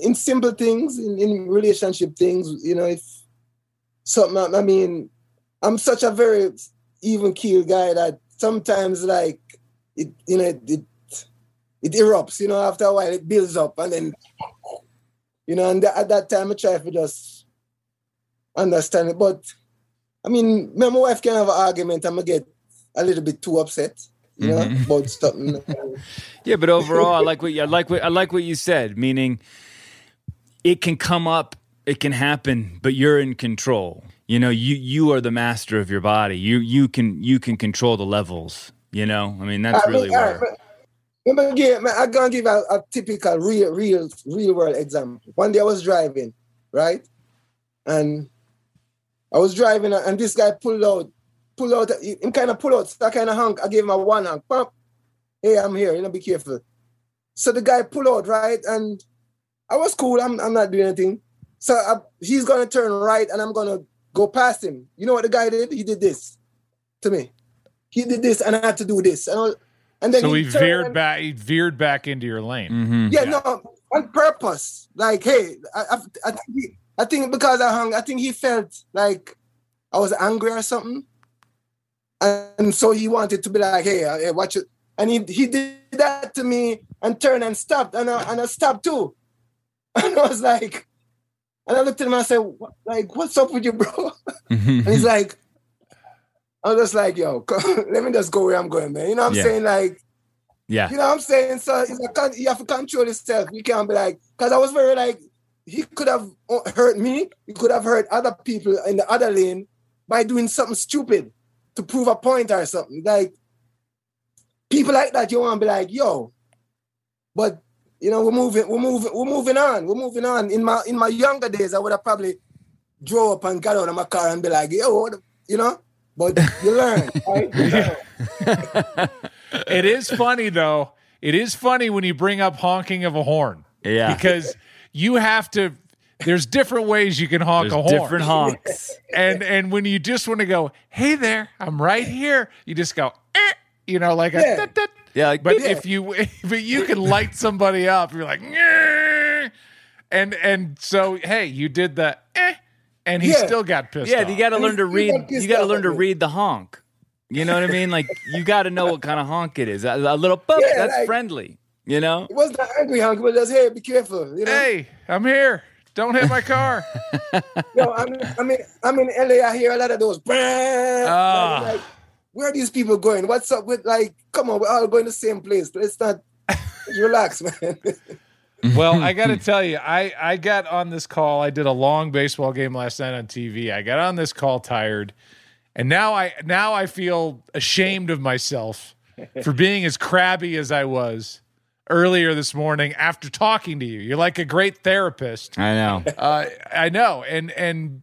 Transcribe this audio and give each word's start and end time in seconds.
in 0.00 0.14
simple 0.14 0.52
things, 0.52 0.98
in, 0.98 1.18
in 1.18 1.48
relationship 1.48 2.16
things, 2.16 2.64
you 2.64 2.74
know, 2.74 2.86
if 2.86 3.02
something, 4.04 4.54
I 4.54 4.62
mean, 4.62 5.10
I'm 5.62 5.78
such 5.78 6.02
a 6.02 6.10
very 6.10 6.50
even 7.02 7.32
keel 7.32 7.64
guy 7.64 7.94
that 7.94 8.20
sometimes 8.36 9.04
like 9.04 9.40
it, 9.96 10.08
you 10.26 10.38
know, 10.38 10.44
it, 10.44 10.60
it, 10.66 10.84
it 11.82 11.92
erupts, 11.92 12.40
you 12.40 12.48
know, 12.48 12.62
after 12.62 12.84
a 12.84 12.92
while 12.92 13.12
it 13.12 13.28
builds 13.28 13.56
up 13.56 13.78
and 13.78 13.92
then, 13.92 14.12
you 15.46 15.54
know, 15.54 15.70
and 15.70 15.84
at 15.84 16.08
that 16.08 16.28
time 16.28 16.50
I 16.50 16.54
try 16.54 16.78
to 16.78 16.90
just 16.90 17.46
understand 18.56 19.10
it. 19.10 19.18
But 19.18 19.42
I 20.24 20.28
mean, 20.28 20.72
me 20.76 20.86
and 20.86 20.94
my 20.94 21.00
wife 21.00 21.22
can 21.22 21.34
have 21.34 21.48
an 21.48 21.54
argument, 21.54 22.04
I'm 22.04 22.14
gonna 22.14 22.24
get 22.24 22.46
a 22.96 23.04
little 23.04 23.22
bit 23.22 23.40
too 23.42 23.58
upset, 23.58 23.98
you 24.36 24.48
know, 24.48 24.58
mm-hmm. 24.58 24.84
about 24.84 25.10
something. 25.10 25.62
yeah 26.44 26.56
but 26.56 26.70
overall 26.70 27.14
i 27.14 27.18
like 27.18 27.42
what 27.42 27.52
you, 27.52 27.62
i 27.62 27.66
like 27.66 27.90
what 27.90 28.02
i 28.02 28.08
like 28.08 28.32
what 28.32 28.42
you 28.42 28.54
said 28.54 28.96
meaning 28.96 29.38
it 30.64 30.80
can 30.80 30.96
come 30.96 31.26
up 31.26 31.56
it 31.88 32.00
can 32.00 32.12
happen 32.12 32.78
but 32.82 32.94
you're 32.94 33.18
in 33.18 33.34
control 33.34 34.04
you 34.26 34.38
know 34.38 34.50
you 34.50 34.74
you 34.76 35.12
are 35.12 35.20
the 35.20 35.30
master 35.30 35.80
of 35.80 35.90
your 35.90 36.00
body 36.00 36.38
you 36.38 36.58
you 36.58 36.88
can 36.88 37.22
you 37.22 37.38
can 37.40 37.56
control 37.56 37.96
the 37.96 38.04
levels 38.06 38.72
you 38.92 39.06
know 39.06 39.36
i 39.40 39.44
mean 39.44 39.62
that's 39.62 39.78
uh, 39.78 39.80
uh, 39.80 39.88
I 39.88 39.92
mean, 39.92 40.02
really 40.02 40.14
all 40.14 40.22
where 40.22 40.32
right, 40.32 40.40
but- 40.40 40.58
give, 41.54 41.82
man, 41.82 41.94
I'm 41.96 42.10
gonna 42.10 42.30
give 42.30 42.46
a, 42.46 42.62
a 42.70 42.82
typical 42.90 43.38
real, 43.38 43.72
real, 43.72 44.08
real 44.24 44.54
world 44.54 44.76
example. 44.76 45.32
One 45.34 45.52
day 45.52 45.60
I 45.60 45.64
was 45.64 45.82
driving, 45.82 46.32
right? 46.72 47.06
And 47.86 48.28
I 49.32 49.38
was 49.38 49.54
driving 49.54 49.92
and 49.92 50.18
this 50.18 50.34
guy 50.34 50.52
pulled 50.52 50.84
out, 50.84 51.10
pulled 51.56 51.74
out, 51.74 51.90
him 52.02 52.32
kind 52.32 52.50
of 52.50 52.58
pulled 52.58 52.74
out, 52.74 52.96
that 53.00 53.12
kind 53.12 53.28
of 53.28 53.36
honk. 53.36 53.60
I 53.62 53.68
gave 53.68 53.84
him 53.84 53.90
a 53.90 53.98
one 53.98 54.24
honk. 54.24 54.44
Pump. 54.48 54.70
Hey, 55.42 55.58
I'm 55.58 55.74
here, 55.74 55.94
you 55.94 56.02
know, 56.02 56.08
be 56.08 56.20
careful. 56.20 56.60
So 57.34 57.52
the 57.52 57.62
guy 57.62 57.82
pulled 57.82 58.08
out, 58.08 58.26
right? 58.26 58.58
And 58.64 59.02
I 59.70 59.76
was 59.76 59.94
cool, 59.94 60.20
I'm, 60.20 60.40
I'm 60.40 60.54
not 60.54 60.70
doing 60.70 60.86
anything. 60.86 61.20
So 61.58 61.74
I, 61.74 61.96
he's 62.20 62.44
gonna 62.44 62.66
turn 62.66 62.92
right 62.92 63.28
and 63.30 63.40
I'm 63.42 63.52
gonna 63.52 63.78
go 64.14 64.26
past 64.28 64.64
him. 64.64 64.86
You 64.96 65.06
know 65.06 65.14
what 65.14 65.22
the 65.22 65.28
guy 65.28 65.48
did? 65.50 65.72
He 65.72 65.82
did 65.82 66.00
this 66.00 66.38
to 67.02 67.10
me. 67.10 67.32
He 67.90 68.04
did 68.04 68.22
this 68.22 68.40
and 68.40 68.54
I 68.56 68.64
had 68.64 68.76
to 68.78 68.84
do 68.84 69.00
this. 69.02 69.26
And, 69.28 69.38
I, 69.40 69.48
and 70.02 70.14
then 70.14 70.20
So 70.22 70.32
he 70.34 70.44
he 70.44 70.48
veered 70.50 70.86
and- 70.86 70.94
back. 70.94 71.20
He 71.20 71.32
veered 71.32 71.76
back 71.78 72.06
into 72.06 72.26
your 72.26 72.42
lane. 72.42 72.70
Mhm. 72.70 73.12
yeah, 73.12 73.24
no, 73.24 73.62
on 73.92 74.08
purpose. 74.10 74.88
Like, 74.94 75.24
hey, 75.24 75.56
I, 75.74 75.80
I, 75.90 75.96
I, 76.26 76.30
think 76.30 76.42
he, 76.54 76.68
I 76.98 77.04
think 77.04 77.32
because 77.32 77.60
I 77.60 77.72
hung, 77.72 77.94
I 77.94 78.00
think 78.02 78.20
he 78.20 78.32
felt 78.32 78.84
like 78.92 79.36
I 79.92 79.98
was 79.98 80.12
angry 80.12 80.50
or 80.52 80.62
something, 80.62 81.04
and 82.20 82.74
so 82.74 82.90
he 82.90 83.08
wanted 83.08 83.42
to 83.44 83.50
be 83.50 83.58
like, 83.58 83.84
hey, 83.84 84.04
uh, 84.04 84.18
hey 84.18 84.30
watch 84.32 84.56
it, 84.56 84.64
and 84.98 85.08
he 85.10 85.24
he 85.28 85.46
did 85.46 85.76
that 85.92 86.34
to 86.34 86.44
me 86.44 86.80
and 87.02 87.20
turned 87.20 87.42
and 87.44 87.56
stopped, 87.56 87.94
and 87.94 88.10
I, 88.10 88.30
and 88.30 88.40
I 88.40 88.46
stopped 88.46 88.84
too, 88.84 89.14
and 89.94 90.18
I 90.18 90.28
was 90.28 90.42
like, 90.42 90.86
and 91.68 91.76
I 91.76 91.82
looked 91.82 92.00
at 92.00 92.06
him 92.06 92.14
and 92.14 92.20
I 92.20 92.24
said, 92.24 92.40
like, 92.86 93.14
what's 93.14 93.36
up 93.36 93.52
with 93.52 93.64
you, 93.64 93.72
bro? 93.72 94.12
and 94.50 94.88
he's 94.88 95.04
like. 95.04 95.36
I 96.64 96.74
was 96.74 96.82
just 96.82 96.94
like, 96.94 97.16
yo, 97.16 97.44
let 97.92 98.02
me 98.02 98.10
just 98.10 98.32
go 98.32 98.44
where 98.44 98.56
I'm 98.56 98.68
going, 98.68 98.92
man. 98.92 99.08
You 99.08 99.14
know 99.14 99.22
what 99.22 99.28
I'm 99.28 99.34
Yeah. 99.36 99.42
saying? 99.44 99.62
Like, 99.62 100.02
yeah 100.66 100.90
you 100.90 100.96
know 100.96 101.06
what 101.06 101.14
I'm 101.14 101.20
saying? 101.20 101.58
So 101.60 101.72
a 101.74 102.30
you 102.36 102.48
have 102.48 102.58
to 102.58 102.64
control 102.64 103.06
yourself. 103.06 103.48
You 103.52 103.62
can't 103.62 103.88
be 103.88 103.94
like, 103.94 104.20
because 104.36 104.52
I 104.52 104.58
was 104.58 104.72
very 104.72 104.94
like, 104.94 105.20
he 105.64 105.82
could 105.82 106.08
have 106.08 106.28
hurt 106.74 106.98
me. 106.98 107.28
He 107.46 107.52
could 107.52 107.70
have 107.70 107.84
hurt 107.84 108.06
other 108.10 108.34
people 108.44 108.76
in 108.86 108.96
the 108.96 109.08
other 109.10 109.30
lane 109.30 109.68
by 110.06 110.24
doing 110.24 110.48
something 110.48 110.74
stupid 110.74 111.30
to 111.76 111.82
prove 111.82 112.08
a 112.08 112.16
point 112.16 112.50
or 112.50 112.64
something. 112.66 113.02
Like 113.04 113.34
people 114.68 114.94
like 114.94 115.12
that, 115.12 115.30
you 115.30 115.40
want 115.40 115.60
to 115.60 115.64
be 115.64 115.70
like, 115.70 115.92
yo, 115.92 116.32
but 117.34 117.62
you 118.00 118.10
know, 118.10 118.24
we're 118.24 118.30
moving, 118.32 118.68
we're 118.68 118.78
moving, 118.78 119.10
we're 119.12 119.24
moving 119.24 119.56
on, 119.56 119.86
we're 119.86 119.94
moving 119.94 120.24
on. 120.24 120.50
In 120.50 120.62
my 120.64 120.82
in 120.86 120.96
my 120.98 121.08
younger 121.08 121.48
days, 121.48 121.74
I 121.74 121.78
would 121.78 121.92
have 121.92 122.04
probably 122.04 122.36
drove 123.02 123.38
up 123.38 123.44
and 123.44 123.62
got 123.62 123.76
out 123.76 123.88
of 123.88 123.94
my 123.94 124.04
car 124.04 124.28
and 124.28 124.42
be 124.42 124.48
like, 124.48 124.70
yo, 124.72 124.94
what 124.94 125.14
you 125.48 125.56
know. 125.56 125.80
But 126.16 126.38
you 126.64 126.72
learn, 126.76 127.08
right? 127.28 127.54
You 127.54 127.64
learn. 127.64 129.08
It 129.66 129.84
is 129.84 130.10
funny 130.10 130.48
though. 130.50 130.92
It 131.22 131.34
is 131.34 131.54
funny 131.54 131.90
when 131.90 132.04
you 132.04 132.12
bring 132.14 132.40
up 132.40 132.56
honking 132.56 133.04
of 133.04 133.14
a 133.16 133.22
horn. 133.22 133.64
Yeah. 133.84 134.14
Because 134.14 134.56
you 134.92 135.14
have 135.16 135.50
to. 135.52 135.72
There's 136.24 136.46
different 136.46 136.86
ways 136.88 137.20
you 137.20 137.28
can 137.28 137.40
honk 137.40 137.70
There's 137.70 137.78
a 137.78 137.82
horn. 137.82 137.94
different 138.02 138.24
honks 138.24 138.90
and 139.14 139.42
and 139.42 139.70
when 139.70 139.84
you 139.84 139.98
just 140.00 140.26
want 140.26 140.40
to 140.40 140.46
go, 140.46 140.72
hey 140.90 141.14
there, 141.14 141.48
I'm 141.60 141.80
right 141.80 142.06
here. 142.06 142.50
You 142.66 142.74
just 142.74 142.94
go, 142.96 143.12
eh, 143.34 143.52
you 143.86 143.98
know, 144.00 144.14
like 144.14 144.34
a. 144.34 144.40
Yeah. 144.40 144.56
tut, 144.56 144.74
tut. 144.74 144.90
Yeah 145.18 145.28
like 145.28 145.42
But 145.42 145.56
if 145.74 145.84
you 145.86 146.14
but 146.44 146.62
you 146.62 146.84
can 146.84 146.98
light 147.14 147.34
somebody 147.34 147.88
up, 147.88 148.12
you're 148.14 148.24
like, 148.24 148.40
"Nyeh." 148.40 149.50
and 150.10 150.34
and 150.34 150.78
so 150.80 151.16
hey, 151.16 151.46
you 151.46 151.68
did 151.68 151.96
the 151.96 152.16
eh, 152.34 152.54
and 153.04 153.22
he 153.22 153.30
Yeah. 153.30 153.46
still 153.46 153.64
got 153.64 153.92
pissed. 153.92 154.10
yeah 154.10 154.22
off. 154.22 154.30
you 154.30 154.36
got 154.36 154.50
to 154.50 154.58
learn 154.58 154.76
to 154.76 154.86
he- 154.88 154.94
read 154.94 155.28
pissed 155.28 155.42
you 155.42 155.48
got 155.48 155.58
to 155.58 155.62
off 155.64 155.68
learn 155.70 155.78
at 155.80 155.88
to 155.88 155.90
me. 155.90 155.96
read 155.96 156.20
the 156.20 156.28
honk 156.28 156.80
you 157.30 157.44
know 157.44 157.52
what 157.54 157.62
i 157.64 157.66
mean 157.66 157.90
like 157.90 158.06
you 158.32 158.42
got 158.42 158.62
to 158.64 158.70
know 158.70 158.86
what 158.86 159.02
kind 159.02 159.20
of 159.20 159.26
honk 159.26 159.58
it 159.58 159.68
is 159.68 159.84
a, 159.84 159.94
a 159.96 160.16
little 160.16 160.38
boop, 160.38 160.60
Yeah, 160.60 160.76
that's 160.86 160.96
like- 160.96 161.06
friendly 161.06 161.58
you 161.84 162.00
know 162.00 162.26
It 162.30 162.36
wasn't 162.36 162.60
an 162.60 162.68
angry 162.80 163.00
honk, 163.00 163.20
but 163.20 163.34
just 163.34 163.50
hey, 163.52 163.68
be 163.70 163.80
careful. 163.80 164.38
You 164.38 164.44
know, 164.44 164.52
Hey, 164.52 164.88
I'm 165.08 165.24
here. 165.24 165.62
Don't 165.94 166.14
hit 166.14 166.28
my 166.28 166.42
car. 166.42 166.84
yo, 167.74 167.84
I'm, 168.00 168.12
I'm 168.38 168.50
in, 168.50 168.58
I'm 168.84 168.98
in 169.00 169.08
LA. 169.18 169.42
I 169.44 169.56
hear 169.56 169.72
a 169.72 169.76
lot 169.78 169.90
of 169.90 169.98
those. 169.98 170.20
Ah. 170.30 171.60
Like, 171.64 171.80
where 172.38 172.50
are 172.50 172.52
these 172.52 172.70
people 172.70 172.96
going? 172.96 173.26
What's 173.26 173.50
up 173.50 173.66
with 173.66 173.84
like? 173.84 174.14
Come 174.30 174.48
on, 174.48 174.60
we're 174.60 174.68
all 174.68 174.86
going 174.86 175.06
the 175.06 175.10
same 175.12 175.40
place. 175.40 175.72
Let's 175.74 175.98
not 175.98 176.20
relax, 176.86 177.42
man. 177.42 177.76
well, 178.76 179.02
I 179.02 179.12
got 179.12 179.26
to 179.26 179.36
tell 179.50 179.62
you, 179.62 179.76
I 179.78 180.12
I 180.16 180.36
got 180.36 180.68
on 180.68 180.90
this 180.90 181.04
call. 181.04 181.42
I 181.42 181.50
did 181.50 181.66
a 181.66 181.72
long 181.72 182.12
baseball 182.12 182.52
game 182.52 182.76
last 182.76 183.00
night 183.00 183.12
on 183.12 183.26
TV. 183.26 183.72
I 183.72 183.82
got 183.82 183.98
on 183.98 184.14
this 184.14 184.32
call 184.32 184.60
tired, 184.60 185.12
and 185.74 185.88
now 185.88 186.14
I 186.14 186.32
now 186.44 186.74
I 186.74 186.86
feel 186.86 187.42
ashamed 187.54 188.08
of 188.08 188.20
myself 188.20 188.94
for 189.42 189.52
being 189.52 189.84
as 189.84 189.96
crabby 189.96 190.56
as 190.56 190.70
I 190.70 190.84
was 190.84 191.40
earlier 191.90 192.34
this 192.34 192.54
morning 192.54 192.92
after 192.92 193.28
talking 193.28 193.80
to 193.80 193.84
you. 193.84 193.98
You're 193.98 194.16
like 194.16 194.38
a 194.38 194.44
great 194.44 194.84
therapist. 194.84 195.58
i 195.58 195.74
know 195.74 196.04
Uh, 196.16 196.44
I 196.72 196.88
know, 196.88 197.24
and 197.24 197.50
and 197.50 198.02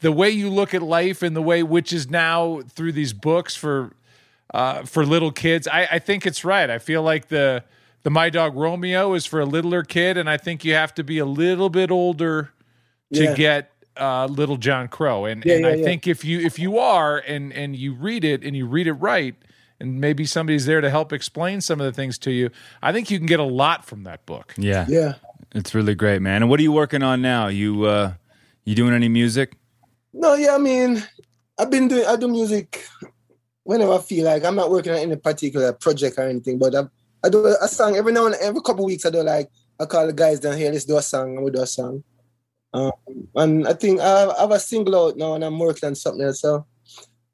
the 0.00 0.12
way 0.12 0.30
you 0.30 0.48
look 0.50 0.74
at 0.74 0.82
life 0.82 1.22
and 1.22 1.34
the 1.34 1.42
way 1.42 1.62
which 1.62 1.92
is 1.92 2.08
now 2.10 2.60
through 2.68 2.92
these 2.92 3.12
books 3.12 3.56
for 3.56 3.92
uh, 4.54 4.82
for 4.84 5.04
little 5.04 5.30
kids, 5.32 5.68
I, 5.68 5.86
I 5.92 5.98
think 5.98 6.26
it's 6.26 6.44
right. 6.44 6.70
I 6.70 6.78
feel 6.78 7.02
like 7.02 7.28
the 7.28 7.64
the 8.04 8.10
My 8.10 8.30
Dog 8.30 8.56
Romeo 8.56 9.12
is 9.14 9.26
for 9.26 9.40
a 9.40 9.44
littler 9.44 9.82
kid, 9.82 10.16
and 10.16 10.30
I 10.30 10.36
think 10.38 10.64
you 10.64 10.72
have 10.74 10.94
to 10.94 11.04
be 11.04 11.18
a 11.18 11.26
little 11.26 11.68
bit 11.68 11.90
older 11.90 12.52
to 13.12 13.24
Yeah. 13.24 13.34
get 13.34 13.72
uh, 13.96 14.26
Little 14.26 14.56
John 14.56 14.86
Crow. 14.88 15.24
And 15.24 15.44
Yeah, 15.44 15.54
and 15.56 15.64
yeah, 15.64 15.70
I 15.72 15.74
yeah. 15.74 15.84
think 15.84 16.06
if 16.06 16.24
you 16.24 16.38
if 16.40 16.58
you 16.58 16.78
are 16.78 17.18
and 17.18 17.52
and 17.52 17.74
you 17.76 17.92
read 17.92 18.24
it 18.24 18.42
and 18.44 18.56
you 18.56 18.66
read 18.66 18.86
it 18.86 18.92
right. 18.94 19.34
And 19.80 20.00
maybe 20.00 20.24
somebody's 20.24 20.66
there 20.66 20.80
to 20.80 20.90
help 20.90 21.12
explain 21.12 21.60
some 21.60 21.80
of 21.80 21.86
the 21.86 21.92
things 21.92 22.18
to 22.20 22.32
you. 22.32 22.50
I 22.82 22.92
think 22.92 23.12
you 23.12 23.18
can 23.18 23.26
get 23.28 23.38
a 23.38 23.44
lot 23.44 23.84
from 23.84 24.02
that 24.04 24.24
book. 24.26 24.54
yeah 24.56 24.86
yeah. 24.88 25.14
it's 25.54 25.72
really 25.74 25.94
great 25.94 26.20
man 26.22 26.42
and 26.42 26.50
what 26.50 26.58
are 26.58 26.64
you 26.64 26.72
working 26.72 27.02
on 27.02 27.22
now 27.22 27.46
you 27.48 27.84
uh 27.84 28.12
you 28.64 28.74
doing 28.74 28.92
any 28.92 29.08
music 29.08 29.54
No, 30.18 30.34
yeah. 30.34 30.56
I 30.56 30.58
mean, 30.58 31.00
I've 31.56 31.70
been 31.70 31.86
doing. 31.86 32.04
I 32.04 32.16
do 32.16 32.26
music 32.26 32.84
whenever 33.62 33.92
I 33.92 33.98
feel 33.98 34.24
like. 34.24 34.44
I'm 34.44 34.56
not 34.56 34.70
working 34.70 34.92
on 34.92 34.98
any 34.98 35.14
particular 35.14 35.72
project 35.72 36.18
or 36.18 36.22
anything, 36.22 36.58
but 36.58 36.74
I, 36.74 36.82
I 37.24 37.28
do 37.28 37.46
a 37.46 37.68
song 37.68 37.94
every 37.94 38.12
now 38.12 38.26
and 38.26 38.34
every 38.34 38.60
couple 38.60 38.84
weeks. 38.84 39.06
I 39.06 39.10
do 39.10 39.22
like 39.22 39.48
I 39.78 39.86
call 39.86 40.08
the 40.08 40.12
guys 40.12 40.40
down 40.40 40.56
here. 40.56 40.72
Let's 40.72 40.84
do 40.84 40.96
a 40.96 41.02
song, 41.02 41.36
and 41.36 41.44
we 41.44 41.52
do 41.52 41.62
a 41.62 41.66
song. 41.66 42.02
Um, 42.74 42.90
and 43.36 43.68
I 43.68 43.74
think 43.74 44.00
I 44.00 44.34
have, 44.40 44.50
a 44.50 44.58
single 44.58 45.06
out 45.06 45.16
now, 45.16 45.34
and 45.34 45.44
I'm 45.44 45.58
working 45.58 45.86
on 45.86 45.94
something 45.94 46.26
else. 46.26 46.40
So 46.40 46.66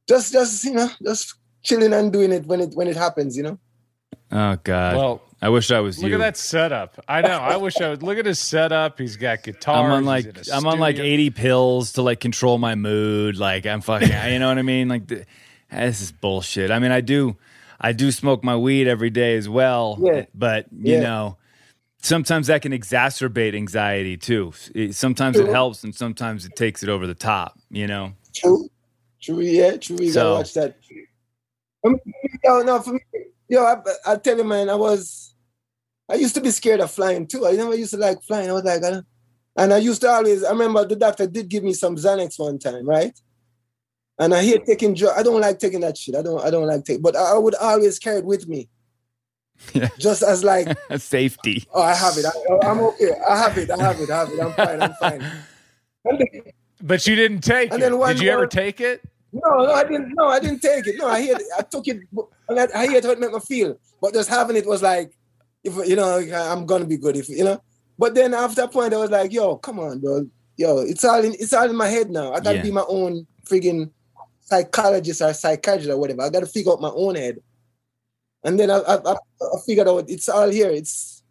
just, 0.06 0.32
just 0.32 0.62
you 0.64 0.74
know, 0.74 0.90
just 1.02 1.36
chilling 1.62 1.94
and 1.94 2.12
doing 2.12 2.32
it 2.32 2.44
when 2.44 2.60
it 2.60 2.74
when 2.74 2.88
it 2.88 2.96
happens. 2.96 3.34
You 3.34 3.44
know. 3.44 3.58
Oh 4.34 4.56
God. 4.64 4.96
Well, 4.96 5.22
I 5.40 5.48
wish 5.48 5.70
I 5.70 5.80
was 5.80 5.98
Look 6.02 6.08
you. 6.08 6.14
at 6.16 6.18
that 6.18 6.36
setup. 6.36 6.98
I 7.06 7.20
know. 7.20 7.38
I 7.38 7.56
wish 7.56 7.76
I 7.80 7.88
would 7.90 8.02
look 8.02 8.18
at 8.18 8.26
his 8.26 8.38
setup. 8.38 8.98
He's 8.98 9.16
got 9.16 9.42
guitar. 9.42 9.84
I'm 9.86 9.92
on 9.92 10.04
like 10.04 10.24
in 10.24 10.36
a 10.36 10.56
I'm 10.56 10.66
on 10.66 10.78
like 10.80 10.98
80 10.98 11.30
pills 11.30 11.92
to 11.92 12.02
like 12.02 12.20
control 12.20 12.58
my 12.58 12.74
mood. 12.74 13.36
Like 13.36 13.64
I'm 13.66 13.80
fucking, 13.80 14.08
you 14.32 14.38
know 14.38 14.48
what 14.48 14.58
I 14.58 14.62
mean? 14.62 14.88
Like 14.88 15.10
eh, 15.12 15.24
this 15.70 16.00
is 16.00 16.12
bullshit. 16.12 16.70
I 16.70 16.78
mean, 16.80 16.90
I 16.90 17.00
do 17.00 17.36
I 17.80 17.92
do 17.92 18.10
smoke 18.10 18.42
my 18.42 18.56
weed 18.56 18.88
every 18.88 19.10
day 19.10 19.36
as 19.36 19.48
well, 19.48 19.98
Yeah. 20.02 20.24
but 20.34 20.66
you 20.72 20.94
Yeah. 20.94 21.00
know, 21.00 21.36
sometimes 22.02 22.46
that 22.48 22.62
can 22.62 22.72
exacerbate 22.72 23.54
anxiety 23.54 24.16
too. 24.16 24.52
It- 24.74 24.94
sometimes 24.94 25.38
it 25.38 25.48
helps, 25.48 25.84
and 25.84 25.94
sometimes 25.94 26.44
it 26.46 26.56
takes 26.56 26.82
it 26.82 26.88
over 26.88 27.06
the 27.06 27.14
top. 27.14 27.58
You 27.70 27.86
know. 27.86 28.14
True. 28.34 28.68
True, 29.20 29.40
yeah, 29.40 29.76
true. 29.76 29.98
You 30.00 30.10
So- 30.12 30.20
gotta 30.20 30.34
watch 30.38 30.54
that. 30.54 30.76
I 31.84 31.88
mean, 31.88 31.98
yo, 32.42 32.62
no, 32.62 32.80
for 32.80 32.94
me, 32.94 33.00
yo, 33.48 33.64
I, 33.64 33.76
I 34.06 34.16
tell 34.16 34.36
you, 34.36 34.44
man, 34.44 34.68
I 34.70 34.74
was, 34.74 35.34
I 36.08 36.14
used 36.14 36.34
to 36.34 36.40
be 36.40 36.50
scared 36.50 36.80
of 36.80 36.90
flying 36.90 37.26
too. 37.26 37.46
I 37.46 37.52
never 37.52 37.74
used 37.74 37.92
to 37.92 37.96
like 37.98 38.22
flying. 38.22 38.50
I 38.50 38.52
was 38.52 38.64
like, 38.64 38.82
I 38.84 38.90
don't- 38.90 39.06
and 39.56 39.72
I 39.72 39.76
used 39.78 40.00
to 40.00 40.08
always, 40.08 40.42
I 40.42 40.50
remember 40.50 40.84
the 40.84 40.96
doctor 40.96 41.28
did 41.28 41.48
give 41.48 41.62
me 41.62 41.72
some 41.74 41.94
Xanax 41.96 42.38
one 42.40 42.58
time, 42.58 42.84
right? 42.88 43.16
And 44.18 44.34
I 44.34 44.42
hate 44.42 44.66
taking 44.66 44.94
drugs. 44.94 45.16
I 45.16 45.22
don't 45.22 45.40
like 45.40 45.58
taking 45.60 45.80
that 45.80 45.96
shit. 45.96 46.16
I 46.16 46.22
don't, 46.22 46.44
I 46.44 46.50
don't 46.50 46.66
like 46.66 46.84
take, 46.84 47.00
but 47.02 47.14
I, 47.16 47.34
I 47.34 47.38
would 47.38 47.54
always 47.54 47.98
carry 48.00 48.18
it 48.18 48.24
with 48.24 48.48
me. 48.48 48.68
Yeah. 49.72 49.88
Just 49.98 50.22
as 50.24 50.42
like, 50.42 50.76
Safety. 50.98 51.64
oh, 51.72 51.82
I 51.82 51.94
have 51.94 52.16
it. 52.18 52.24
I, 52.26 52.30
oh, 52.50 52.58
I'm 52.64 52.80
okay. 52.80 53.10
I 53.28 53.38
have 53.38 53.56
it. 53.56 53.70
I 53.70 53.76
have 53.80 54.00
it. 54.00 54.10
I 54.10 54.18
have 54.18 54.30
it. 54.32 54.40
I'm 54.40 54.52
fine. 54.54 54.82
I'm 54.82 54.92
fine. 54.94 55.32
And 56.06 56.18
then- 56.18 56.52
But 56.82 57.06
you 57.06 57.14
didn't 57.14 57.40
take 57.42 57.70
And 57.72 57.80
it. 57.80 57.84
then 57.84 57.98
one 57.98 58.14
Did 58.16 58.22
you 58.24 58.30
ever 58.30 58.40
more- 58.42 58.46
take 58.48 58.80
it? 58.80 59.02
No, 59.34 59.64
no, 59.64 59.72
I 59.72 59.82
didn't. 59.82 60.14
No, 60.14 60.28
I 60.28 60.38
didn't 60.38 60.60
take 60.60 60.86
it. 60.86 60.96
No, 60.96 61.08
I 61.08 61.20
hear. 61.20 61.36
I 61.58 61.62
took 61.62 61.88
it. 61.88 61.98
And 62.48 62.60
I, 62.60 62.68
I 62.74 62.86
hear 62.86 63.02
how 63.02 63.10
it 63.10 63.18
made 63.18 63.32
me 63.32 63.40
feel. 63.40 63.78
But 64.00 64.14
just 64.14 64.28
having 64.28 64.56
it 64.56 64.66
was 64.66 64.80
like, 64.82 65.16
if 65.64 65.74
you 65.88 65.96
know, 65.96 66.18
I'm 66.18 66.66
gonna 66.66 66.84
be 66.84 66.96
good. 66.96 67.16
If 67.16 67.28
you 67.28 67.44
know. 67.44 67.60
But 67.98 68.14
then 68.14 68.32
after 68.34 68.62
a 68.62 68.68
point, 68.68 68.94
I 68.94 68.98
was 68.98 69.10
like, 69.10 69.32
yo, 69.32 69.56
come 69.56 69.80
on, 69.80 70.00
bro. 70.00 70.26
Yo, 70.56 70.78
it's 70.78 71.04
all 71.04 71.24
in. 71.24 71.34
It's 71.34 71.52
all 71.52 71.68
in 71.68 71.76
my 71.76 71.88
head 71.88 72.10
now. 72.10 72.32
I 72.32 72.40
gotta 72.40 72.58
Yeah. 72.58 72.62
be 72.62 72.70
my 72.70 72.84
own 72.86 73.26
friggin' 73.44 73.90
psychologist 74.40 75.20
or 75.20 75.34
psychiatrist 75.34 75.90
or 75.90 75.98
whatever. 75.98 76.22
I 76.22 76.30
gotta 76.30 76.46
figure 76.46 76.72
out 76.72 76.80
my 76.80 76.90
own 76.94 77.16
head. 77.16 77.40
And 78.44 78.60
then 78.60 78.70
I, 78.70 78.76
I, 78.78 79.12
I, 79.12 79.16
figured 79.66 79.88
out 79.88 80.04
it's 80.08 80.28
all 80.28 80.50
here. 80.50 80.68
It's, 80.70 81.22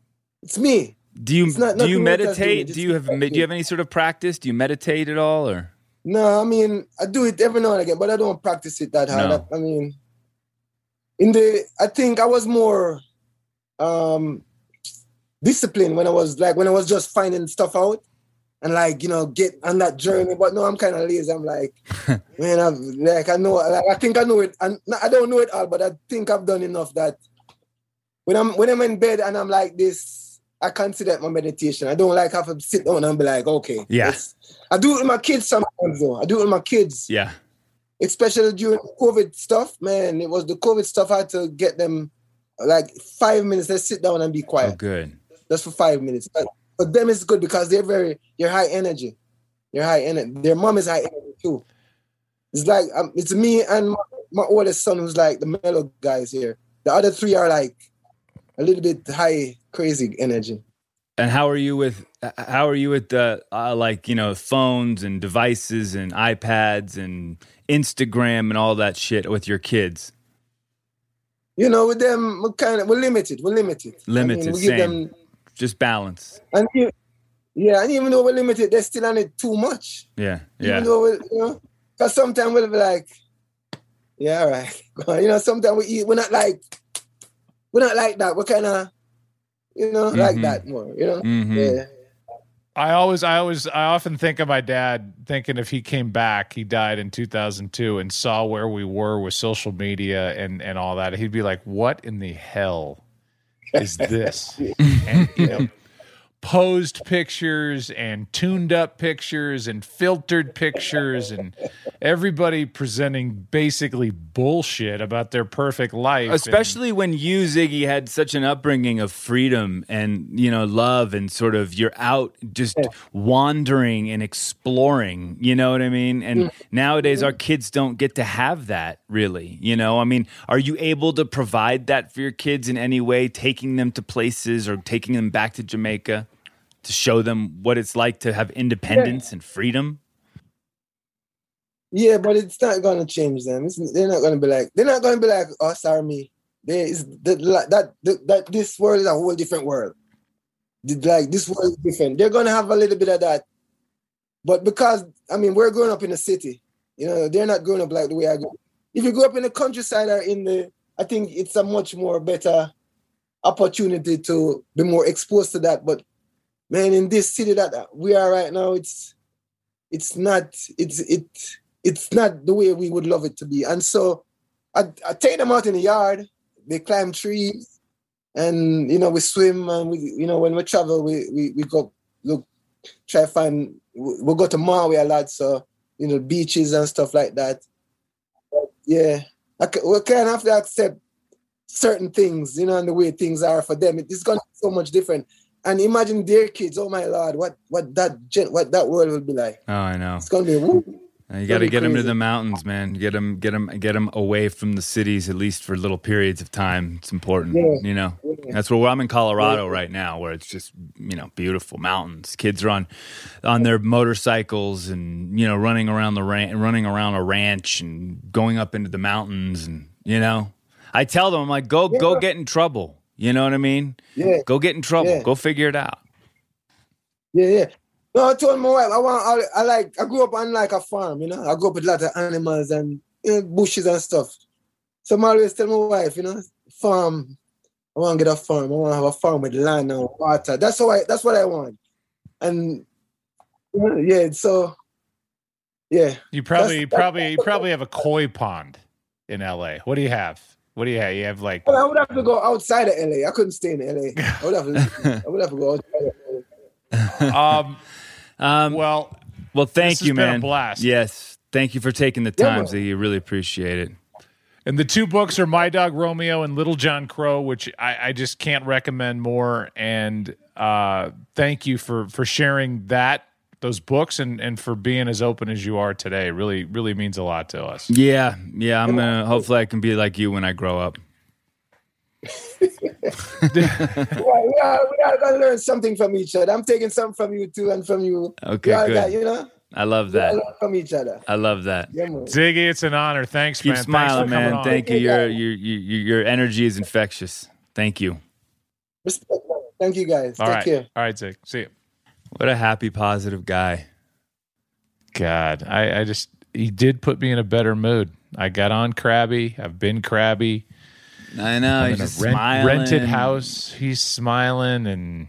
it's 0.41 0.57
me. 0.57 0.97
Do 1.23 1.35
you 1.35 1.45
not- 1.57 1.77
do 1.77 1.87
you 1.87 1.99
nothing 1.99 2.25
else 2.25 2.37
that's 2.37 2.39
doing 2.39 2.53
meditate? 2.57 2.73
Do 2.73 2.81
you 2.81 2.93
have 2.93 3.05
do 3.07 3.27
you 3.27 3.41
have 3.41 3.51
any 3.51 3.63
sort 3.63 3.79
of 3.79 3.89
practice? 3.89 4.39
Do 4.39 4.49
you 4.49 4.53
meditate 4.53 5.07
at 5.09 5.17
all 5.17 5.47
or? 5.47 5.72
No, 6.05 6.41
I 6.41 6.43
mean 6.43 6.85
I 6.99 7.05
do 7.05 7.25
it 7.25 7.39
every 7.39 7.61
now 7.61 7.73
and 7.73 7.81
again, 7.81 7.97
but 7.97 8.09
I 8.09 8.17
don't 8.17 8.41
practice 8.41 8.81
it 8.81 8.91
that 8.91 9.09
hard. 9.09 9.29
No. 9.29 9.47
I, 9.51 9.55
I 9.55 9.59
mean, 9.59 9.95
in 11.19 11.31
the 11.31 11.65
I 11.79 11.87
think 11.87 12.19
I 12.19 12.25
was 12.25 12.45
more 12.45 12.99
um 13.79 14.43
disciplined 15.41 15.95
when 15.95 16.07
I 16.07 16.11
was 16.11 16.39
like 16.39 16.55
when 16.55 16.67
I 16.67 16.71
was 16.71 16.87
just 16.87 17.13
finding 17.13 17.47
stuff 17.47 17.75
out 17.75 18.03
and 18.61 18.73
like 18.73 19.03
you 19.03 19.09
know 19.09 19.27
get 19.27 19.59
on 19.63 19.77
that 19.79 19.97
journey. 19.97 20.35
But 20.35 20.53
no, 20.53 20.63
I'm 20.63 20.77
kind 20.77 20.95
of 20.95 21.07
lazy. 21.07 21.31
I'm 21.31 21.43
like, 21.43 21.73
man, 22.39 22.59
I'm 22.59 22.75
like 22.97 23.29
I 23.29 23.35
know, 23.35 23.55
like, 23.55 23.83
I 23.89 23.95
think 23.95 24.17
I 24.17 24.23
know 24.23 24.39
it, 24.39 24.55
and 24.59 24.79
I 25.01 25.09
don't 25.09 25.29
know 25.29 25.39
it 25.39 25.51
all, 25.51 25.67
but 25.67 25.81
I 25.81 25.91
think 26.09 26.29
I've 26.29 26.45
done 26.45 26.63
enough 26.63 26.93
that 26.95 27.17
when 28.25 28.37
I'm 28.37 28.53
when 28.57 28.69
I'm 28.69 28.81
in 28.81 28.97
bed 28.97 29.19
and 29.19 29.37
I'm 29.37 29.49
like 29.49 29.77
this. 29.77 30.22
I 30.63 30.69
can't 30.69 30.75
consider 30.93 31.11
it 31.11 31.21
my 31.21 31.29
meditation. 31.29 31.87
I 31.89 31.95
don't 31.95 32.15
like 32.15 32.31
have 32.31 32.45
to 32.45 32.59
sit 32.59 32.85
down 32.85 33.03
and 33.03 33.19
be 33.19 33.25
like, 33.25 33.45
okay. 33.45 33.85
Yeah. 33.89 34.13
I 34.71 34.77
do 34.77 34.93
it 34.93 34.99
with 34.99 35.05
my 35.05 35.17
kids 35.17 35.47
sometimes 35.47 35.99
though. 35.99 36.15
I 36.21 36.25
do 36.25 36.37
it 36.37 36.41
with 36.43 36.49
my 36.49 36.61
kids 36.61 37.07
Yeah. 37.09 37.31
especially 38.01 38.53
during 38.53 38.79
COVID 38.99 39.35
stuff, 39.35 39.75
man. 39.81 40.21
It 40.21 40.29
was 40.29 40.45
the 40.45 40.55
COVID 40.55 40.85
stuff. 40.85 41.11
I 41.11 41.17
had 41.17 41.29
to 41.29 41.49
get 41.49 41.77
them 41.77 42.11
like 42.65 42.89
five 43.19 43.43
minutes. 43.45 43.69
Let's 43.69 43.87
sit 43.87 44.01
down 44.01 44.21
and 44.21 44.31
be 44.31 44.41
quiet. 44.41 44.73
Oh, 44.73 44.75
good. 44.75 45.17
Just 45.51 45.65
for 45.65 45.71
five 45.71 46.01
minutes. 46.01 46.27
But 46.27 46.47
for 46.77 46.85
them, 46.85 47.09
it's 47.09 47.23
good 47.23 47.41
because 47.41 47.69
they're 47.69 47.83
very, 47.83 48.19
they're 48.39 48.49
high 48.49 48.67
energy. 48.67 49.17
They're 49.73 49.83
high 49.83 50.03
energy. 50.03 50.33
Their 50.35 50.55
mom 50.55 50.77
is 50.77 50.87
high 50.87 50.99
energy 50.99 51.33
too. 51.41 51.65
It's 52.53 52.67
like 52.67 52.85
um, 52.95 53.11
it's 53.15 53.33
me 53.33 53.63
and 53.63 53.89
my, 53.89 53.95
my 54.31 54.43
oldest 54.43 54.83
son 54.83 54.99
who's 54.99 55.17
like 55.17 55.39
the 55.39 55.45
mellow 55.47 55.91
guys 56.01 56.31
here. 56.31 56.57
The 56.83 56.93
other 56.93 57.11
three 57.11 57.35
are 57.35 57.49
like 57.49 57.75
a 58.57 58.63
little 58.63 58.81
bit 58.81 59.07
high, 59.07 59.57
crazy 59.71 60.15
energy. 60.19 60.61
And 61.17 61.29
how 61.29 61.49
are 61.49 61.55
you 61.55 61.77
with 61.77 62.05
how 62.37 62.67
are 62.67 62.75
you 62.75 62.89
with 62.89 63.09
the 63.09 63.43
uh, 63.51 63.75
like 63.75 64.07
you 64.07 64.15
know 64.15 64.33
phones 64.33 65.03
and 65.03 65.21
devices 65.21 65.93
and 65.93 66.11
iPads 66.11 66.97
and 66.97 67.37
Instagram 67.69 68.49
and 68.49 68.57
all 68.57 68.75
that 68.75 68.97
shit 68.97 69.29
with 69.29 69.47
your 69.47 69.59
kids? 69.59 70.11
You 71.55 71.69
know, 71.69 71.87
with 71.87 71.99
them, 71.99 72.41
we're 72.41 72.53
kind 72.53 72.81
of 72.81 72.87
we're 72.87 72.99
limited. 72.99 73.41
We're 73.43 73.53
limited. 73.53 73.93
I 74.07 74.11
mean, 74.11 74.27
Limited, 74.27 74.53
we 74.53 74.61
give 74.61 74.69
same. 74.69 74.79
them 74.79 75.11
Just 75.53 75.77
balance. 75.77 76.39
And 76.51 76.67
you, 76.73 76.89
yeah, 77.55 77.83
and 77.83 77.91
even 77.91 78.11
though 78.11 78.23
we're 78.23 78.33
limited, 78.33 78.71
they're 78.71 78.81
still 78.81 79.05
on 79.05 79.17
it 79.17 79.37
too 79.37 79.55
much. 79.55 80.07
Yeah. 80.17 80.39
yeah. 80.59 80.71
Even 80.71 80.83
though 80.85 81.03
we, 81.03 81.09
you 81.11 81.37
know, 81.37 81.61
because 81.95 82.13
sometimes 82.13 82.53
we'll 82.53 82.67
be 82.67 82.77
like, 82.77 83.07
yeah, 84.17 84.41
all 84.41 84.49
right. 84.49 84.81
you 85.21 85.27
know, 85.27 85.37
sometimes 85.37 85.77
we 85.77 85.85
eat, 85.85 86.07
we're 86.07 86.15
not 86.15 86.31
like, 86.31 86.61
we're 87.73 87.81
not 87.81 87.95
like 87.95 88.17
that. 88.19 88.35
We're 88.35 88.43
kind 88.45 88.65
of, 88.65 88.89
you 89.75 89.91
know, 89.91 90.09
like 90.09 90.35
Mhm. 90.37 90.41
that 90.43 90.67
more. 90.67 90.93
You 90.95 91.05
know, 91.07 91.21
Mhm. 91.21 91.55
yeah. 91.77 91.85
I 92.75 92.93
always, 92.93 93.23
I 93.23 93.37
always, 93.37 93.67
I 93.67 93.85
often 93.85 94.17
think 94.17 94.39
of 94.39 94.47
my 94.47 94.61
dad 94.61 95.13
thinking 95.27 95.57
if 95.57 95.69
he 95.69 95.81
came 95.83 96.09
back, 96.11 96.53
he 96.53 96.63
died 96.63 96.97
in 96.97 97.11
2002 97.11 97.99
and 97.99 98.11
saw 98.11 98.45
where 98.45 98.67
we 98.67 98.83
were 98.83 99.19
with 99.19 99.35
social 99.35 99.71
media 99.71 100.33
and, 100.35 100.59
and 100.61 100.77
all 100.77 100.95
that. 100.95 101.13
He'd 101.13 101.31
be 101.31 101.43
like, 101.43 101.61
what 101.65 102.03
in 102.03 102.17
the 102.19 102.33
hell 102.33 103.03
is 103.75 103.97
this? 103.97 104.57
and, 105.07 105.29
you 105.35 105.47
know, 105.47 105.67
posed 106.43 107.05
pictures 107.05 107.89
and 107.91 108.31
tuned 108.33 108.73
up 108.73 108.97
pictures 108.97 109.65
and 109.65 109.83
filtered 109.83 110.53
pictures 110.53 111.31
and 111.31 111.55
everybody 112.01 112.65
presenting 112.65 113.47
basically 113.49 114.09
bullshit 114.11 114.99
about 114.99 115.31
their 115.31 115.45
perfect 115.45 115.93
life. 115.93 116.25
And- 116.25 116.33
Especially 116.35 116.91
when 116.91 117.13
you, 117.13 117.45
Ziggy, 117.45 117.87
had 117.87 118.09
such 118.09 118.35
an 118.35 118.43
upbringing 118.43 118.99
of 118.99 119.09
freedom 119.13 119.85
and 119.87 120.37
you 120.37 120.51
know 120.51 120.65
love 120.65 121.13
and 121.13 121.31
sort 121.31 121.55
of 121.55 121.73
you're 121.73 121.93
out 121.95 122.35
just 122.51 122.77
wandering 123.13 124.11
and 124.11 124.21
exploring. 124.21 125.37
You 125.39 125.55
know 125.55 125.71
what 125.71 125.81
I 125.81 125.87
mean? 125.87 126.21
And 126.23 126.51
nowadays, 126.73 127.23
our 127.23 127.31
kids 127.31 127.71
don't 127.71 127.97
get 127.97 128.15
to 128.15 128.23
have 128.25 128.67
that 128.67 128.99
really. 129.07 129.57
You 129.61 129.77
know, 129.77 129.99
I 129.99 130.03
mean, 130.03 130.27
are 130.49 130.59
you 130.59 130.75
able 130.77 131.13
to 131.13 131.23
provide 131.23 131.87
that 131.87 132.13
for 132.13 132.19
your 132.19 132.31
kids 132.31 132.67
in 132.67 132.77
any 132.77 132.99
way, 132.99 133.29
taking 133.29 133.77
them 133.77 133.93
to 133.93 134.01
places 134.01 134.67
or 134.67 134.75
taking 134.75 135.15
them 135.15 135.29
back 135.29 135.53
to 135.53 135.63
Jamaica 135.63 136.27
to 136.83 136.93
show 136.93 137.21
them 137.21 137.63
what 137.63 137.77
it's 137.77 137.95
like 137.95 138.19
to 138.21 138.33
have 138.33 138.51
independence 138.51 139.31
and 139.31 139.43
freedom? 139.43 139.99
Yeah, 141.91 142.17
but 142.17 142.35
it's 142.35 142.61
not 142.61 142.81
gonna 142.81 143.05
change 143.05 143.45
them. 143.45 143.65
It's, 143.65 143.93
they're 143.93 144.07
not 144.07 144.21
gonna 144.21 144.37
be 144.37 144.47
like 144.47 144.69
they're 144.75 144.85
not 144.85 145.01
gonna 145.01 145.19
be 145.19 145.27
like 145.27 145.47
oh, 145.59 145.67
us 145.67 145.85
or 145.85 146.01
me. 146.01 146.31
Is 146.65 147.05
that 147.23 147.39
that, 147.69 147.93
that 148.03 148.27
that 148.27 148.51
this 148.51 148.79
world 148.79 149.01
is 149.01 149.07
a 149.07 149.11
whole 149.11 149.35
different 149.35 149.65
world. 149.65 149.93
Like 150.83 151.29
this 151.31 151.47
world 151.47 151.73
is 151.73 151.77
different. 151.77 152.17
They're 152.17 152.29
gonna 152.29 152.49
have 152.49 152.69
a 152.69 152.75
little 152.75 152.97
bit 152.97 153.09
of 153.09 153.19
that, 153.19 153.43
but 154.43 154.63
because 154.63 155.05
I 155.29 155.37
mean 155.37 155.53
we're 155.53 155.71
growing 155.71 155.91
up 155.91 156.03
in 156.03 156.09
the 156.09 156.17
city, 156.17 156.63
you 156.97 157.07
know, 157.07 157.29
they're 157.29 157.45
not 157.45 157.63
growing 157.63 157.81
up 157.81 157.91
like 157.91 158.09
the 158.09 158.15
way 158.15 158.27
I 158.27 158.37
grew. 158.37 158.51
If 158.93 159.03
you 159.03 159.11
grow 159.11 159.25
up 159.25 159.35
in 159.35 159.43
the 159.43 159.49
countryside 159.49 160.09
or 160.09 160.21
in 160.21 160.43
the, 160.43 160.71
I 160.97 161.03
think 161.03 161.29
it's 161.31 161.55
a 161.55 161.63
much 161.63 161.95
more 161.95 162.19
better 162.19 162.71
opportunity 163.43 164.17
to 164.17 164.63
be 164.75 164.83
more 164.83 165.05
exposed 165.05 165.51
to 165.53 165.59
that. 165.59 165.85
But 165.85 166.03
man, 166.73 166.91
in 166.91 167.07
this 167.07 167.31
city 167.31 167.53
that 167.53 167.87
we 167.93 168.15
are 168.15 168.31
right 168.31 168.51
now, 168.51 168.73
it's 168.73 169.13
it's 169.91 170.17
not 170.17 170.45
it's 170.79 170.99
it 171.01 171.27
it's 171.83 172.11
not 172.11 172.45
the 172.47 172.53
way 172.53 172.73
we 172.73 172.89
would 172.89 173.05
love 173.05 173.25
it 173.25 173.37
to 173.37 173.45
be. 173.45 173.61
And 173.63 173.83
so 173.83 174.25
I, 174.73 174.85
I 175.07 175.13
take 175.13 175.37
them 175.37 175.51
out 175.51 175.67
in 175.67 175.73
the 175.75 175.81
yard, 175.81 176.27
they 176.65 176.79
climb 176.79 177.11
trees, 177.11 177.79
and 178.33 178.91
you 178.91 178.97
know, 178.97 179.11
we 179.11 179.19
swim 179.19 179.69
and 179.69 179.91
we 179.91 179.99
you 179.99 180.25
know, 180.25 180.39
when 180.39 180.55
we 180.55 180.63
travel, 180.63 181.03
we 181.03 181.29
we, 181.31 181.51
we 181.51 181.63
go 181.63 181.93
look 182.23 182.47
try 183.07 183.27
find 183.27 183.75
we 183.93 184.15
we'll 184.21 184.35
go 184.35 184.47
to 184.47 184.57
Maui 184.57 184.95
a 184.95 185.03
lot, 185.03 185.29
so 185.29 185.67
you 185.99 186.07
know, 186.07 186.17
beaches 186.17 186.73
and 186.73 186.89
stuff 186.89 187.13
like 187.13 187.35
that. 187.35 187.61
But 188.51 188.73
yeah. 188.85 189.21
I, 189.61 189.67
we 189.85 190.01
kind 190.01 190.27
of 190.27 190.33
have 190.33 190.43
to 190.43 190.51
accept 190.51 190.99
certain 191.67 192.09
things, 192.09 192.57
you 192.57 192.65
know, 192.65 192.77
and 192.77 192.87
the 192.87 192.93
way 192.93 193.11
things 193.11 193.43
are 193.43 193.61
for 193.61 193.75
them. 193.75 193.99
It 193.99 194.07
is 194.09 194.23
gonna 194.23 194.39
be 194.39 194.55
so 194.55 194.71
much 194.71 194.89
different. 194.89 195.27
And 195.65 195.79
imagine 195.79 196.25
their 196.25 196.47
kids, 196.49 196.77
oh 196.77 196.89
my 196.89 197.05
lord, 197.05 197.35
what 197.35 197.57
what 197.69 197.95
that 197.95 198.27
gen- 198.29 198.51
what 198.51 198.71
that 198.71 198.87
world 198.87 199.09
will 199.11 199.21
be 199.21 199.33
like. 199.33 199.61
Oh, 199.67 199.73
I 199.73 199.97
know. 199.97 200.17
It's 200.17 200.29
gonna 200.29 200.45
be 200.45 200.57
woo. 200.57 200.83
Uh, 201.33 201.37
You 201.37 201.47
got 201.47 201.59
to 201.59 201.69
get 201.69 201.81
them 201.83 201.95
to 201.95 202.03
the 202.03 202.13
mountains, 202.13 202.65
man. 202.65 202.93
Get 202.93 203.13
them, 203.13 203.39
get 203.39 203.51
them, 203.51 203.67
get 203.79 203.93
them 203.93 204.09
away 204.11 204.49
from 204.49 204.73
the 204.73 204.81
cities 204.81 205.29
at 205.29 205.35
least 205.35 205.63
for 205.63 205.77
little 205.77 205.97
periods 205.97 206.41
of 206.41 206.51
time. 206.51 206.95
It's 206.99 207.13
important, 207.13 207.55
Yeah. 207.55 207.75
you 207.81 207.93
know. 207.93 208.13
Yeah. 208.23 208.35
That's 208.51 208.69
where 208.69 208.87
I'm 208.89 208.99
in 208.99 209.07
Colorado 209.07 209.65
right 209.67 209.89
now, 209.89 210.19
where 210.19 210.33
it's 210.33 210.45
just 210.47 210.73
you 210.97 211.15
know 211.15 211.31
beautiful 211.35 211.77
mountains. 211.77 212.35
Kids 212.35 212.61
are 212.63 212.69
on 212.69 212.87
on 213.43 213.63
their 213.63 213.79
motorcycles 213.79 214.89
and 214.89 215.39
you 215.39 215.47
know 215.47 215.55
running 215.55 215.87
around 215.87 216.15
the 216.15 216.23
ran- 216.23 216.59
running 216.59 216.85
around 216.85 217.13
a 217.15 217.23
ranch 217.23 217.79
and 217.79 218.19
going 218.33 218.57
up 218.57 218.75
into 218.75 218.89
the 218.89 218.97
mountains 218.97 219.65
and 219.65 219.87
you 220.03 220.19
know. 220.19 220.51
I 220.93 221.05
tell 221.05 221.31
them, 221.31 221.41
I'm 221.41 221.49
like, 221.49 221.67
go 221.69 221.87
go 221.87 222.19
get 222.19 222.35
in 222.35 222.45
trouble. 222.45 222.99
You 223.17 223.33
know 223.33 223.43
what 223.43 223.53
I 223.53 223.57
mean? 223.57 223.95
Yeah. 224.15 224.37
Go 224.45 224.59
get 224.59 224.75
in 224.75 224.81
trouble. 224.81 225.09
Yeah. 225.09 225.23
Go 225.23 225.35
figure 225.35 225.69
it 225.69 225.75
out. 225.75 225.99
Yeah, 227.33 227.47
yeah. 227.47 227.65
No, 228.15 228.29
I 228.29 228.33
told 228.35 228.59
my 228.59 228.69
wife 228.69 228.91
I 228.91 228.97
want. 228.97 229.23
I, 229.55 229.59
I 229.59 229.63
like. 229.63 229.99
I 229.99 230.05
grew 230.05 230.23
up 230.23 230.33
on 230.33 230.53
like 230.53 230.71
a 230.71 230.79
farm. 230.79 231.21
You 231.21 231.27
know, 231.27 231.49
I 231.49 231.55
grew 231.55 231.69
up 231.69 231.75
with 231.75 231.85
a 231.85 231.87
lot 231.87 232.03
of 232.03 232.11
animals 232.15 232.69
and 232.69 233.01
you 233.23 233.31
know, 233.31 233.41
bushes 233.41 233.87
and 233.87 233.99
stuff. 234.01 234.35
So 235.01 235.15
I'm 235.15 235.25
always 235.25 235.53
tell 235.53 235.67
my 235.67 235.75
wife, 235.75 236.17
you 236.17 236.23
know, 236.23 236.41
farm. 236.71 237.37
I 237.95 237.99
want 237.99 238.19
to 238.19 238.25
get 238.25 238.33
a 238.33 238.35
farm. 238.35 238.65
I 238.65 238.67
want 238.67 238.91
to 238.91 238.95
have 238.95 239.03
a 239.03 239.11
farm 239.11 239.41
with 239.41 239.53
land 239.53 239.91
and 239.91 240.07
water. 240.19 240.57
That's 240.57 240.79
how 240.79 240.91
I. 240.91 241.01
That's 241.07 241.23
what 241.23 241.35
I 241.35 241.45
want. 241.45 241.77
And 242.41 242.85
yeah, 243.73 244.29
so 244.31 244.75
yeah. 245.89 246.15
You 246.31 246.43
probably 246.43 246.67
That's- 246.67 246.81
you 246.81 246.87
probably 246.87 247.31
you 247.31 247.37
probably 247.43 247.69
have 247.71 247.81
a 247.81 247.87
koi 247.87 248.27
pond 248.27 248.77
in 249.27 249.41
LA. 249.41 249.77
What 249.85 249.95
do 249.95 250.01
you 250.01 250.09
have? 250.09 250.41
What 250.75 250.85
do 250.85 250.91
you 250.91 250.99
have? 250.99 251.13
You 251.13 251.25
have 251.25 251.41
like 251.41 251.65
But 251.65 251.75
I 251.75 251.85
would 251.85 251.97
have 251.97 252.07
to 252.09 252.23
go 252.23 252.41
outside 252.41 252.87
of 252.87 252.95
LA. 252.97 253.27
I 253.27 253.31
couldn't 253.31 253.51
stay 253.51 253.73
in 253.73 253.79
LA. 253.79 254.11
I 254.17 254.45
would 254.45 254.53
have. 254.55 254.65
To, 254.65 255.23
I 255.27 255.29
would 255.29 255.41
have 255.41 255.49
to 255.51 255.57
go 255.57 255.73
outside 255.73 256.11
of 257.21 257.25
LA. 257.31 257.59
um 257.59 257.77
Um, 258.39 258.73
well 258.73 259.17
well, 259.53 259.65
thank 259.67 259.91
this 259.91 259.99
has 259.99 260.07
you, 260.07 260.13
been 260.15 260.29
a 260.29 260.33
man. 260.33 260.39
blast. 260.39 260.81
Yes, 260.81 261.37
thank 261.51 261.75
you 261.75 261.81
for 261.81 261.91
taking 261.91 262.23
the 262.23 262.33
Yeah, 262.35 262.45
time, 262.45 262.63
man. 262.63 262.65
Ziggy. 262.65 262.99
Really 262.99 263.17
appreciate 263.17 263.77
it. 263.79 263.91
And 264.65 264.79
the 264.79 264.85
two 264.85 265.05
books 265.05 265.37
are 265.39 265.45
My 265.45 265.69
Dog 265.69 265.93
Romeo 265.93 266.41
and 266.41 266.55
Little 266.55 266.75
John 266.75 267.07
Crow, 267.07 267.41
which 267.41 267.69
I, 267.77 268.09
I 268.09 268.13
just 268.13 268.39
can't 268.39 268.65
recommend 268.65 269.21
more. 269.21 269.69
And 269.75 270.35
uh, 270.57 271.11
thank 271.35 271.67
you 271.67 271.77
for 271.77 272.07
for 272.07 272.25
sharing 272.25 272.87
that 272.87 273.27
those 273.63 273.79
books 273.79 274.19
and 274.19 274.39
and 274.39 274.59
for 274.59 274.75
being 274.75 275.07
as 275.07 275.21
open 275.21 275.49
as 275.49 275.65
you 275.65 275.77
are 275.77 275.93
today. 275.95 276.29
Really, 276.29 276.65
really 276.65 276.93
means 276.93 277.17
a 277.17 277.23
lot 277.23 277.49
to 277.49 277.63
us. 277.63 277.89
Yeah, 277.89 278.35
yeah. 278.55 278.83
I'm 278.83 278.95
gonna. 278.95 279.25
Hopefully, 279.25 279.59
I 279.61 279.65
can 279.65 279.79
be 279.81 279.95
like 279.95 280.19
you 280.19 280.29
when 280.29 280.43
I 280.45 280.53
grow 280.53 280.79
up. 280.79 280.99
Yeah, 283.53 283.67
we 284.15 284.55
are, 284.63 284.79
we 284.91 285.03
are 285.03 285.17
gonna 285.19 285.37
learn 285.37 285.57
something 285.57 285.95
from 285.97 286.15
each 286.15 286.35
other. 286.35 286.51
I'm 286.51 286.63
taking 286.63 286.89
something 286.89 287.13
from 287.13 287.33
you 287.33 287.47
too, 287.47 287.71
and 287.71 287.85
from 287.85 287.99
you. 288.01 288.33
Okay, 288.43 288.71
good. 288.71 288.93
got, 288.93 289.11
you 289.11 289.23
know, 289.23 289.49
I 289.73 289.83
love 289.83 290.13
that. 290.13 290.33
learn 290.33 290.41
from 290.59 290.75
each 290.75 290.93
other. 290.93 291.19
I 291.27 291.35
love 291.35 291.65
that. 291.65 291.89
Yeah. 291.91 292.05
Ziggy, 292.05 292.69
it's 292.69 292.83
an 292.83 292.93
honor. 292.93 293.25
Thanks, 293.25 293.61
Keep 293.61 293.73
man. 293.73 293.83
smiling, 293.83 294.29
Thanks 294.29 294.31
for 294.31 294.35
coming 294.35 294.49
man. 294.51 294.53
on. 294.59 294.63
Thank 294.63 294.89
you. 294.89 294.97
Your 294.97 295.27
your 295.27 295.51
your 295.51 295.99
your 295.99 296.25
energy 296.25 296.65
is 296.65 296.77
infectious. 296.77 297.49
Thank 297.75 297.99
you. 297.99 298.19
Respect. 299.03 299.41
Thank 299.79 299.95
you, 299.97 300.05
guys. 300.07 300.39
All 300.39 300.47
Take 300.47 300.55
right, 300.55 300.65
care. 300.65 300.87
all 300.95 301.03
right, 301.03 301.17
Zig. 301.17 301.37
See 301.45 301.59
you. 301.59 301.67
What 302.37 302.49
a 302.49 302.55
happy, 302.55 302.89
positive 302.89 303.45
guy. 303.45 303.87
God, 305.13 305.63
I, 305.67 306.01
I 306.01 306.03
just 306.03 306.29
he 306.53 306.71
did 306.71 307.01
put 307.01 307.19
me 307.19 307.31
in 307.31 307.37
a 307.37 307.43
better 307.43 307.75
mood. 307.75 308.11
I 308.35 308.49
got 308.49 308.71
on 308.71 308.93
crabby. 308.93 309.55
I've 309.59 309.77
been 309.77 310.01
crabby. 310.01 310.65
I 311.39 311.59
know. 311.59 311.81
I'm 311.83 311.91
He's 311.91 311.99
in 311.99 312.03
a 312.03 312.25
rent- 312.25 312.35
smiling. 312.35 312.65
rented 312.65 313.03
house. 313.03 313.71
He's 313.73 314.01
smiling, 314.01 314.87
and 314.87 315.27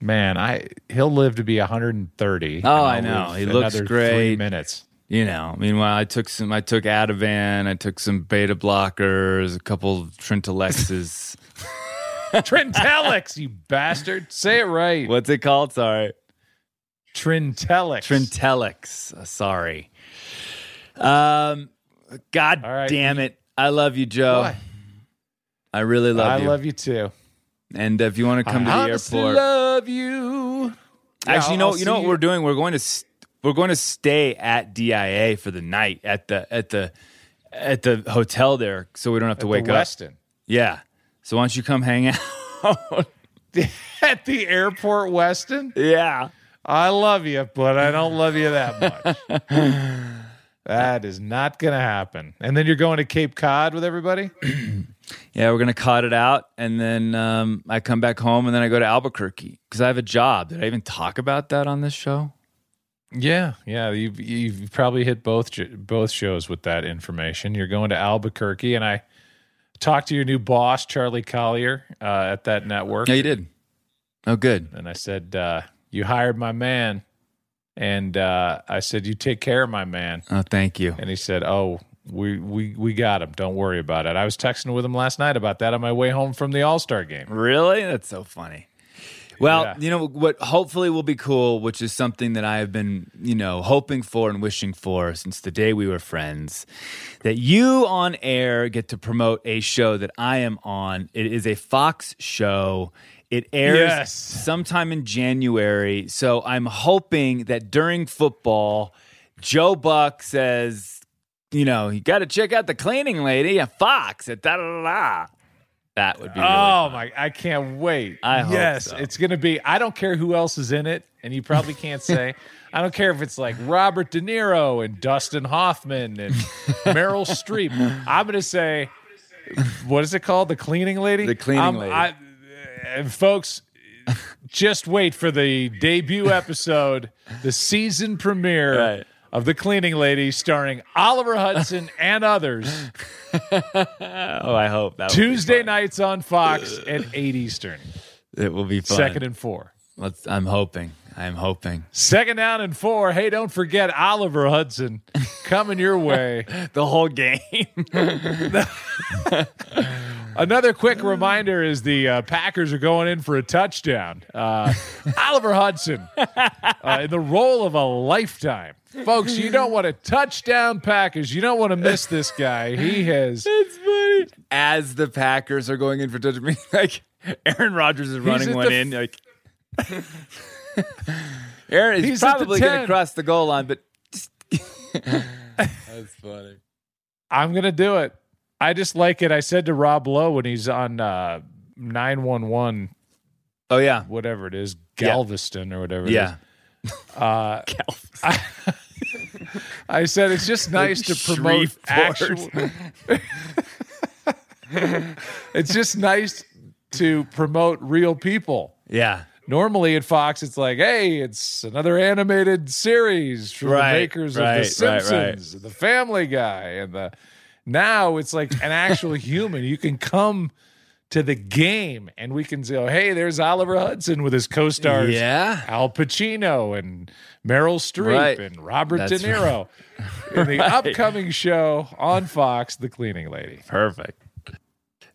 man, 0.00 0.36
I 0.36 0.68
he'll 0.88 1.12
live 1.12 1.36
to 1.36 1.44
be 1.44 1.58
130. 1.58 2.62
Oh, 2.64 2.70
I'll 2.70 3.02
know. 3.02 3.32
He 3.32 3.46
looks 3.46 3.80
great. 3.80 4.10
Three 4.10 4.36
minutes. 4.36 4.84
You 5.08 5.24
know. 5.24 5.56
Meanwhile, 5.58 5.96
I 5.96 6.04
took 6.04 6.28
some. 6.28 6.52
I 6.52 6.60
took 6.60 6.84
Ativan. 6.84 7.66
I 7.68 7.74
took 7.74 7.98
some 8.00 8.22
beta 8.22 8.54
blockers. 8.56 9.56
A 9.56 9.60
couple 9.60 10.00
of 10.00 10.16
Trintalexes. 10.16 11.36
Trintellix, 12.32 13.36
you 13.36 13.48
bastard. 13.48 14.32
Say 14.32 14.60
it 14.60 14.64
right. 14.64 15.08
What's 15.08 15.28
it 15.28 15.38
called? 15.38 15.72
Sorry. 15.72 16.12
Trintellix. 17.14 18.02
Trintellix. 18.06 19.14
Uh, 19.14 19.24
sorry. 19.24 19.90
Um. 20.96 21.70
God 22.32 22.62
right. 22.64 22.88
damn 22.88 23.18
it. 23.18 23.38
I 23.56 23.68
love 23.68 23.96
you, 23.96 24.06
Joe. 24.06 24.40
What? 24.42 24.56
I 25.72 25.80
really 25.80 26.12
love 26.12 26.26
I 26.26 26.36
you. 26.38 26.44
I 26.44 26.46
love 26.48 26.64
you 26.64 26.72
too. 26.72 27.12
and 27.74 28.00
if 28.00 28.18
you 28.18 28.26
want 28.26 28.44
to 28.44 28.52
come 28.52 28.64
to 28.64 28.70
I 28.70 28.76
the 28.78 28.82
honestly 28.84 29.18
airport, 29.20 29.36
love 29.36 29.88
you. 29.88 30.64
Yeah, 31.26 31.34
Actually, 31.34 31.52
you 31.52 31.58
know, 31.58 31.68
I'll 31.70 31.78
you 31.78 31.84
know 31.84 31.94
what 32.00 32.08
we're 32.08 32.16
doing. 32.16 32.42
We're 32.42 32.54
going 32.54 32.72
to 32.72 32.76
s- 32.76 33.04
we're 33.44 33.52
going 33.52 33.68
to 33.68 33.76
stay 33.76 34.34
at 34.34 34.74
DIA 34.74 35.36
for 35.36 35.50
the 35.52 35.62
night 35.62 36.00
at 36.02 36.26
the 36.28 36.52
at 36.52 36.70
the 36.70 36.92
at 37.52 37.82
the 37.82 38.02
hotel 38.10 38.56
there, 38.56 38.88
so 38.94 39.12
we 39.12 39.20
don't 39.20 39.28
have 39.28 39.38
to 39.38 39.46
At 39.46 39.50
wake 39.50 39.64
the 39.66 39.74
up. 39.74 39.86
Westin. 39.86 40.14
Yeah. 40.46 40.80
So 41.22 41.36
why 41.36 41.42
don't 41.44 41.54
you 41.56 41.62
come 41.62 41.82
hang 41.82 42.08
out? 42.64 43.06
At 44.02 44.24
the 44.26 44.46
airport, 44.46 45.10
Westin. 45.10 45.72
yeah. 45.76 46.30
I 46.64 46.90
love 46.90 47.26
you, 47.26 47.48
but 47.54 47.78
I 47.78 47.90
don't 47.90 48.16
love 48.16 48.36
you 48.36 48.50
that 48.50 48.80
much. 49.48 50.26
that 50.66 51.04
is 51.04 51.18
not 51.18 51.58
going 51.58 51.72
to 51.72 51.80
happen. 51.80 52.34
And 52.40 52.56
then 52.56 52.66
you're 52.66 52.76
going 52.76 52.98
to 52.98 53.04
Cape 53.04 53.34
Cod 53.34 53.74
with 53.74 53.84
everybody? 53.84 54.30
Yeah, 55.32 55.50
we're 55.50 55.58
gonna 55.58 55.74
cut 55.74 56.04
it 56.04 56.12
out, 56.12 56.44
and 56.58 56.80
then 56.80 57.14
um, 57.14 57.64
I 57.68 57.80
come 57.80 58.00
back 58.00 58.18
home, 58.18 58.46
and 58.46 58.54
then 58.54 58.62
I 58.62 58.68
go 58.68 58.78
to 58.78 58.84
Albuquerque 58.84 59.58
because 59.68 59.80
I 59.80 59.86
have 59.86 59.98
a 59.98 60.02
job. 60.02 60.50
Did 60.50 60.62
I 60.62 60.66
even 60.66 60.82
talk 60.82 61.18
about 61.18 61.48
that 61.50 61.66
on 61.66 61.80
this 61.80 61.92
show? 61.92 62.32
Yeah, 63.12 63.54
yeah. 63.66 63.90
You've, 63.90 64.20
you've 64.20 64.70
probably 64.72 65.04
hit 65.04 65.22
both 65.22 65.50
both 65.86 66.10
shows 66.10 66.48
with 66.48 66.62
that 66.62 66.84
information. 66.84 67.54
You're 67.54 67.66
going 67.66 67.90
to 67.90 67.96
Albuquerque, 67.96 68.74
and 68.74 68.84
I 68.84 69.02
talked 69.78 70.08
to 70.08 70.14
your 70.14 70.24
new 70.24 70.38
boss, 70.38 70.86
Charlie 70.86 71.22
Collier, 71.22 71.84
uh, 72.00 72.04
at 72.32 72.44
that 72.44 72.66
network. 72.66 73.08
Yeah, 73.08 73.14
you 73.14 73.22
did. 73.22 73.46
Oh, 74.26 74.36
good. 74.36 74.68
And 74.72 74.88
I 74.88 74.92
said, 74.92 75.34
uh, 75.34 75.62
You 75.90 76.04
hired 76.04 76.38
my 76.38 76.52
man. 76.52 77.02
And 77.76 78.16
uh, 78.16 78.60
I 78.68 78.80
said, 78.80 79.06
You 79.06 79.14
take 79.14 79.40
care 79.40 79.62
of 79.62 79.70
my 79.70 79.84
man. 79.84 80.22
Oh, 80.30 80.42
thank 80.42 80.78
you. 80.80 80.94
And 80.98 81.08
he 81.08 81.16
said, 81.16 81.42
"Oh, 81.44 81.80
we 82.10 82.38
we 82.38 82.74
we 82.76 82.92
got 82.92 83.22
him. 83.22 83.32
Don't 83.34 83.54
worry 83.54 83.78
about 83.78 84.06
it." 84.06 84.16
I 84.16 84.24
was 84.24 84.36
texting 84.36 84.74
with 84.74 84.84
him 84.84 84.92
last 84.92 85.18
night 85.18 85.36
about 85.36 85.60
that 85.60 85.72
on 85.72 85.80
my 85.80 85.92
way 85.92 86.10
home 86.10 86.32
from 86.34 86.50
the 86.52 86.62
All 86.62 86.78
Star 86.78 87.04
game. 87.04 87.26
Really? 87.28 87.82
That's 87.82 88.08
so 88.08 88.24
funny. 88.24 88.66
Well, 89.38 89.62
Yeah. 89.62 89.74
you 89.78 89.88
know 89.88 90.06
what 90.06 90.38
hopefully 90.42 90.90
will 90.90 91.02
be 91.04 91.14
cool, 91.14 91.60
which 91.60 91.80
is 91.80 91.94
something 91.94 92.34
that 92.34 92.44
I 92.44 92.58
have 92.58 92.70
been, 92.72 93.10
you 93.22 93.34
know, 93.34 93.62
hoping 93.62 94.02
for 94.02 94.28
and 94.28 94.42
wishing 94.42 94.74
for 94.74 95.14
since 95.14 95.40
the 95.40 95.50
day 95.50 95.72
we 95.72 95.86
were 95.88 95.98
friends. 96.00 96.66
That 97.20 97.38
you 97.38 97.86
on 97.86 98.16
air 98.20 98.68
get 98.68 98.88
to 98.88 98.98
promote 98.98 99.40
a 99.46 99.60
show 99.60 99.96
that 99.96 100.10
I 100.18 100.38
am 100.38 100.58
on. 100.64 101.08
It 101.14 101.24
is 101.32 101.46
a 101.46 101.54
Fox 101.54 102.14
show. 102.18 102.92
It 103.30 103.48
airs 103.52 103.78
Yes. 103.78 104.12
sometime 104.12 104.90
in 104.92 105.04
January. 105.04 106.08
So 106.08 106.42
I'm 106.44 106.66
hoping 106.66 107.44
that 107.44 107.70
during 107.70 108.06
football, 108.06 108.92
Joe 109.40 109.76
Buck 109.76 110.22
says, 110.22 111.00
you 111.52 111.64
know, 111.64 111.88
you 111.90 112.00
got 112.00 112.18
to 112.20 112.26
check 112.26 112.52
out 112.52 112.66
the 112.66 112.74
cleaning 112.74 113.22
lady 113.22 113.60
at 113.60 113.78
Fox 113.78 114.28
at 114.28 114.42
da 114.42 114.56
da 114.56 114.82
da. 114.82 115.26
That 115.96 116.20
would 116.20 116.32
be 116.34 116.40
really 116.40 116.52
oh 116.52 116.84
fun. 116.86 116.92
my! 116.92 117.12
I 117.16 117.30
can't 117.30 117.78
wait. 117.78 118.18
I 118.22 118.40
hope 118.42 118.52
yes, 118.52 118.86
so. 118.86 118.96
it's 118.96 119.16
gonna 119.16 119.36
be. 119.36 119.60
I 119.64 119.78
don't 119.78 119.94
care 119.94 120.14
who 120.16 120.34
else 120.36 120.56
is 120.56 120.70
in 120.72 120.86
it, 120.86 121.04
and 121.22 121.34
you 121.34 121.42
probably 121.42 121.74
can't 121.74 122.00
say. 122.00 122.34
I 122.72 122.80
don't 122.80 122.94
care 122.94 123.10
if 123.10 123.20
it's 123.20 123.36
like 123.36 123.56
Robert 123.66 124.12
De 124.12 124.20
Niro 124.20 124.84
and 124.84 125.00
Dustin 125.00 125.44
Hoffman 125.44 126.20
and 126.20 126.32
Meryl 126.86 127.26
Streep. 127.26 127.72
I'm 128.06 128.24
gonna 128.26 128.40
say, 128.40 128.88
what 129.86 130.04
is 130.04 130.14
it 130.14 130.20
called? 130.20 130.48
The 130.48 130.56
cleaning 130.56 130.98
lady. 131.00 131.26
The 131.26 131.34
cleaning 131.34 131.64
Um, 131.64 131.76
lady. 131.76 131.92
I, 131.92 132.14
and 132.86 133.12
folks, 133.12 133.62
just 134.46 134.86
wait 134.86 135.14
for 135.14 135.30
the 135.30 135.68
debut 135.68 136.30
episode, 136.30 137.10
the 137.42 137.52
season 137.52 138.16
premiere. 138.18 138.78
Right. 138.78 139.06
Of 139.32 139.44
the 139.44 139.54
cleaning 139.54 139.94
lady, 139.94 140.32
starring 140.32 140.82
Oliver 140.96 141.36
Hudson 141.36 141.88
and 142.00 142.24
others, 142.24 142.66
Oh, 143.52 143.62
I 144.02 144.66
hope 144.66 144.96
that 144.96 145.10
Tuesday 145.10 145.62
nights 145.62 146.00
on 146.00 146.20
Fox 146.20 146.80
at 146.84 147.04
8 147.14 147.36
Eastern. 147.36 147.78
It 148.36 148.52
will 148.52 148.64
be 148.64 148.80
fun. 148.80 148.96
Second 148.96 149.22
and 149.22 149.36
four. 149.36 149.72
Let's, 149.96 150.26
I'm 150.26 150.46
hoping. 150.46 150.90
I'm 151.16 151.34
hoping. 151.36 151.84
Second 151.92 152.38
down 152.38 152.60
and 152.60 152.76
four. 152.76 153.12
Hey, 153.12 153.30
don't 153.30 153.52
forget 153.52 153.94
Oliver 153.94 154.48
Hudson 154.48 155.02
coming 155.44 155.78
your 155.78 155.96
way. 155.96 156.44
The 156.72 156.86
whole 156.86 157.06
game. 157.08 157.38
Another 160.36 160.72
quick 160.72 161.02
reminder 161.02 161.62
is 161.62 161.82
the 161.82 162.08
uh, 162.08 162.22
Packers 162.22 162.72
are 162.72 162.78
going 162.78 163.08
in 163.08 163.20
for 163.20 163.36
a 163.36 163.42
touchdown. 163.42 164.22
Uh, 164.34 164.72
Oliver 165.18 165.52
Hudson 165.54 166.08
uh, 166.16 167.00
in 167.02 167.10
the 167.10 167.20
role 167.20 167.66
of 167.66 167.74
a 167.74 167.84
lifetime. 167.84 168.74
Folks, 169.04 169.36
you 169.36 169.50
don't 169.50 169.70
want 169.70 169.84
to 169.84 169.92
touchdown 169.92 170.80
Packers. 170.80 171.32
You 171.34 171.40
don't 171.40 171.58
want 171.58 171.70
to 171.70 171.76
miss 171.76 172.06
this 172.06 172.32
guy. 172.32 172.74
He 172.74 173.04
has. 173.04 173.44
It's 173.46 173.76
funny. 173.76 174.26
As 174.50 174.96
the 174.96 175.06
Packers 175.06 175.70
are 175.70 175.76
going 175.76 176.00
in 176.00 176.10
for 176.10 176.18
touchdown, 176.18 176.56
like 176.72 177.02
Aaron 177.46 177.74
Rodgers 177.74 178.10
is 178.10 178.18
running 178.18 178.54
one 178.54 178.66
the 178.66 178.74
in, 178.74 178.90
like 178.90 179.16
Aaron 181.70 182.00
is 182.00 182.04
He's 182.04 182.20
probably 182.20 182.58
going 182.58 182.80
to 182.80 182.86
cross 182.86 183.12
the 183.12 183.22
goal 183.22 183.46
line, 183.46 183.66
but 183.66 183.82
that's 184.50 186.14
funny. 186.20 186.56
I'm 187.30 187.52
going 187.52 187.64
to 187.64 187.72
do 187.72 187.98
it. 187.98 188.12
I 188.60 188.72
just 188.74 188.94
like 188.94 189.22
it. 189.22 189.32
I 189.32 189.40
said 189.40 189.66
to 189.66 189.74
Rob 189.74 190.06
Lowe 190.06 190.32
when 190.32 190.44
he's 190.44 190.68
on 190.68 191.00
uh, 191.00 191.40
911, 191.76 192.90
Oh 193.70 193.78
yeah, 193.78 194.02
whatever 194.04 194.46
it 194.46 194.54
is, 194.54 194.74
Yeah. 194.98 195.08
Galveston 195.08 195.72
or 195.72 195.80
whatever 195.80 196.06
it 196.06 196.10
is. 196.10 196.14
yeah. 196.14 196.36
Uh, 197.16 197.62
I 199.88 200.04
said 200.04 200.30
it's 200.32 200.46
just 200.46 200.70
nice 200.72 201.02
to 201.02 201.34
promote 201.34 201.76
actual. 201.88 202.50
it's 205.54 205.72
just 205.72 205.96
nice 205.96 206.44
to 206.92 207.24
promote 207.26 207.78
real 207.80 208.14
people. 208.14 208.74
Yeah. 208.88 209.24
Normally 209.46 209.96
at 209.96 210.04
Fox, 210.04 210.42
it's 210.42 210.56
like, 210.56 210.78
hey, 210.78 211.18
it's 211.20 211.64
another 211.64 211.98
animated 211.98 212.70
series 212.70 213.50
from 213.50 213.70
Right, 213.70 213.92
the 213.92 213.98
makers 214.00 214.36
right, 214.36 214.58
of 214.58 214.64
The 214.64 214.70
Simpsons, 214.70 215.54
and 215.54 215.62
The 215.62 215.70
Family 215.70 216.26
Guy, 216.26 216.62
and 216.74 216.92
the. 216.92 217.12
Now 217.70 218.16
it's 218.16 218.32
like 218.32 218.52
an 218.54 218.72
actual 218.72 219.12
human. 219.14 219.62
You 219.64 219.78
can 219.78 219.96
come 219.98 220.50
to 221.10 221.22
the 221.22 221.34
game, 221.34 222.08
and 222.16 222.32
we 222.32 222.44
can 222.44 222.62
say, 222.62 222.76
oh, 222.76 222.86
hey, 222.86 223.12
there's 223.12 223.40
Oliver 223.40 223.76
Hudson 223.78 224.22
with 224.22 224.32
his 224.32 224.46
co-stars, 224.46 225.12
Yeah. 225.12 225.62
Al 225.66 225.90
Pacino 225.90 226.78
and 226.78 227.10
Meryl 227.46 227.78
Streep 227.80 228.16
Right. 228.16 228.38
and 228.38 228.60
Robert 228.64 228.98
That's 228.98 229.20
De 229.22 229.28
Niro 229.28 229.66
in 230.36 230.46
the 230.46 230.58
Right. 230.58 230.60
upcoming 230.60 231.30
show 231.32 231.88
on 231.98 232.26
Fox, 232.26 232.76
The 232.76 232.88
Cleaning 232.88 233.28
Lady. 233.30 233.60
Perfect. 233.66 234.22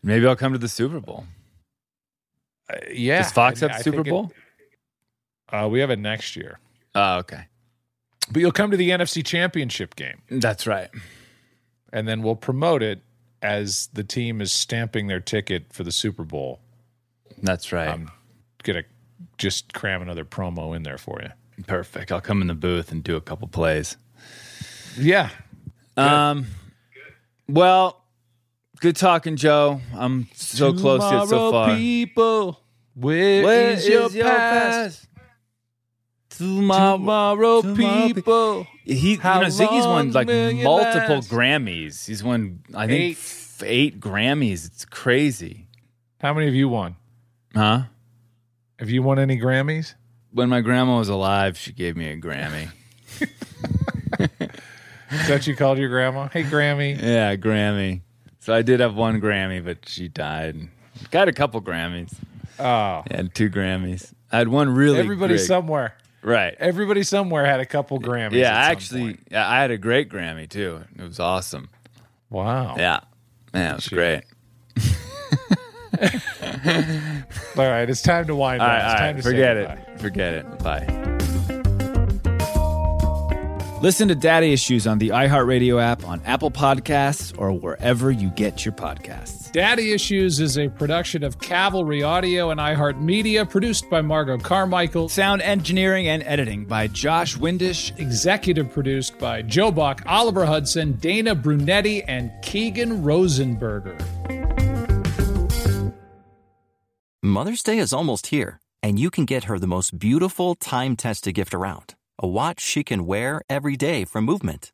Maybe 0.04 0.28
I'll 0.28 0.36
come 0.36 0.52
to 0.52 0.60
the 0.60 0.68
Super 0.68 1.00
Bowl. 1.00 1.26
Uh, 2.70 2.78
yeah, 2.92 3.22
Does 3.24 3.32
Fox 3.32 3.62
I- 3.64 3.68
have 3.68 3.76
I 3.76 3.78
the 3.78 3.84
Super 3.84 3.98
think 3.98 4.08
it- 4.08 4.10
Bowl? 4.12 4.32
uh, 5.52 5.68
we 5.70 5.80
have 5.80 5.92
it 5.92 6.00
next 6.00 6.36
year, 6.36 6.60
Oh, 6.94 7.20
okay. 7.20 7.46
but 8.32 8.40
you'll 8.42 8.52
come 8.52 8.72
to 8.72 8.78
the 8.78 8.90
NFC 8.90 9.24
Championship 9.26 9.96
game, 9.96 10.22
That's 10.30 10.68
right. 10.68 10.90
And 11.96 12.08
then 12.08 12.22
we'll 12.22 12.36
promote 12.36 12.84
it 12.84 13.00
as 13.42 13.88
the 13.94 14.04
team 14.04 14.42
is 14.42 14.52
stamping 14.52 15.08
their 15.08 15.20
ticket 15.22 15.72
for 15.72 15.84
the 15.84 15.92
Super 15.92 16.24
Bowl. 16.24 16.60
That's 17.42 17.72
right. 17.72 17.88
I'm 17.90 18.12
gonna 18.64 18.84
just 19.38 19.74
cram 19.74 20.02
another 20.02 20.26
promo 20.26 20.76
in 20.76 20.84
there 20.84 20.98
for 20.98 21.22
you. 21.22 21.30
Perfect. 21.68 22.12
I'll 22.12 22.22
come 22.22 22.42
in 22.42 22.48
the 22.48 22.54
booth 22.54 22.92
and 22.92 23.04
do 23.04 23.16
a 23.16 23.22
couple 23.22 23.48
plays. 23.48 23.96
Yeah, 24.98 25.30
Um, 25.98 26.48
well, 27.48 28.04
good 28.82 28.96
talking, 28.96 29.36
Joe. 29.38 29.80
I'm 29.94 30.28
so 30.34 30.74
close 30.74 31.02
to 31.10 31.24
it 31.24 31.28
so 31.30 31.52
far. 31.52 31.76
people. 31.76 32.60
Where 32.94 33.44
Where 33.44 33.72
is 33.72 33.88
your 33.88 34.10
past? 34.10 35.04
Tomorrow, 35.04 35.15
Tomorrow, 36.38 36.98
tomorrow, 36.98 37.62
people. 38.14 38.68
He, 38.84 39.12
you 39.12 39.18
know, 39.18 39.24
Ziggy's 39.24 39.86
won 39.88 40.12
like 40.12 40.28
multiple 40.28 41.16
last? 41.16 41.30
Grammys. 41.32 42.06
He's 42.06 42.24
won, 42.24 42.60
I 42.74 42.88
think, 42.88 43.00
Eight. 43.02 43.18
f- 43.18 43.64
eight 43.66 44.00
Grammys. 44.00 44.66
It's 44.66 44.86
crazy, 44.86 45.68
How 46.22 46.34
many 46.34 46.46
have 46.48 46.56
you 46.56 46.68
won? 46.70 46.96
huh? 47.56 47.84
Have 48.80 48.90
you 48.90 49.02
won 49.02 49.18
any 49.20 49.40
Grammys? 49.40 49.94
When 50.32 50.50
my 50.50 50.60
grandma 50.62 50.98
was 51.00 51.08
alive, 51.10 51.58
she 51.58 51.72
gave 51.72 51.96
me 51.96 52.10
a 52.10 52.18
Grammy. 52.18 52.70
Is 54.20 55.28
that 55.28 55.48
you 55.48 55.56
called 55.56 55.78
your 55.78 55.90
grandma? 55.90 56.28
Hey, 56.28 56.44
Grammy. 56.44 57.02
yeah, 57.02 57.36
Grammy. 57.36 58.02
So 58.40 58.54
I 58.54 58.62
did 58.62 58.80
have 58.82 58.96
one 58.96 59.22
Grammy, 59.22 59.64
but 59.64 59.88
she 59.88 60.08
died. 60.10 60.68
Got 61.12 61.28
a 61.30 61.34
couple 61.34 61.62
Grammys. 61.62 62.14
Oh, 62.60 62.64
I 62.66 63.06
had 63.10 63.34
two 63.34 63.50
Grammys. 63.50 64.14
I 64.32 64.38
had 64.40 64.48
one 64.50 64.70
really. 64.70 65.00
everybody 65.00 65.36
great- 65.36 65.46
somewhere. 65.46 65.96
Right. 66.26 66.56
Everybody 66.60 67.04
somewhere 67.04 67.46
had 67.46 67.60
a 67.60 67.66
couple 67.66 68.00
Grammys. 68.00 68.34
Yeah, 68.34 68.54
actually. 68.54 69.18
I 69.34 69.62
had 69.62 69.72
a 69.72 69.78
great 69.78 70.10
Grammy 70.10 70.50
too. 70.50 70.84
It 70.98 71.04
was 71.04 71.20
awesome. 71.20 71.70
Wow. 72.30 72.76
Yeah, 72.78 73.00
man, 73.54 73.72
it 73.72 73.76
was 73.76 73.88
great. 73.88 74.24
All 77.58 77.64
right, 77.70 77.90
it's 77.90 78.02
time 78.02 78.28
to 78.28 78.36
wind 78.36 78.62
All 78.62 78.68
down. 78.68 78.78
right, 78.78 78.86
it's 78.92 79.00
time 79.00 79.16
right, 79.16 79.18
to 79.18 79.22
forget 79.24 79.56
goodbye. 79.56 79.94
it. 79.94 80.02
Forget 80.02 80.34
it. 80.34 80.60
Bye. 80.64 81.02
Listen 83.82 84.08
to 84.08 84.16
Daddy 84.16 84.52
Issues 84.52 84.88
on 84.88 84.98
the 84.98 85.10
iHeartRadio 85.10 85.82
app, 85.82 86.06
on 86.08 86.22
Apple 86.26 86.50
Podcasts, 86.50 87.38
or 87.38 87.52
wherever 87.52 88.10
you 88.10 88.30
get 88.32 88.66
your 88.66 88.74
podcasts. 88.74 89.35
Daddy 89.56 89.94
Issues 89.94 90.42
is 90.42 90.58
a 90.58 90.68
production 90.68 91.24
of 91.24 91.40
Cavalry 91.40 92.04
Audio 92.04 92.50
and 92.50 92.60
iHeartMedia, 92.60 93.50
produced 93.50 93.90
by 93.90 94.02
Margot 94.02 94.38
Carmichael, 94.38 95.08
Sound 95.08 95.42
engineering 95.42 96.10
and 96.10 96.22
editing 96.24 96.66
by 96.66 96.88
Josh 96.88 97.38
Windisch. 97.38 97.98
executive 97.98 98.70
produced 98.70 99.18
by 99.18 99.42
Joe 99.42 99.72
Buck, 99.72 100.02
Oliver 100.08 100.46
Hudson, 100.46 100.98
Dana 100.98 101.34
Brunetti, 101.34 102.04
and 102.04 102.34
Keegan 102.42 103.02
Rosenberger. 103.02 103.96
Mother's 107.24 107.64
Day 107.64 107.78
is 107.78 107.94
almost 107.94 108.28
here, 108.28 108.60
and 108.84 109.00
you 109.00 109.10
can 109.10 109.24
get 109.24 109.46
her 109.46 109.58
the 109.58 109.68
most 109.68 109.98
beautiful 109.98 110.56
time 110.56 110.98
tested 110.98 111.34
gift 111.34 111.54
around 111.54 111.96
a 112.20 112.28
watch 112.28 112.60
she 112.60 112.84
can 112.84 113.06
wear 113.06 113.42
every 113.50 113.78
day 113.78 114.04
from 114.04 114.26
Movement. 114.26 114.74